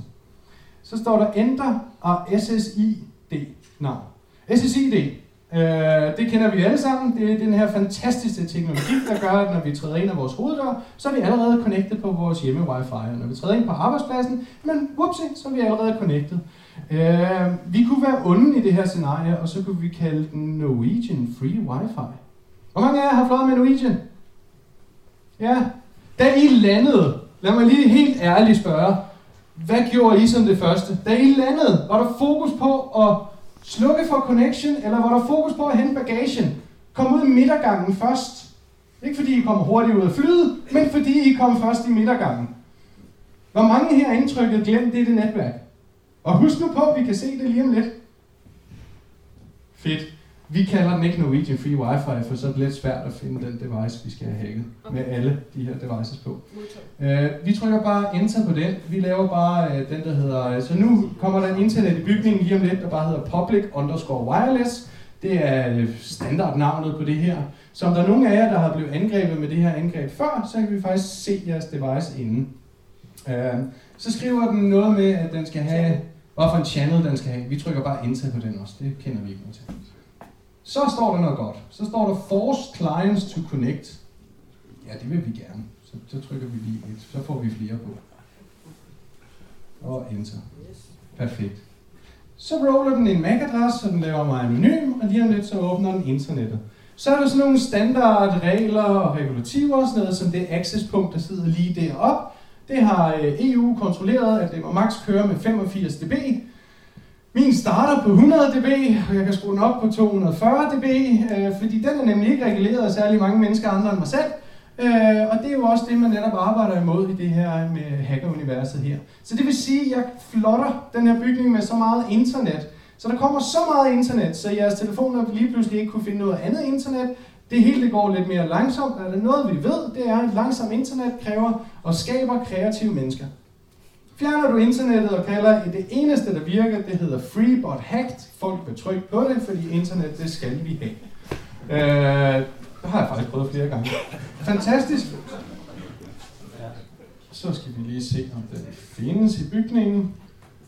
Så 0.83 0.97
står 0.97 1.17
der 1.17 1.31
Enter 1.31 1.79
og 2.01 2.27
SSID 2.39 2.95
navn. 3.79 4.01
SSID 4.55 5.11
Øh, 5.55 6.17
det 6.17 6.31
kender 6.31 6.51
vi 6.55 6.63
alle 6.63 6.77
sammen. 6.77 7.17
Det 7.17 7.31
er 7.31 7.37
den 7.37 7.53
her 7.53 7.71
fantastiske 7.71 8.45
teknologi, 8.45 8.93
der 9.09 9.19
gør, 9.19 9.31
at 9.31 9.53
når 9.53 9.61
vi 9.69 9.75
træder 9.75 9.95
ind 9.95 10.11
af 10.11 10.17
vores 10.17 10.33
hoveddør, 10.33 10.81
så 10.97 11.09
er 11.09 11.13
vi 11.13 11.19
allerede 11.19 11.63
connected 11.63 11.97
på 11.97 12.11
vores 12.11 12.41
hjemme 12.41 12.69
wifi. 12.69 12.91
Og 12.91 13.17
når 13.19 13.27
vi 13.27 13.35
træder 13.35 13.53
ind 13.53 13.65
på 13.65 13.71
arbejdspladsen, 13.71 14.47
men 14.63 14.89
whoopsie, 14.97 15.25
så 15.35 15.49
er 15.49 15.53
vi 15.53 15.59
allerede 15.59 15.95
connected. 15.99 16.37
Øh, 16.91 17.73
vi 17.73 17.85
kunne 17.89 18.03
være 18.03 18.21
onde 18.25 18.57
i 18.57 18.61
det 18.61 18.73
her 18.73 18.87
scenarie, 18.87 19.39
og 19.39 19.49
så 19.49 19.63
kunne 19.63 19.81
vi 19.81 19.87
kalde 19.87 20.27
den 20.33 20.57
Norwegian 20.57 21.35
Free 21.39 21.59
Wi-Fi. 21.67 22.05
Hvor 22.73 22.81
mange 22.81 23.01
af 23.01 23.05
jer 23.05 23.15
har 23.15 23.27
fløjet 23.27 23.49
med 23.49 23.57
Norwegian? 23.57 23.97
Ja. 25.39 25.57
Da 26.19 26.33
I 26.35 26.47
landede, 26.47 27.19
lad 27.41 27.53
mig 27.53 27.65
lige 27.65 27.89
helt 27.89 28.17
ærligt 28.21 28.59
spørge, 28.59 28.95
hvad 29.55 29.79
gjorde 29.91 30.23
I 30.23 30.27
som 30.27 30.45
det 30.45 30.57
første? 30.57 30.97
Da 31.05 31.15
I 31.15 31.35
landede, 31.37 31.85
var 31.89 32.03
der 32.03 32.13
fokus 32.19 32.51
på 32.59 32.79
at 32.79 33.17
slukke 33.63 34.05
for 34.09 34.19
connection, 34.19 34.75
eller 34.75 35.01
var 35.01 35.17
der 35.17 35.27
fokus 35.27 35.53
på 35.53 35.65
at 35.67 35.77
hente 35.77 35.93
bagagen? 35.93 36.61
Kom 36.93 37.13
ud 37.13 37.27
i 37.27 37.29
midtergangen 37.29 37.95
først. 37.95 38.49
Ikke 39.03 39.15
fordi 39.15 39.39
I 39.39 39.41
kom 39.41 39.57
hurtigt 39.57 39.97
ud 39.97 40.01
af 40.01 40.11
flyet, 40.11 40.57
men 40.71 40.89
fordi 40.89 41.31
I 41.31 41.33
kom 41.33 41.61
først 41.61 41.87
i 41.87 41.89
midtergangen. 41.89 42.49
Hvor 43.51 43.61
mange 43.61 43.95
her 43.95 44.13
indtrykket 44.13 44.65
glemt 44.65 44.93
det, 44.93 45.07
det 45.07 45.15
netværk? 45.15 45.53
Og 46.23 46.37
husk 46.37 46.59
nu 46.59 46.67
på, 46.67 46.81
at 46.81 46.99
vi 46.99 47.05
kan 47.05 47.15
se 47.15 47.37
det 47.37 47.49
lige 47.49 47.63
om 47.63 47.71
lidt. 47.71 47.87
Fedt. 49.75 50.12
Vi 50.53 50.63
kalder 50.63 50.95
den 50.95 51.03
ikke 51.03 51.21
Norwegian 51.21 51.57
Free 51.57 51.75
Wi-Fi, 51.75 52.29
for 52.29 52.35
så 52.35 52.47
er 52.47 52.51
det 52.51 52.59
lidt 52.59 52.75
svært 52.75 53.07
at 53.07 53.13
finde 53.13 53.45
den 53.45 53.53
device, 53.53 54.05
vi 54.05 54.11
skal 54.11 54.27
have 54.27 54.39
hacket 54.39 54.63
okay. 54.83 54.95
med 54.95 55.05
alle 55.07 55.39
de 55.55 55.63
her 55.63 55.73
devices 55.73 56.17
på. 56.17 56.41
Uh, 56.99 57.45
vi 57.45 57.55
trykker 57.55 57.83
bare 57.83 58.15
enter 58.15 58.45
på 58.47 58.53
den. 58.53 58.75
Vi 58.89 58.99
laver 58.99 59.27
bare 59.27 59.67
uh, 59.71 59.89
den, 59.89 60.03
der 60.03 60.13
hedder... 60.13 60.59
Så 60.59 60.75
nu 60.75 61.09
kommer 61.19 61.39
der 61.39 61.55
en 61.55 61.63
internet 61.63 61.97
i 61.97 62.03
bygningen 62.03 62.43
lige 62.43 62.55
om 62.55 62.61
lidt, 62.61 62.81
der 62.81 62.89
bare 62.89 63.07
hedder 63.07 63.21
public 63.21 63.65
underscore 63.73 64.25
wireless. 64.27 64.89
Det 65.21 65.47
er 65.47 65.77
øh, 65.77 65.89
standardnavnet 66.01 66.95
på 66.95 67.03
det 67.03 67.15
her. 67.15 67.37
Så 67.73 67.85
om 67.85 67.93
der 67.93 68.03
er 68.03 68.07
nogen 68.07 68.27
af 68.27 68.35
jer, 68.35 68.51
der 68.51 68.59
har 68.59 68.73
blevet 68.73 68.91
angrebet 68.91 69.39
med 69.39 69.49
det 69.49 69.57
her 69.57 69.73
angreb 69.73 70.11
før, 70.11 70.49
så 70.53 70.57
kan 70.57 70.75
vi 70.75 70.81
faktisk 70.81 71.23
se 71.23 71.41
jeres 71.47 71.65
device 71.65 72.21
inden. 72.21 72.49
Uh, 73.27 73.33
så 73.97 74.11
skriver 74.11 74.51
den 74.51 74.69
noget 74.69 74.95
med, 74.95 75.13
at 75.13 75.31
den 75.33 75.45
skal 75.45 75.61
have... 75.61 75.97
Hvad 76.35 76.45
for 76.51 76.57
en 76.57 76.65
channel 76.65 77.05
den 77.05 77.17
skal 77.17 77.31
have. 77.31 77.45
Vi 77.49 77.59
trykker 77.59 77.83
bare 77.83 78.05
enter 78.05 78.31
på 78.31 78.39
den 78.39 78.59
også. 78.61 78.73
Det 78.79 78.95
kender 78.99 79.21
vi 79.21 79.29
ikke 79.29 79.41
noget 79.41 79.55
til. 79.55 79.92
Så 80.63 80.79
står 80.95 81.13
der 81.13 81.21
noget 81.21 81.37
godt. 81.37 81.55
Så 81.69 81.85
står 81.85 82.07
der 82.07 82.15
Force 82.15 82.61
Clients 82.75 83.33
to 83.33 83.41
Connect. 83.49 83.99
Ja, 84.87 84.93
det 84.93 85.09
vil 85.09 85.25
vi 85.25 85.39
gerne. 85.39 85.63
Så, 85.85 85.93
så 86.07 86.27
trykker 86.27 86.47
vi 86.47 86.57
lige 86.57 86.77
et. 86.77 87.01
Så 87.11 87.23
får 87.23 87.39
vi 87.39 87.49
flere 87.49 87.77
på. 87.77 87.91
Og 89.87 90.05
Enter. 90.11 90.37
Perfekt. 91.17 91.61
Så 92.37 92.55
roller 92.55 92.95
den 92.95 93.07
en 93.07 93.21
MAC-adresse, 93.21 93.79
så 93.79 93.91
den 93.91 93.99
laver 93.99 94.23
mig 94.23 94.43
anonym, 94.43 94.91
og 95.01 95.07
lige 95.07 95.23
om 95.23 95.29
lidt 95.29 95.45
så 95.45 95.59
åbner 95.59 95.91
den 95.91 96.07
internettet. 96.07 96.59
Så 96.95 97.15
er 97.15 97.19
der 97.19 97.27
sådan 97.27 97.39
nogle 97.39 97.59
standardregler 97.59 98.83
og 98.83 99.15
regulativer, 99.15 99.87
sådan 99.87 99.99
noget 99.99 100.17
som 100.17 100.31
det 100.31 100.47
accesspunkt, 100.49 101.13
der 101.13 101.19
sidder 101.19 101.45
lige 101.45 101.81
deroppe. 101.81 102.33
Det 102.67 102.83
har 102.83 103.15
øh, 103.15 103.33
EU 103.39 103.77
kontrolleret, 103.81 104.39
at 104.39 104.51
det 104.51 104.61
må 104.61 104.71
max 104.71 104.93
køre 105.05 105.27
med 105.27 105.35
85 105.35 105.95
dB, 105.95 106.13
min 107.35 107.53
starter 107.53 108.03
på 108.03 108.09
100 108.09 108.41
dB, 108.41 108.65
og 109.09 109.15
jeg 109.15 109.25
kan 109.25 109.33
skrue 109.33 109.51
den 109.51 109.63
op 109.63 109.81
på 109.81 109.91
240 109.91 110.69
dB, 110.75 110.83
øh, 110.83 111.51
fordi 111.61 111.77
den 111.77 111.99
er 112.01 112.05
nemlig 112.05 112.31
ikke 112.31 112.45
reguleret 112.45 112.85
af 112.85 112.91
særlig 112.91 113.19
mange 113.19 113.39
mennesker 113.39 113.69
andre 113.69 113.89
end 113.89 113.99
mig 113.99 114.07
selv. 114.07 114.31
Øh, 114.79 115.27
og 115.31 115.37
det 115.43 115.47
er 115.47 115.53
jo 115.53 115.63
også 115.63 115.83
det, 115.89 115.97
man 115.97 116.09
netop 116.09 116.33
arbejder 116.33 116.81
imod 116.81 117.09
i 117.09 117.13
det 117.13 117.29
her 117.29 117.69
med 117.69 117.97
hackeruniverset 118.03 118.79
her. 118.79 118.97
Så 119.23 119.35
det 119.35 119.45
vil 119.45 119.57
sige, 119.57 119.81
at 119.81 119.97
jeg 119.97 120.03
flotter 120.29 120.89
den 120.93 121.07
her 121.07 121.19
bygning 121.19 121.51
med 121.51 121.61
så 121.61 121.75
meget 121.75 122.05
internet. 122.09 122.67
Så 122.97 123.07
der 123.07 123.15
kommer 123.15 123.39
så 123.39 123.57
meget 123.73 123.93
internet, 123.93 124.37
så 124.37 124.51
jeres 124.51 124.79
telefoner 124.79 125.23
lige 125.33 125.51
pludselig 125.51 125.79
ikke 125.79 125.91
kunne 125.91 126.03
finde 126.03 126.19
noget 126.19 126.37
andet 126.43 126.63
internet. 126.63 127.09
Det 127.49 127.63
hele 127.63 127.81
det 127.81 127.91
går 127.91 128.15
lidt 128.15 128.27
mere 128.27 128.47
langsomt. 128.49 128.95
Er 128.99 129.11
der 129.11 129.21
noget, 129.21 129.51
vi 129.51 129.63
ved, 129.63 129.93
det 129.95 130.09
er, 130.09 130.17
at 130.17 130.33
langsom 130.33 130.71
internet 130.71 131.13
kræver 131.25 131.65
og 131.83 131.95
skaber 131.95 132.43
kreative 132.43 132.93
mennesker. 132.93 133.25
Fjerner 134.15 134.51
du 134.51 134.57
internettet 134.57 135.09
og 135.09 135.25
kalder 135.25 135.63
det 135.63 135.85
eneste, 135.89 136.33
der 136.33 136.39
virker, 136.39 136.81
det 136.81 136.97
hedder 136.97 137.19
free 137.19 137.61
but 137.61 137.79
hacked. 137.79 138.19
Folk 138.37 138.59
vil 138.67 138.77
trykke 138.83 139.01
på 139.01 139.21
det, 139.21 139.41
fordi 139.41 139.69
internet, 139.69 140.17
det 140.17 140.31
skal 140.31 140.65
vi 140.65 140.79
have. 140.81 140.91
Øh, 141.69 142.45
det 142.81 142.89
har 142.89 142.99
jeg 142.99 143.09
faktisk 143.09 143.29
prøvet 143.29 143.51
flere 143.51 143.67
gange. 143.67 143.89
Fantastisk. 144.41 145.05
Så 147.31 147.53
skal 147.53 147.71
vi 147.77 147.91
lige 147.91 148.03
se, 148.03 148.29
om 148.35 148.41
den 148.41 148.65
findes 148.71 149.41
i 149.41 149.49
bygningen. 149.49 150.15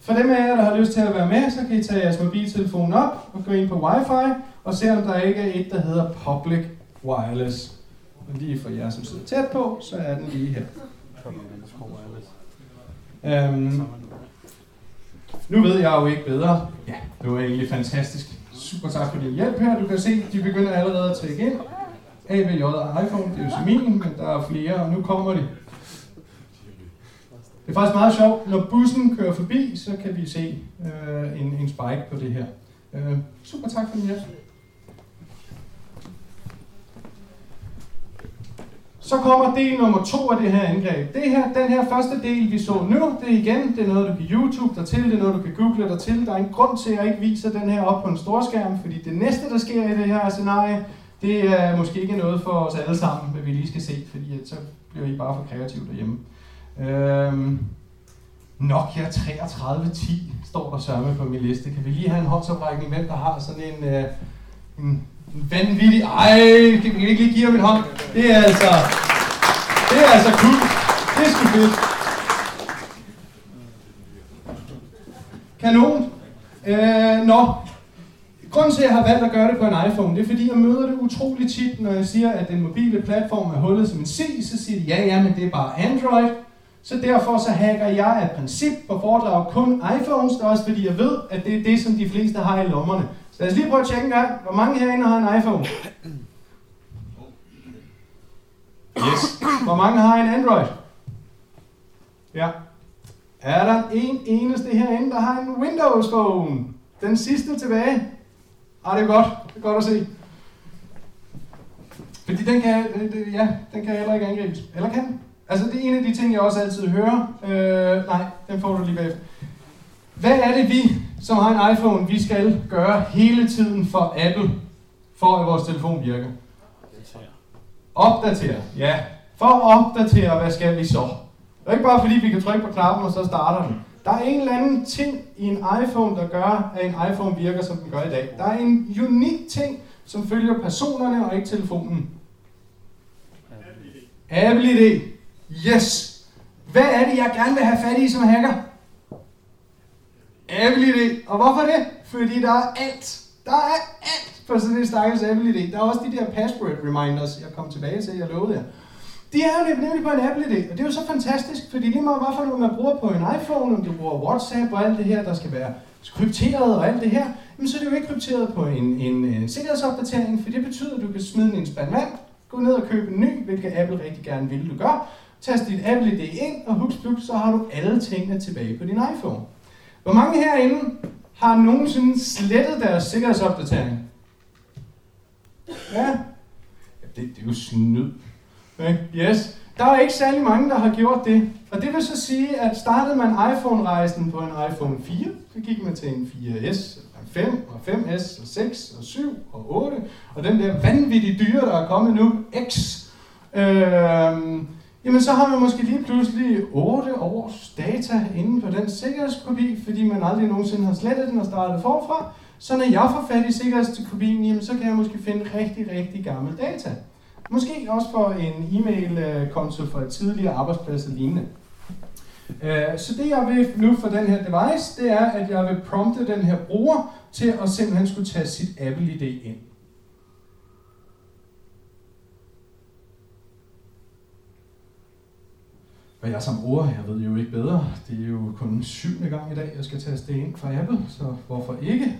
For 0.01 0.13
dem 0.13 0.29
af 0.29 0.47
jer, 0.47 0.55
der 0.55 0.63
har 0.63 0.77
lyst 0.77 0.91
til 0.91 1.01
at 1.01 1.13
være 1.13 1.27
med, 1.27 1.51
så 1.51 1.59
kan 1.67 1.79
I 1.79 1.83
tage 1.83 2.01
jeres 2.01 2.23
mobiltelefon 2.23 2.93
op 2.93 3.29
og 3.33 3.45
gå 3.45 3.51
ind 3.51 3.69
på 3.69 3.87
wifi 3.87 4.33
og 4.63 4.73
se, 4.73 4.89
om 4.91 5.03
der 5.03 5.19
ikke 5.19 5.41
er 5.41 5.59
et, 5.59 5.71
der 5.71 5.81
hedder 5.81 6.11
Public 6.11 6.65
Wireless. 7.03 7.71
Og 8.27 8.33
lige 8.39 8.59
for 8.59 8.69
jer, 8.69 8.89
som 8.89 9.03
sidder 9.03 9.25
tæt 9.25 9.45
på, 9.51 9.77
så 9.81 9.95
er 9.97 10.15
den 10.17 10.27
lige 10.33 10.47
her. 10.47 10.61
Øhm, 13.25 13.81
nu 15.49 15.61
ved 15.61 15.79
jeg 15.79 15.97
jo 16.01 16.05
ikke 16.05 16.25
bedre. 16.25 16.67
Ja, 16.87 16.93
det 17.21 17.31
var 17.31 17.39
egentlig 17.39 17.69
fantastisk. 17.69 18.39
Super 18.53 18.89
tak 18.89 19.13
for 19.13 19.21
din 19.21 19.33
hjælp 19.33 19.59
her. 19.59 19.79
Du 19.79 19.87
kan 19.87 19.99
se, 19.99 20.25
de 20.31 20.43
begynder 20.43 20.71
allerede 20.71 21.11
at 21.11 21.17
trække 21.17 21.37
ind. 21.37 21.53
AVJ 22.29 22.63
og 22.63 23.03
iPhone, 23.03 23.31
det 23.31 23.39
er 23.39 23.43
jo 23.43 23.49
så 23.49 23.57
min, 23.65 23.99
men 23.99 24.13
der 24.17 24.37
er 24.37 24.47
flere, 24.49 24.75
og 24.75 24.91
nu 24.91 25.01
kommer 25.01 25.33
de. 25.33 25.47
Det 27.65 27.71
er 27.71 27.73
faktisk 27.73 27.95
meget 27.95 28.15
sjovt. 28.15 28.49
Når 28.49 28.67
bussen 28.69 29.17
kører 29.17 29.33
forbi, 29.33 29.75
så 29.75 29.97
kan 30.03 30.17
vi 30.17 30.29
se 30.29 30.59
øh, 30.85 31.41
en, 31.41 31.47
en 31.47 31.69
spike 31.69 32.03
på 32.11 32.17
det 32.19 32.33
her. 32.33 32.45
Øh, 32.93 33.17
super 33.43 33.69
tak 33.69 33.87
for 33.89 33.95
din 33.95 34.05
hjælp. 34.05 34.21
Så 39.05 39.17
kommer 39.17 39.55
del 39.55 39.79
nummer 39.79 40.03
to 40.03 40.31
af 40.31 40.41
det 40.41 40.51
her 40.51 40.61
angreb. 40.61 41.13
Det 41.13 41.21
her, 41.31 41.53
den 41.53 41.69
her 41.69 41.89
første 41.89 42.21
del, 42.21 42.51
vi 42.51 42.59
så 42.59 42.73
nu, 42.73 43.17
det 43.21 43.33
er 43.33 43.37
igen, 43.37 43.75
det 43.75 43.83
er 43.83 43.93
noget, 43.93 44.09
du 44.09 44.15
kan 44.15 44.25
YouTube 44.25 44.79
dig 44.79 44.87
til, 44.87 45.03
det 45.03 45.13
er 45.13 45.17
noget, 45.17 45.35
du 45.35 45.41
kan 45.41 45.53
google 45.53 45.89
dig 45.89 45.99
til. 45.99 46.25
Der 46.25 46.33
er 46.33 46.37
en 46.37 46.49
grund 46.51 46.77
til, 46.77 46.91
at 46.91 46.97
jeg 46.97 47.05
ikke 47.05 47.19
viser 47.19 47.49
den 47.51 47.69
her 47.69 47.83
op 47.83 48.03
på 48.03 48.09
en 48.09 48.17
storskærm, 48.17 48.79
fordi 48.81 49.01
det 49.01 49.15
næste, 49.15 49.49
der 49.49 49.57
sker 49.57 49.83
i 49.83 49.97
det 49.97 50.05
her 50.05 50.29
scenarie, 50.29 50.85
det 51.21 51.49
er 51.61 51.77
måske 51.77 52.01
ikke 52.01 52.17
noget 52.17 52.41
for 52.41 52.51
os 52.51 52.75
alle 52.75 52.97
sammen, 52.97 53.33
hvad 53.33 53.41
vi 53.41 53.51
lige 53.51 53.67
skal 53.67 53.81
se, 53.81 53.93
fordi 54.11 54.33
at 54.33 54.47
så 54.47 54.55
bliver 54.91 55.07
I 55.07 55.17
bare 55.17 55.35
for 55.35 55.45
kreative 55.49 55.85
derhjemme. 55.87 56.17
Øhm, 56.79 57.59
Nokia 58.59 59.09
3310 59.11 60.33
står 60.45 60.71
der 60.71 60.79
sørme 60.79 61.15
på 61.15 61.23
min 61.23 61.41
liste. 61.41 61.63
Kan 61.71 61.85
vi 61.85 61.89
lige 61.89 62.09
have 62.09 62.21
en 62.21 62.27
håndsoprækning, 62.27 62.95
hvem 62.95 63.07
der 63.07 63.15
har 63.15 63.39
sådan 63.39 63.63
en, 63.63 63.83
øh, 63.83 64.03
en 64.79 65.07
vanvittig... 65.33 66.01
Ej, 66.01 66.39
kan 66.83 66.95
vi 66.95 67.07
ikke 67.07 67.23
lige 67.23 67.33
give 67.33 67.45
ham 67.45 67.55
en 67.55 67.61
hånd? 67.61 67.83
Det 68.13 68.31
er 68.31 68.43
altså... 68.43 68.69
Det 69.89 69.97
er 70.05 70.09
altså 70.09 70.31
cool. 70.31 70.55
Det 71.17 71.27
er 71.27 71.31
sgu 71.31 71.47
fedt. 71.47 71.71
Kanon. 75.59 76.11
Øh, 76.65 77.27
nå. 77.27 77.53
Grunden 78.51 78.75
til, 78.75 78.83
at 78.83 78.89
jeg 78.89 78.97
har 78.97 79.07
valgt 79.07 79.23
at 79.23 79.31
gøre 79.31 79.47
det 79.47 79.57
på 79.57 79.65
en 79.65 79.91
iPhone, 79.91 80.15
det 80.15 80.23
er 80.23 80.27
fordi, 80.27 80.49
jeg 80.49 80.57
møder 80.57 80.87
det 80.87 80.97
utrolig 80.99 81.51
tit, 81.51 81.81
når 81.81 81.91
jeg 81.91 82.05
siger, 82.05 82.31
at 82.31 82.47
den 82.47 82.61
mobile 82.61 83.01
platform 83.01 83.51
er 83.51 83.59
hullet 83.59 83.89
som 83.89 83.99
en 83.99 84.05
C, 84.05 84.21
så 84.51 84.65
siger 84.65 84.79
de, 84.79 84.85
ja, 84.85 85.05
ja, 85.05 85.23
men 85.23 85.35
det 85.35 85.43
er 85.45 85.49
bare 85.49 85.79
Android. 85.79 86.29
Så 86.83 86.95
derfor 87.03 87.37
så 87.37 87.51
hacker 87.51 87.87
jeg 87.87 88.19
af 88.21 88.31
princip 88.37 88.71
på 88.87 88.99
foredrag 88.99 89.51
kun 89.51 89.81
iPhones, 90.01 90.33
det 90.33 90.41
er 90.41 90.47
også 90.47 90.63
fordi 90.63 90.87
jeg 90.87 90.97
ved, 90.97 91.17
at 91.31 91.45
det 91.45 91.55
er 91.59 91.63
det, 91.63 91.79
som 91.81 91.93
de 91.93 92.09
fleste 92.09 92.39
har 92.39 92.61
i 92.61 92.67
lommerne. 92.67 93.07
Så 93.35 93.43
lad 93.43 93.51
os 93.51 93.57
lige 93.57 93.69
prøve 93.69 93.81
at 93.81 93.87
tjekke 93.87 94.03
en 94.03 94.11
gang. 94.11 94.41
Hvor 94.43 94.51
mange 94.51 94.79
herinde 94.79 95.07
har 95.07 95.17
en 95.17 95.39
iPhone? 95.39 95.65
Yes. 98.97 99.43
Hvor 99.63 99.75
mange 99.75 99.99
har 100.01 100.15
en 100.15 100.29
Android? 100.29 100.67
Ja. 102.33 102.49
Er 103.41 103.65
der 103.65 103.83
en 103.93 104.19
eneste 104.25 104.69
herinde, 104.69 105.11
der 105.11 105.19
har 105.19 105.39
en 105.39 105.49
Windows 105.61 106.07
Phone? 106.07 106.65
Den 107.01 107.17
sidste 107.17 107.59
tilbage? 107.59 108.03
Ah, 108.85 108.97
det 108.97 109.03
er 109.03 109.07
godt. 109.07 109.27
Det 109.47 109.57
er 109.57 109.61
godt 109.61 109.77
at 109.77 109.83
se. 109.83 110.07
Fordi 112.25 112.43
den 112.43 112.61
kan, 112.61 112.85
ja, 113.33 113.47
den 113.73 113.85
kan 113.85 113.97
heller 113.97 114.13
ikke 114.13 114.25
angribes. 114.25 114.59
Eller 114.75 114.89
kan 114.89 115.19
Altså, 115.49 115.65
det 115.65 115.75
er 115.75 115.89
en 115.89 115.95
af 115.95 116.03
de 116.03 116.15
ting, 116.15 116.33
jeg 116.33 116.41
også 116.41 116.59
altid 116.59 116.87
hører. 116.87 117.33
Øh, 117.43 118.07
nej, 118.07 118.25
den 118.49 118.61
får 118.61 118.77
du 118.77 118.83
lige 118.85 118.95
bagefter. 118.95 119.19
Hvad 120.15 120.39
er 120.39 120.57
det, 120.57 120.69
vi, 120.69 121.01
som 121.25 121.37
har 121.37 121.69
en 121.69 121.77
iPhone, 121.77 122.07
vi 122.07 122.23
skal 122.23 122.61
gøre 122.69 123.01
hele 123.01 123.47
tiden 123.47 123.85
for 123.85 124.15
Apple, 124.17 124.51
for 125.19 125.37
at 125.37 125.45
vores 125.45 125.63
telefon 125.63 126.05
virker? 126.05 126.27
Opdatere. 127.95 128.61
Ja. 128.77 128.99
For 129.35 129.45
at 129.45 129.61
opdatere, 129.61 130.39
hvad 130.39 130.51
skal 130.51 130.77
vi 130.77 130.85
så? 130.85 130.99
Det 131.63 131.67
er 131.67 131.71
ikke 131.71 131.83
bare 131.83 132.01
fordi, 132.01 132.15
vi 132.15 132.29
kan 132.29 132.41
trykke 132.41 132.65
på 132.67 132.73
knappen, 132.73 133.05
og 133.05 133.11
så 133.11 133.25
starter 133.25 133.67
den. 133.67 133.81
Der 134.05 134.11
er 134.11 134.19
en 134.19 134.39
eller 134.39 134.57
anden 134.57 134.85
ting 134.85 135.21
i 135.37 135.47
en 135.47 135.57
iPhone, 135.83 136.15
der 136.15 136.27
gør, 136.27 136.73
at 136.75 136.85
en 136.85 136.95
iPhone 137.11 137.35
virker, 137.37 137.63
som 137.63 137.77
den 137.77 137.91
gør 137.91 138.03
i 138.03 138.09
dag. 138.09 138.29
Der 138.37 138.43
er 138.43 138.57
en 138.57 138.97
unik 139.07 139.49
ting, 139.49 139.79
som 140.05 140.27
følger 140.27 140.61
personerne 140.61 141.25
og 141.25 141.35
ikke 141.35 141.47
telefonen. 141.47 142.09
Apple 144.29 144.71
ID. 144.71 145.01
Yes! 145.67 146.11
Hvad 146.71 146.85
er 146.93 147.09
det, 147.09 147.17
jeg 147.17 147.31
gerne 147.35 147.55
vil 147.55 147.63
have 147.63 147.77
fat 147.83 148.01
i 148.01 148.09
som 148.09 148.23
hacker? 148.27 148.53
Apple 150.49 150.87
ID. 150.87 151.21
Og 151.27 151.37
hvorfor 151.37 151.61
det? 151.61 151.85
Fordi 152.05 152.41
der 152.41 152.51
er 152.51 152.73
alt. 152.75 153.21
Der 153.45 153.51
er 153.51 153.79
alt. 154.01 154.43
på 154.47 154.59
sådan 154.59 154.77
en 154.77 154.87
stakkels 154.87 155.23
Apple 155.23 155.49
ID. 155.49 155.71
Der 155.71 155.77
er 155.77 155.81
også 155.81 155.99
de 156.11 156.17
der 156.17 156.25
password 156.25 156.71
reminders, 156.83 157.39
jeg 157.39 157.55
kom 157.55 157.71
tilbage 157.71 158.01
til, 158.01 158.17
jeg 158.17 158.27
lovede 158.27 158.53
jer. 158.57 158.63
De 159.33 159.41
er 159.41 159.59
jo 159.59 159.81
nemlig 159.81 160.03
på 160.03 160.09
en 160.09 160.19
Apple 160.19 160.45
ID, 160.45 160.71
og 160.71 160.77
det 160.77 160.79
er 160.79 160.87
jo 160.87 160.91
så 160.91 161.07
fantastisk, 161.07 161.61
fordi 161.71 161.87
lige 161.87 162.01
meget 162.01 162.19
hvad 162.19 162.35
for 162.37 162.45
noget 162.45 162.59
man 162.59 162.75
bruger 162.75 162.95
på 162.95 163.07
en 163.07 163.23
iPhone, 163.41 163.75
om 163.75 163.85
du 163.85 163.91
bruger 163.91 164.23
WhatsApp 164.25 164.73
og 164.73 164.85
alt 164.85 164.97
det 164.97 165.05
her, 165.05 165.23
der 165.23 165.33
skal 165.33 165.51
være 165.51 165.73
krypteret 166.15 166.75
og 166.75 166.87
alt 166.87 167.01
det 167.01 167.11
her, 167.11 167.25
jamen 167.57 167.67
så 167.67 167.77
er 167.77 167.83
det 167.83 167.91
jo 167.91 167.95
ikke 167.95 168.07
krypteret 168.07 168.53
på 168.53 168.65
en, 168.65 168.83
en, 169.01 169.25
en 169.25 169.49
sikkerhedsopdatering, 169.49 170.43
for 170.43 170.49
det 170.49 170.65
betyder, 170.65 170.95
at 170.95 171.01
du 171.01 171.11
kan 171.11 171.21
smide 171.21 171.47
den 171.47 171.55
i 171.55 171.59
en 171.59 171.65
spand 171.65 171.91
vand, 171.91 172.11
gå 172.49 172.59
ned 172.59 172.73
og 172.73 172.83
købe 172.89 173.11
en 173.11 173.19
ny, 173.19 173.45
hvilket 173.45 173.73
Apple 173.75 173.99
rigtig 174.03 174.23
gerne 174.23 174.49
vil, 174.49 174.69
du 174.69 174.77
gør, 174.77 175.07
tast 175.41 175.67
dit 175.67 175.79
Apple 175.85 176.13
ID 176.13 176.19
ind, 176.19 176.55
og 176.67 176.75
husk 176.75 176.97
så 177.25 177.33
har 177.33 177.51
du 177.51 177.65
alle 177.73 177.99
tingene 177.99 178.39
tilbage 178.39 178.77
på 178.77 178.83
din 178.83 178.99
iPhone. 179.15 179.41
Hvor 180.05 180.13
mange 180.13 180.43
herinde 180.43 180.79
har 181.35 181.55
nogensinde 181.55 182.19
slettet 182.25 182.81
deres 182.81 183.03
sikkerhedsopdatering? 183.03 183.99
Ja, 185.93 186.17
det, 187.15 187.15
det 187.15 187.41
er 187.41 187.47
jo 187.47 187.53
snyd. 187.53 188.11
Okay? 188.79 188.97
Yes. 189.15 189.57
Der 189.77 189.85
er 189.85 189.99
ikke 189.99 190.13
særlig 190.13 190.43
mange, 190.43 190.69
der 190.69 190.79
har 190.79 190.95
gjort 190.95 191.25
det. 191.25 191.49
Og 191.71 191.81
det 191.81 191.93
vil 191.93 192.03
så 192.03 192.21
sige, 192.21 192.61
at 192.61 192.77
startede 192.77 193.15
man 193.15 193.31
iPhone-rejsen 193.31 194.31
på 194.31 194.39
en 194.39 194.51
iPhone 194.71 194.97
4, 195.03 195.27
så 195.53 195.59
gik 195.59 195.83
man 195.83 195.95
til 195.95 196.09
en 196.09 196.31
4S, 196.33 196.99
5 197.31 197.69
og 197.69 197.79
5S 197.87 198.41
og 198.41 198.47
6 198.47 198.95
og 198.99 199.03
7 199.03 199.37
og 199.51 199.75
8, 199.75 199.97
og 200.35 200.43
den 200.43 200.59
der 200.59 200.81
vanvittige 200.81 201.45
dyre, 201.45 201.65
der 201.65 201.77
er 201.77 201.87
kommet 201.87 202.15
nu, 202.15 202.35
X, 202.69 203.03
øh, 203.55 204.63
jamen 205.05 205.21
så 205.21 205.31
har 205.31 205.47
man 205.47 205.59
måske 205.59 205.83
lige 205.83 206.03
pludselig 206.03 206.61
8 206.73 207.21
års 207.21 207.73
data 207.77 208.25
inde 208.35 208.61
på 208.61 208.71
den 208.71 208.89
sikkerhedskopi, 208.89 209.79
fordi 209.83 210.07
man 210.07 210.23
aldrig 210.23 210.47
nogensinde 210.47 210.85
har 210.85 210.93
slettet 210.93 211.27
den 211.27 211.39
og 211.39 211.45
startet 211.45 211.81
forfra. 211.81 212.31
Så 212.59 212.77
når 212.77 212.85
jeg 212.91 213.09
får 213.11 213.25
fat 213.31 213.49
i 213.49 213.51
sikkerhedskopien, 213.51 214.45
jamen 214.45 214.61
så 214.61 214.73
kan 214.73 214.87
jeg 214.87 214.95
måske 214.95 215.17
finde 215.17 215.45
rigtig, 215.55 215.87
rigtig 215.91 216.23
gammel 216.23 216.57
data. 216.57 216.89
Måske 217.49 217.87
også 217.89 218.07
for 218.11 218.29
en 218.29 218.79
e-mail-konto 218.79 219.85
fra 219.85 220.01
et 220.01 220.11
tidligere 220.11 220.53
arbejdsplads 220.53 221.05
og 221.05 221.11
lignende. 221.11 221.45
Øh, 222.63 222.97
så 222.97 223.13
det 223.17 223.29
jeg 223.29 223.47
vil 223.47 223.87
nu 223.87 223.95
for 223.95 224.07
den 224.07 224.27
her 224.27 224.37
device, 224.37 225.01
det 225.01 225.11
er, 225.11 225.25
at 225.25 225.49
jeg 225.49 225.63
vil 225.63 225.81
prompte 225.85 226.27
den 226.27 226.41
her 226.41 226.57
bruger 226.57 227.15
til 227.31 227.53
at 227.61 227.69
simpelthen 227.69 228.07
skulle 228.07 228.27
tage 228.27 228.47
sit 228.47 228.69
Apple 228.79 229.13
ID 229.13 229.21
ind. 229.21 229.55
Og 236.25 236.31
jeg 236.31 236.41
som 236.43 236.61
bruger, 236.61 236.85
jeg 236.85 237.03
ved 237.07 237.21
jo 237.21 237.35
ikke 237.35 237.51
bedre. 237.51 237.87
Det 238.09 238.25
er 238.25 238.29
jo 238.29 238.53
kun 238.57 238.83
syvende 238.83 239.29
gang 239.29 239.51
i 239.51 239.55
dag, 239.55 239.71
jeg 239.75 239.85
skal 239.85 239.99
taste 239.99 240.33
det 240.33 240.39
ind 240.39 240.55
fra 240.55 240.79
Apple, 240.79 240.99
så 241.09 241.23
hvorfor 241.47 241.75
ikke? 241.81 242.19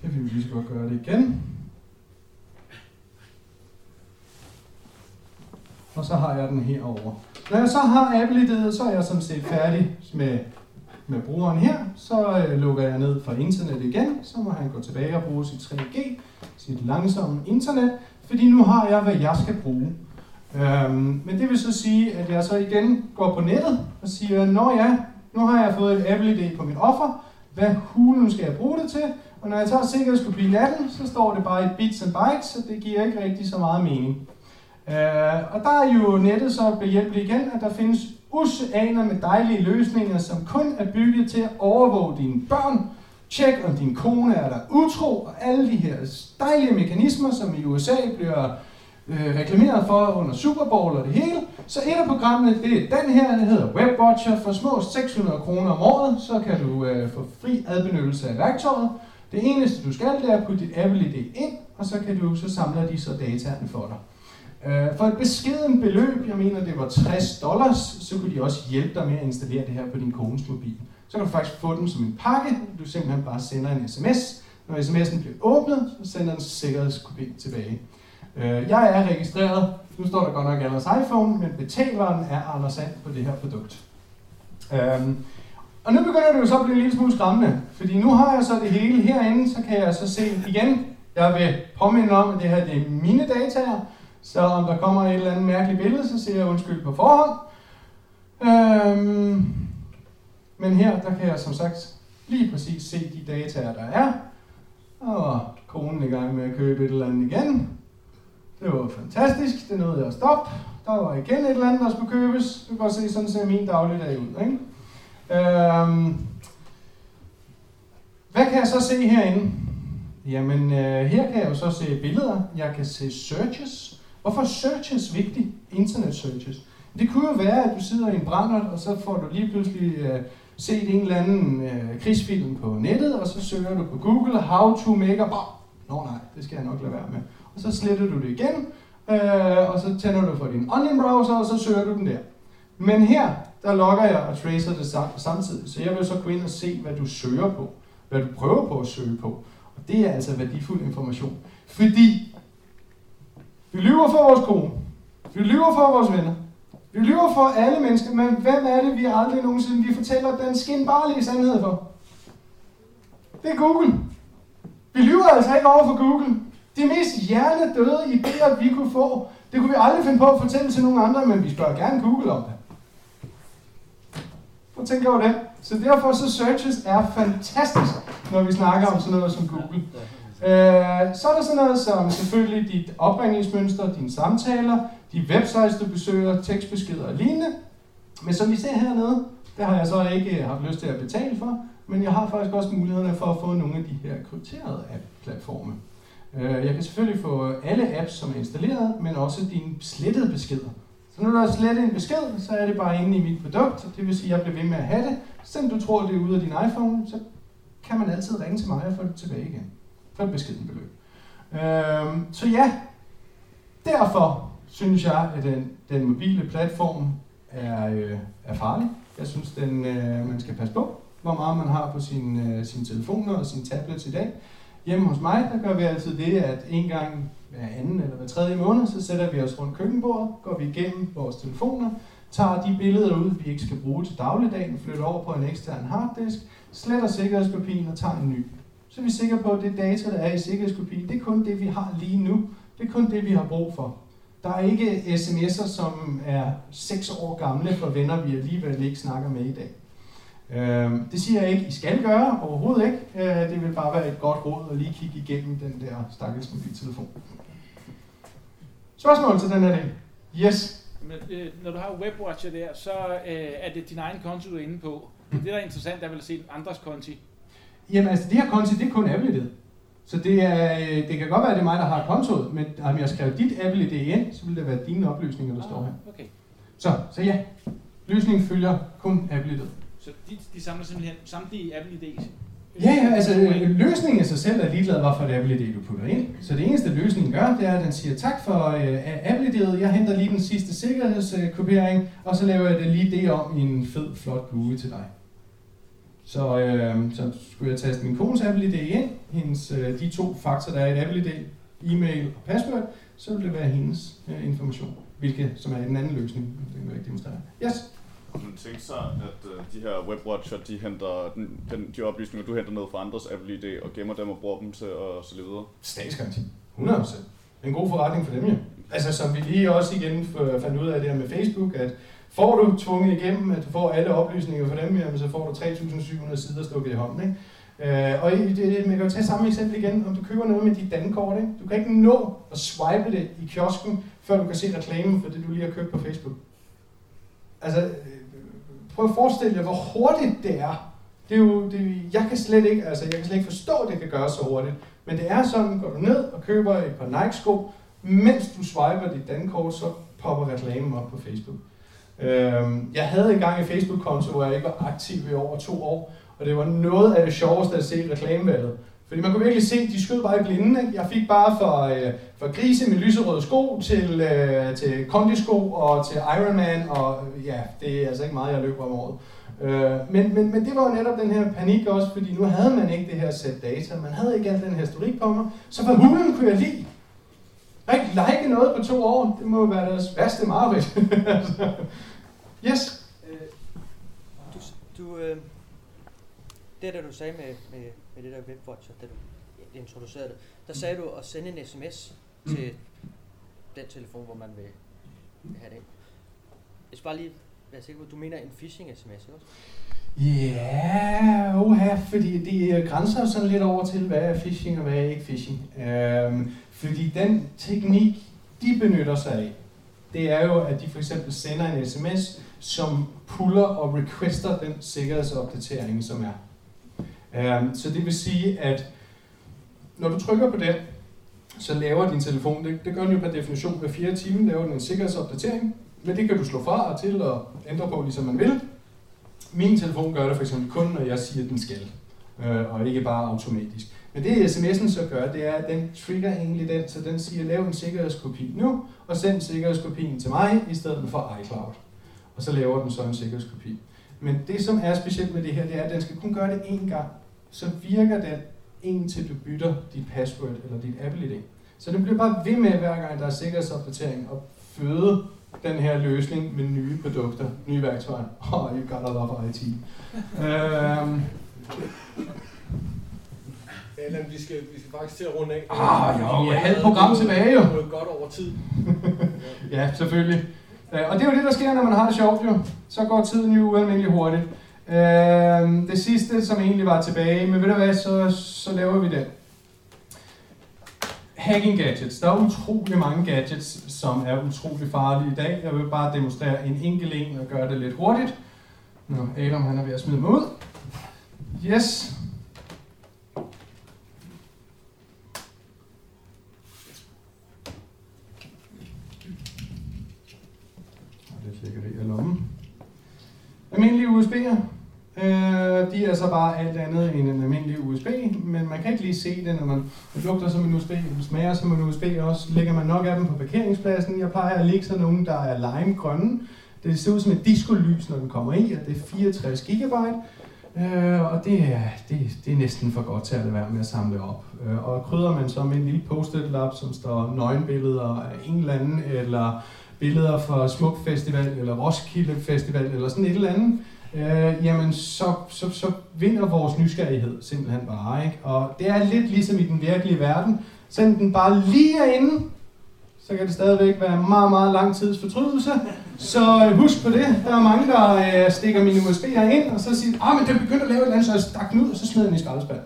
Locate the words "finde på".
170.04-170.26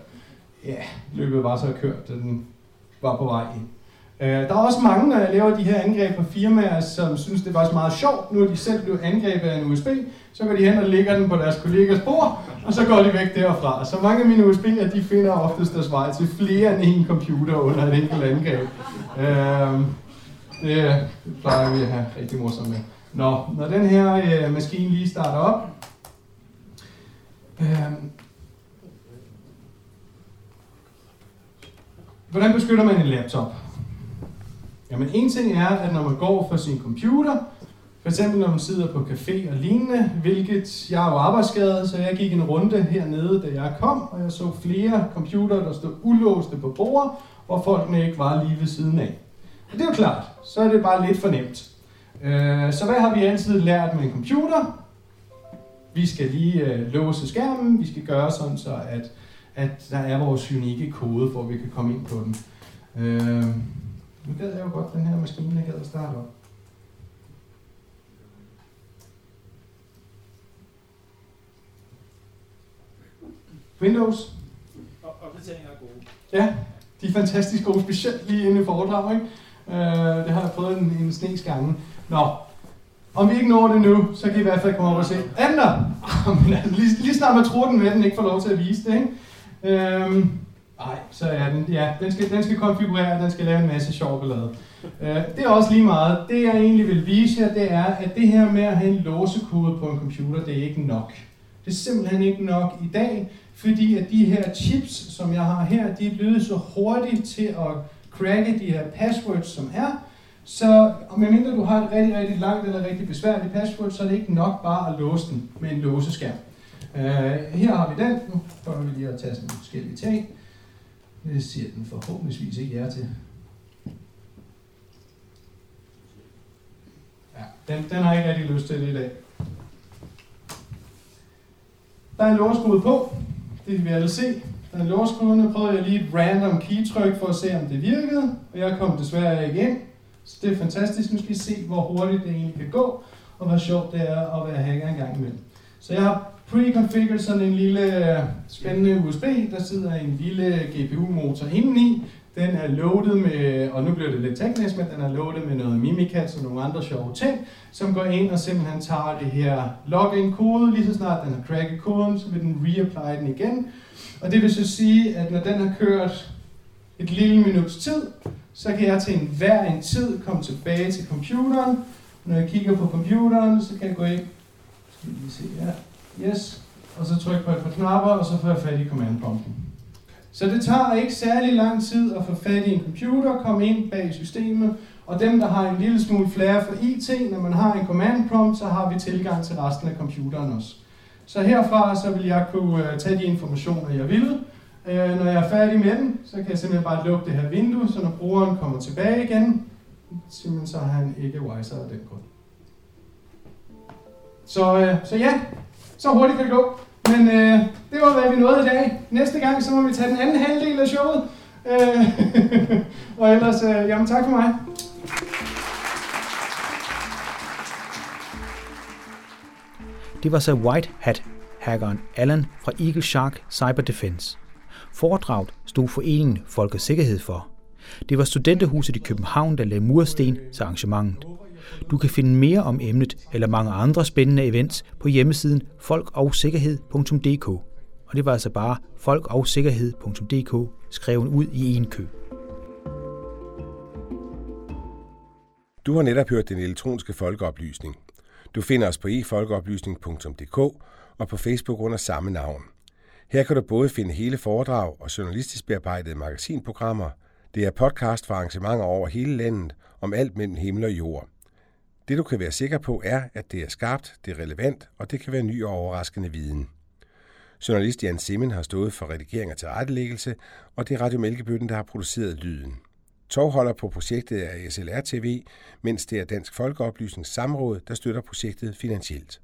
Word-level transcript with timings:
Ja, 0.66 0.82
løbet 1.14 1.42
var 1.42 1.56
så 1.56 1.66
kørt, 1.80 2.08
den 2.08 2.46
var 3.02 3.16
på 3.16 3.24
vej 3.24 3.42
ind. 3.42 3.68
Øh, 4.22 4.28
der 4.28 4.48
er 4.48 4.66
også 4.66 4.80
mange, 4.80 5.08
når 5.08 5.18
jeg 5.18 5.28
laver 5.32 5.56
de 5.56 5.62
her 5.62 5.80
angreb 5.82 6.16
på 6.16 6.22
firmaer, 6.22 6.80
som 6.80 7.16
synes, 7.16 7.42
det 7.42 7.54
var 7.54 7.66
så 7.66 7.72
meget 7.72 7.92
sjovt. 7.92 8.32
Nu 8.32 8.42
er 8.42 8.48
de 8.48 8.56
selv 8.56 8.82
blevet 8.82 9.00
angrebet 9.00 9.48
af 9.48 9.58
en 9.58 9.72
USB, 9.72 9.86
så 10.32 10.44
går 10.44 10.52
de 10.52 10.70
hen 10.70 10.78
og 10.78 10.88
lægger 10.88 11.18
den 11.18 11.28
på 11.28 11.36
deres 11.36 11.56
kollegas 11.62 12.00
bord, 12.00 12.42
og 12.66 12.72
så 12.72 12.84
går 12.84 12.96
de 12.96 13.12
væk 13.12 13.34
derfra. 13.34 13.84
Så 13.84 13.96
mange 14.02 14.22
af 14.22 14.28
mine 14.28 14.44
USB'er, 14.44 14.94
de 14.94 15.02
finder 15.02 15.32
oftest 15.32 15.74
deres 15.74 15.90
vej 15.90 16.12
til 16.12 16.28
flere 16.38 16.82
end 16.82 16.94
en 16.94 17.06
computer 17.06 17.54
under 17.54 17.86
et 17.86 17.94
enkelt 17.94 18.22
angreb. 18.22 18.68
Øh, 19.18 19.80
det, 20.62 21.08
plejer 21.40 21.74
vi 21.74 21.82
at 21.82 21.88
have 21.88 22.06
rigtig 22.20 22.38
morsomt 22.38 22.68
med. 22.68 22.78
Nå, 23.12 23.40
når 23.58 23.68
den 23.68 23.86
her 23.86 24.14
øh, 24.14 24.54
maskine 24.54 24.90
lige 24.90 25.08
starter 25.08 25.38
op, 25.38 25.68
hvordan 32.30 32.52
beskytter 32.52 32.84
man 32.84 33.00
en 33.00 33.06
laptop? 33.06 33.61
Jamen 34.92 35.08
en 35.14 35.30
ting 35.30 35.52
er, 35.52 35.66
at 35.66 35.92
når 35.92 36.02
man 36.02 36.16
går 36.16 36.48
fra 36.48 36.58
sin 36.58 36.78
computer, 36.78 37.36
for 38.02 38.08
eksempel 38.08 38.40
når 38.40 38.48
man 38.48 38.58
sidder 38.58 38.86
på 38.86 38.98
café 38.98 39.50
og 39.50 39.56
lignende, 39.56 40.10
hvilket 40.22 40.90
jeg 40.90 41.06
er 41.06 41.10
jo 41.10 41.16
arbejdsskadet, 41.16 41.90
så 41.90 41.98
jeg 41.98 42.16
gik 42.16 42.32
en 42.32 42.42
runde 42.42 42.82
hernede, 42.82 43.42
da 43.42 43.62
jeg 43.62 43.74
kom, 43.80 44.02
og 44.02 44.20
jeg 44.22 44.32
så 44.32 44.50
flere 44.62 45.06
computere, 45.14 45.58
der 45.58 45.72
stod 45.72 45.94
ulåste 46.02 46.56
på 46.56 46.68
bordet, 46.68 47.10
hvor 47.46 47.62
folkene 47.62 48.06
ikke 48.06 48.18
var 48.18 48.44
lige 48.44 48.60
ved 48.60 48.66
siden 48.66 48.98
af. 48.98 49.18
Og 49.72 49.78
det 49.78 49.80
er 49.80 49.86
jo 49.86 49.94
klart, 49.94 50.24
så 50.44 50.60
er 50.60 50.68
det 50.68 50.82
bare 50.82 51.06
lidt 51.06 51.18
for 51.18 51.28
nemt. 51.28 51.70
Øh, 52.22 52.72
så 52.72 52.84
hvad 52.84 53.00
har 53.00 53.14
vi 53.14 53.24
altid 53.24 53.60
lært 53.60 53.96
med 53.96 54.04
en 54.04 54.10
computer? 54.10 54.78
Vi 55.94 56.06
skal 56.06 56.30
lige 56.30 56.64
øh, 56.64 56.92
låse 56.92 57.28
skærmen, 57.28 57.80
vi 57.80 57.86
skal 57.86 58.06
gøre 58.06 58.30
sådan 58.30 58.58
så, 58.58 58.74
at, 58.90 59.10
at 59.54 59.86
der 59.90 59.98
er 59.98 60.18
vores 60.18 60.52
unikke 60.52 60.90
kode, 60.90 61.28
hvor 61.28 61.42
vi 61.42 61.56
kan 61.56 61.70
komme 61.74 61.94
ind 61.94 62.04
på 62.04 62.24
den. 62.24 62.36
Øh, 62.96 63.46
nu 64.26 64.34
gad 64.38 64.52
jeg 64.54 64.64
jo 64.64 64.70
godt 64.72 64.92
den 64.92 65.06
her 65.06 65.16
maskine, 65.16 65.56
jeg 65.56 65.72
gad 65.72 65.80
at 65.80 65.86
starte 65.86 66.16
op. 66.16 66.34
Windows. 73.80 74.32
Og 75.02 75.14
opdateringer 75.22 75.68
er 75.68 75.78
gode. 75.80 76.06
Ja, 76.32 76.54
de 77.00 77.08
er 77.08 77.12
fantastisk 77.12 77.64
gode, 77.64 77.82
specielt 77.82 78.30
lige 78.30 78.48
inde 78.48 78.62
i 78.62 78.64
foredrag, 78.64 79.14
ikke? 79.14 79.26
Øh, 79.68 80.24
det 80.24 80.30
har 80.30 80.40
jeg 80.40 80.50
prøvet 80.54 80.78
en, 80.78 80.96
en 81.00 81.12
snes 81.12 81.42
gange. 81.42 81.74
Nå, 82.08 82.28
om 83.14 83.30
vi 83.30 83.34
ikke 83.34 83.48
når 83.48 83.68
det 83.68 83.80
nu, 83.80 84.14
så 84.14 84.26
kan 84.26 84.36
I 84.36 84.40
i 84.40 84.42
hvert 84.42 84.62
fald 84.62 84.74
komme 84.74 84.90
op 84.90 84.96
og 84.96 85.04
se. 85.04 85.16
Andre! 85.38 85.94
Men 86.44 86.52
altså, 86.52 86.74
lige, 86.74 87.02
lige 87.02 87.14
snart 87.14 87.36
man 87.36 87.44
tror 87.44 87.70
den 87.70 87.80
den 87.80 88.04
ikke 88.04 88.16
får 88.16 88.22
lov 88.22 88.42
til 88.42 88.52
at 88.52 88.58
vise 88.58 88.84
det, 88.84 88.94
ikke? 88.94 89.08
Øhm, 89.62 90.30
nej, 90.86 90.98
så 91.10 91.24
er 91.26 91.50
den, 91.50 91.64
ja, 91.68 91.92
den 92.00 92.12
skal, 92.12 92.30
den 92.30 92.42
skal 92.42 92.56
konfigurere, 92.56 93.22
den 93.22 93.30
skal 93.30 93.44
lave 93.44 93.60
en 93.60 93.66
masse 93.66 93.92
sjov 93.92 94.20
ballade. 94.20 94.54
Øh, 95.00 95.16
det 95.36 95.44
er 95.44 95.48
også 95.48 95.72
lige 95.72 95.84
meget. 95.84 96.18
Det 96.28 96.42
jeg 96.42 96.56
egentlig 96.56 96.88
vil 96.88 97.06
vise 97.06 97.42
jer, 97.42 97.54
det 97.54 97.72
er, 97.72 97.84
at 97.84 98.14
det 98.14 98.28
her 98.28 98.52
med 98.52 98.62
at 98.62 98.76
have 98.76 98.90
en 98.90 99.02
låsekode 99.04 99.78
på 99.78 99.86
en 99.86 99.98
computer, 99.98 100.44
det 100.44 100.58
er 100.58 100.62
ikke 100.62 100.86
nok. 100.86 101.12
Det 101.64 101.70
er 101.70 101.74
simpelthen 101.74 102.22
ikke 102.22 102.44
nok 102.44 102.78
i 102.84 102.88
dag, 102.94 103.30
fordi 103.54 103.98
at 103.98 104.10
de 104.10 104.24
her 104.24 104.54
chips, 104.54 105.14
som 105.16 105.32
jeg 105.32 105.44
har 105.44 105.64
her, 105.64 105.94
de 105.94 106.06
er 106.06 106.16
blevet 106.16 106.46
så 106.46 106.56
hurtigt 106.56 107.24
til 107.24 107.44
at 107.44 107.72
cracke 108.10 108.58
de 108.58 108.72
her 108.72 108.82
passwords, 108.94 109.46
som 109.46 109.70
er. 109.74 110.02
Så 110.44 110.92
medmindre 111.16 111.50
du 111.50 111.64
har 111.64 111.84
et 111.84 111.92
rigtig, 111.92 112.18
rigtig 112.18 112.38
langt 112.38 112.66
eller 112.66 112.86
rigtig 112.86 113.08
besværligt 113.08 113.52
password, 113.52 113.90
så 113.90 114.02
er 114.02 114.08
det 114.08 114.14
ikke 114.14 114.34
nok 114.34 114.62
bare 114.62 114.92
at 114.92 115.00
låse 115.00 115.30
den 115.30 115.50
med 115.60 115.70
en 115.70 115.80
låseskærm. 115.80 116.32
Uh, 116.94 117.00
her 117.54 117.74
har 117.74 117.94
vi 117.96 118.02
den. 118.02 118.12
Nu 118.34 118.40
prøver 118.64 118.80
vi 118.80 118.90
lige 118.96 119.08
at 119.08 119.20
tage 119.20 119.34
sådan 119.34 119.48
forskellige 119.48 119.96
ting. 119.96 120.28
Det 121.24 121.44
siger 121.44 121.70
den 121.76 121.84
forhåbentligvis 121.84 122.58
ikke 122.58 122.76
jer 122.76 122.90
til. 122.90 123.08
Ja, 127.38 127.74
den, 127.74 127.84
den 127.90 127.96
har 127.96 128.14
jeg 128.14 128.22
ikke 128.22 128.30
rigtig 128.30 128.56
lyst 128.56 128.66
til 128.66 128.88
i 128.88 128.94
dag. 128.94 129.10
Der 132.16 132.24
er 132.24 132.30
en 132.30 132.36
låskode 132.36 132.80
på. 132.80 133.16
Det 133.66 133.76
kan 133.76 133.84
vi 133.84 133.90
alle 133.90 134.08
se. 134.08 134.22
Der 134.72 134.78
er 134.78 134.80
en 134.82 134.88
låskode. 134.88 135.52
Prøvede 135.52 135.76
jeg 135.76 135.88
lige 135.88 136.00
et 136.00 136.14
random 136.14 136.60
keytryk 136.60 137.18
for 137.18 137.26
at 137.26 137.34
se, 137.34 137.56
om 137.60 137.66
det 137.66 137.82
virkede. 137.82 138.36
Og 138.52 138.58
jeg 138.58 138.78
kom 138.78 138.98
desværre 138.98 139.48
ikke 139.48 139.60
ind. 139.60 139.78
Så 140.24 140.38
det 140.42 140.52
er 140.52 140.56
fantastisk. 140.56 141.12
Nu 141.12 141.18
skal 141.18 141.30
I 141.30 141.34
se, 141.34 141.66
hvor 141.66 141.80
hurtigt 141.80 142.22
det 142.22 142.30
egentlig 142.30 142.56
kan 142.56 142.70
gå, 142.70 143.04
og 143.38 143.48
hvor 143.48 143.58
sjovt 143.58 143.92
det 143.92 144.10
er 144.10 144.42
at 144.42 144.48
være 144.48 144.62
hacker 144.62 144.88
en 144.88 144.96
gang 144.96 145.16
imellem. 145.16 145.38
Så 145.80 145.92
jeg 145.92 146.02
har 146.02 146.31
pre 146.52 147.18
sådan 147.18 147.40
en 147.40 147.54
lille 147.54 148.12
øh, 148.12 148.24
spændende 148.48 149.02
USB. 149.08 149.22
Der 149.22 149.62
sidder 149.62 149.94
en 149.94 150.16
lille 150.20 150.60
GPU-motor 150.72 151.46
indeni. 151.46 152.02
Den 152.34 152.50
er 152.50 152.68
loaded 152.68 153.14
med, 153.14 153.70
og 153.70 153.84
nu 153.84 153.94
bliver 153.94 154.10
det 154.10 154.20
lidt 154.20 154.38
teknisk, 154.38 154.76
men 154.76 154.86
den 154.94 155.00
er 155.04 155.12
loaded 155.12 155.46
med 155.46 155.56
noget 155.56 155.80
Mimikatz 155.80 156.36
og 156.36 156.42
nogle 156.42 156.62
andre 156.62 156.82
sjove 156.82 157.14
ting, 157.14 157.38
som 157.72 157.94
går 157.94 158.04
ind 158.04 158.30
og 158.30 158.38
simpelthen 158.38 158.80
tager 158.80 159.18
det 159.20 159.30
her 159.30 159.62
login-kode. 159.86 160.74
Lige 160.74 160.86
så 160.86 160.94
snart 160.94 161.26
den 161.26 161.34
har 161.34 161.42
cracket 161.46 161.82
koden, 161.82 162.18
så 162.18 162.28
vil 162.28 162.40
den 162.40 162.66
reapply 162.66 163.20
den 163.20 163.34
igen. 163.36 163.66
Og 164.20 164.32
det 164.32 164.42
vil 164.42 164.54
så 164.54 164.68
sige, 164.68 165.16
at 165.16 165.32
når 165.32 165.40
den 165.40 165.54
har 165.54 165.74
kørt 165.78 166.32
et 166.98 167.10
lille 167.10 167.42
minuts 167.42 167.76
tid, 167.76 168.02
så 168.52 168.68
kan 168.68 168.86
jeg 168.86 169.02
til 169.02 169.14
enhver 169.14 169.72
en 169.72 169.82
tid 169.82 170.20
komme 170.20 170.42
tilbage 170.42 170.92
til 170.92 171.06
computeren. 171.06 171.78
Når 172.24 172.36
jeg 172.36 172.48
kigger 172.48 172.76
på 172.76 172.86
computeren, 172.86 173.62
så 173.62 173.78
kan 173.78 173.88
jeg 173.88 173.96
gå 173.96 174.04
ind, 174.04 174.20
skal 174.98 175.10
vi 175.10 175.16
lige 175.20 175.30
se 175.30 175.42
her, 175.60 175.72
yes, 176.20 176.62
og 176.98 177.06
så 177.06 177.18
trykke 177.18 177.44
på 177.44 177.50
et 177.50 177.56
par 177.56 177.70
knapper, 177.70 178.10
og 178.10 178.26
så 178.26 178.38
får 178.38 178.48
jeg 178.48 178.58
fat 178.58 178.80
i 178.80 178.88
command 178.88 179.20
prompten. 179.20 179.54
Så 180.32 180.46
det 180.46 180.64
tager 180.64 180.94
ikke 180.94 181.14
særlig 181.14 181.52
lang 181.52 181.82
tid 181.84 182.16
at 182.16 182.24
få 182.24 182.34
fat 182.34 182.66
i 182.66 182.74
en 182.74 182.82
computer, 182.84 183.42
komme 183.42 183.66
ind 183.66 183.90
bag 183.90 184.14
systemet, 184.14 184.76
og 185.06 185.20
dem, 185.20 185.40
der 185.40 185.48
har 185.48 185.68
en 185.68 185.80
lille 185.80 186.02
smule 186.02 186.30
flere 186.30 186.64
for 186.64 186.74
IT, 186.80 187.30
når 187.30 187.40
man 187.40 187.52
har 187.52 187.72
en 187.72 187.86
command 187.86 188.28
prompt, 188.28 188.58
så 188.58 188.66
har 188.66 188.92
vi 188.92 188.98
tilgang 188.98 189.44
til 189.44 189.56
resten 189.56 189.88
af 189.88 189.96
computeren 189.98 190.52
også. 190.52 190.74
Så 191.26 191.42
herfra 191.42 191.96
så 191.96 192.10
vil 192.10 192.26
jeg 192.26 192.46
kunne 192.52 192.92
øh, 192.92 192.98
tage 192.98 193.18
de 193.18 193.24
informationer, 193.24 193.90
jeg 193.90 194.08
vil, 194.08 194.38
Øh, 194.86 195.18
når 195.18 195.24
jeg 195.24 195.44
er 195.44 195.48
færdig 195.48 195.80
med 195.80 195.96
den, 195.96 196.20
så 196.24 196.36
kan 196.36 196.48
jeg 196.48 196.58
simpelthen 196.58 196.84
bare 196.84 197.06
lukke 197.06 197.24
det 197.24 197.34
her 197.34 197.48
vindue, 197.48 197.88
så 197.88 198.02
når 198.02 198.10
brugeren 198.10 198.56
kommer 198.56 198.80
tilbage 198.80 199.24
igen, 199.24 199.66
simpelthen 200.28 200.66
så 200.66 200.78
er 200.78 200.82
han 200.82 201.14
ikke 201.18 201.42
wiser 201.42 201.76
af 201.76 201.88
den 201.88 202.00
grund. 202.08 202.22
Så, 204.46 204.78
øh, 204.78 204.96
så 205.04 205.16
ja, 205.16 205.40
så 206.02 206.08
hurtigt 206.08 206.38
kan 206.38 206.46
det 206.46 206.54
gå. 206.54 206.80
Men 207.06 207.28
øh, 207.28 207.58
det 207.90 208.00
var, 208.00 208.20
hvad 208.20 208.34
vi 208.34 208.40
nåede 208.40 208.60
i 208.62 208.68
dag. 208.68 209.00
Næste 209.10 209.38
gang, 209.40 209.62
så 209.62 209.70
må 209.70 209.88
vi 209.88 209.94
tage 209.94 210.10
den 210.10 210.18
anden 210.20 210.36
halvdel 210.36 210.80
af 210.80 210.88
showet. 210.88 211.28
Øh, 211.66 212.78
og 213.18 213.34
ellers, 213.34 213.62
øh, 213.62 213.88
jamen 213.88 214.06
tak 214.06 214.24
for 214.24 214.30
mig. 214.30 214.54
Det 220.22 220.32
var 220.32 220.38
så 220.38 220.52
White 220.54 220.88
Hat 220.98 221.22
hackeren 221.60 222.00
Allen 222.16 222.46
fra 222.64 222.72
Eagle 222.80 223.02
Shark 223.02 223.42
Cyber 223.50 223.82
Defense. 223.82 224.38
Foredraget 224.92 225.54
stod 225.66 225.88
foreningen 225.88 226.42
Folkets 226.46 226.84
Sikkerhed 226.84 227.18
for. 227.18 227.48
Det 228.08 228.18
var 228.18 228.24
studenterhuset 228.24 228.96
i 228.96 228.98
København, 228.98 229.58
der 229.58 229.64
lagde 229.64 229.84
mursten 229.84 230.38
til 230.52 230.62
arrangementet. 230.62 231.26
Du 231.90 231.98
kan 231.98 232.10
finde 232.10 232.34
mere 232.34 232.62
om 232.62 232.78
emnet 232.82 233.16
eller 233.32 233.46
mange 233.46 233.70
andre 233.70 234.04
spændende 234.04 234.44
events 234.44 234.84
på 235.00 235.08
hjemmesiden 235.08 235.62
folkogsikkerhed.dk. 235.80 237.48
Og 237.48 238.16
det 238.16 238.24
var 238.24 238.32
altså 238.32 238.50
bare 238.50 238.76
folkogsikkerhed.dk 238.96 240.70
skrevet 240.90 241.28
ud 241.28 241.46
i 241.52 241.76
en 241.76 241.86
kø. 241.86 242.06
Du 245.86 245.94
har 245.94 246.02
netop 246.02 246.28
hørt 246.28 246.48
den 246.48 246.58
elektroniske 246.58 247.12
folkeoplysning. 247.12 247.96
Du 248.54 248.60
finder 248.60 248.88
os 248.88 248.98
på 248.98 249.08
efolkeoplysning.dk 249.08 250.58
og 251.18 251.28
på 251.28 251.36
Facebook 251.36 251.80
under 251.80 251.96
samme 251.96 252.30
navn. 252.30 252.62
Her 253.28 253.42
kan 253.42 253.56
du 253.56 253.62
både 253.62 253.88
finde 253.88 254.14
hele 254.14 254.38
foredrag 254.38 254.96
og 255.00 255.18
journalistisk 255.18 255.66
bearbejdede 255.66 256.14
magasinprogrammer. 256.14 257.10
Det 257.54 257.64
er 257.64 257.70
podcast 257.70 258.26
for 258.26 258.34
arrangementer 258.34 258.84
over 258.84 259.08
hele 259.08 259.36
landet 259.36 259.74
om 260.00 260.14
alt 260.14 260.36
mellem 260.36 260.56
himmel 260.56 260.84
og 260.84 260.90
jord. 260.90 261.28
Det 262.08 262.18
du 262.18 262.22
kan 262.22 262.38
være 262.38 262.52
sikker 262.52 262.78
på 262.78 263.02
er, 263.04 263.22
at 263.34 263.52
det 263.52 263.62
er 263.62 263.68
skarpt, 263.68 264.14
det 264.24 264.30
er 264.30 264.42
relevant, 264.42 264.88
og 264.98 265.10
det 265.10 265.20
kan 265.20 265.32
være 265.32 265.42
ny 265.42 265.64
og 265.64 265.70
overraskende 265.70 266.32
viden. 266.32 266.68
Journalist 267.68 268.02
Jan 268.02 268.18
Simmen 268.18 268.50
har 268.50 268.62
stået 268.62 268.92
for 268.92 269.10
redigering 269.10 269.50
og 269.50 269.56
tilrettelæggelse, 269.56 270.34
og 270.76 270.88
det 270.88 270.94
er 270.94 271.00
Radio 271.00 271.18
Mælkebøtten, 271.18 271.68
der 271.68 271.74
har 271.74 271.82
produceret 271.82 272.44
lyden. 272.44 272.80
Tovholder 273.28 273.72
på 273.72 273.88
projektet 273.88 274.54
er 274.54 274.70
SLR 274.70 275.00
TV, 275.04 275.42
mens 275.82 276.06
det 276.06 276.20
er 276.20 276.24
Dansk 276.24 276.54
Folkeoplysnings 276.54 277.30
Samråd, 277.30 277.80
der 277.88 277.94
støtter 277.94 278.20
projektet 278.20 278.76
finansielt. 278.76 279.41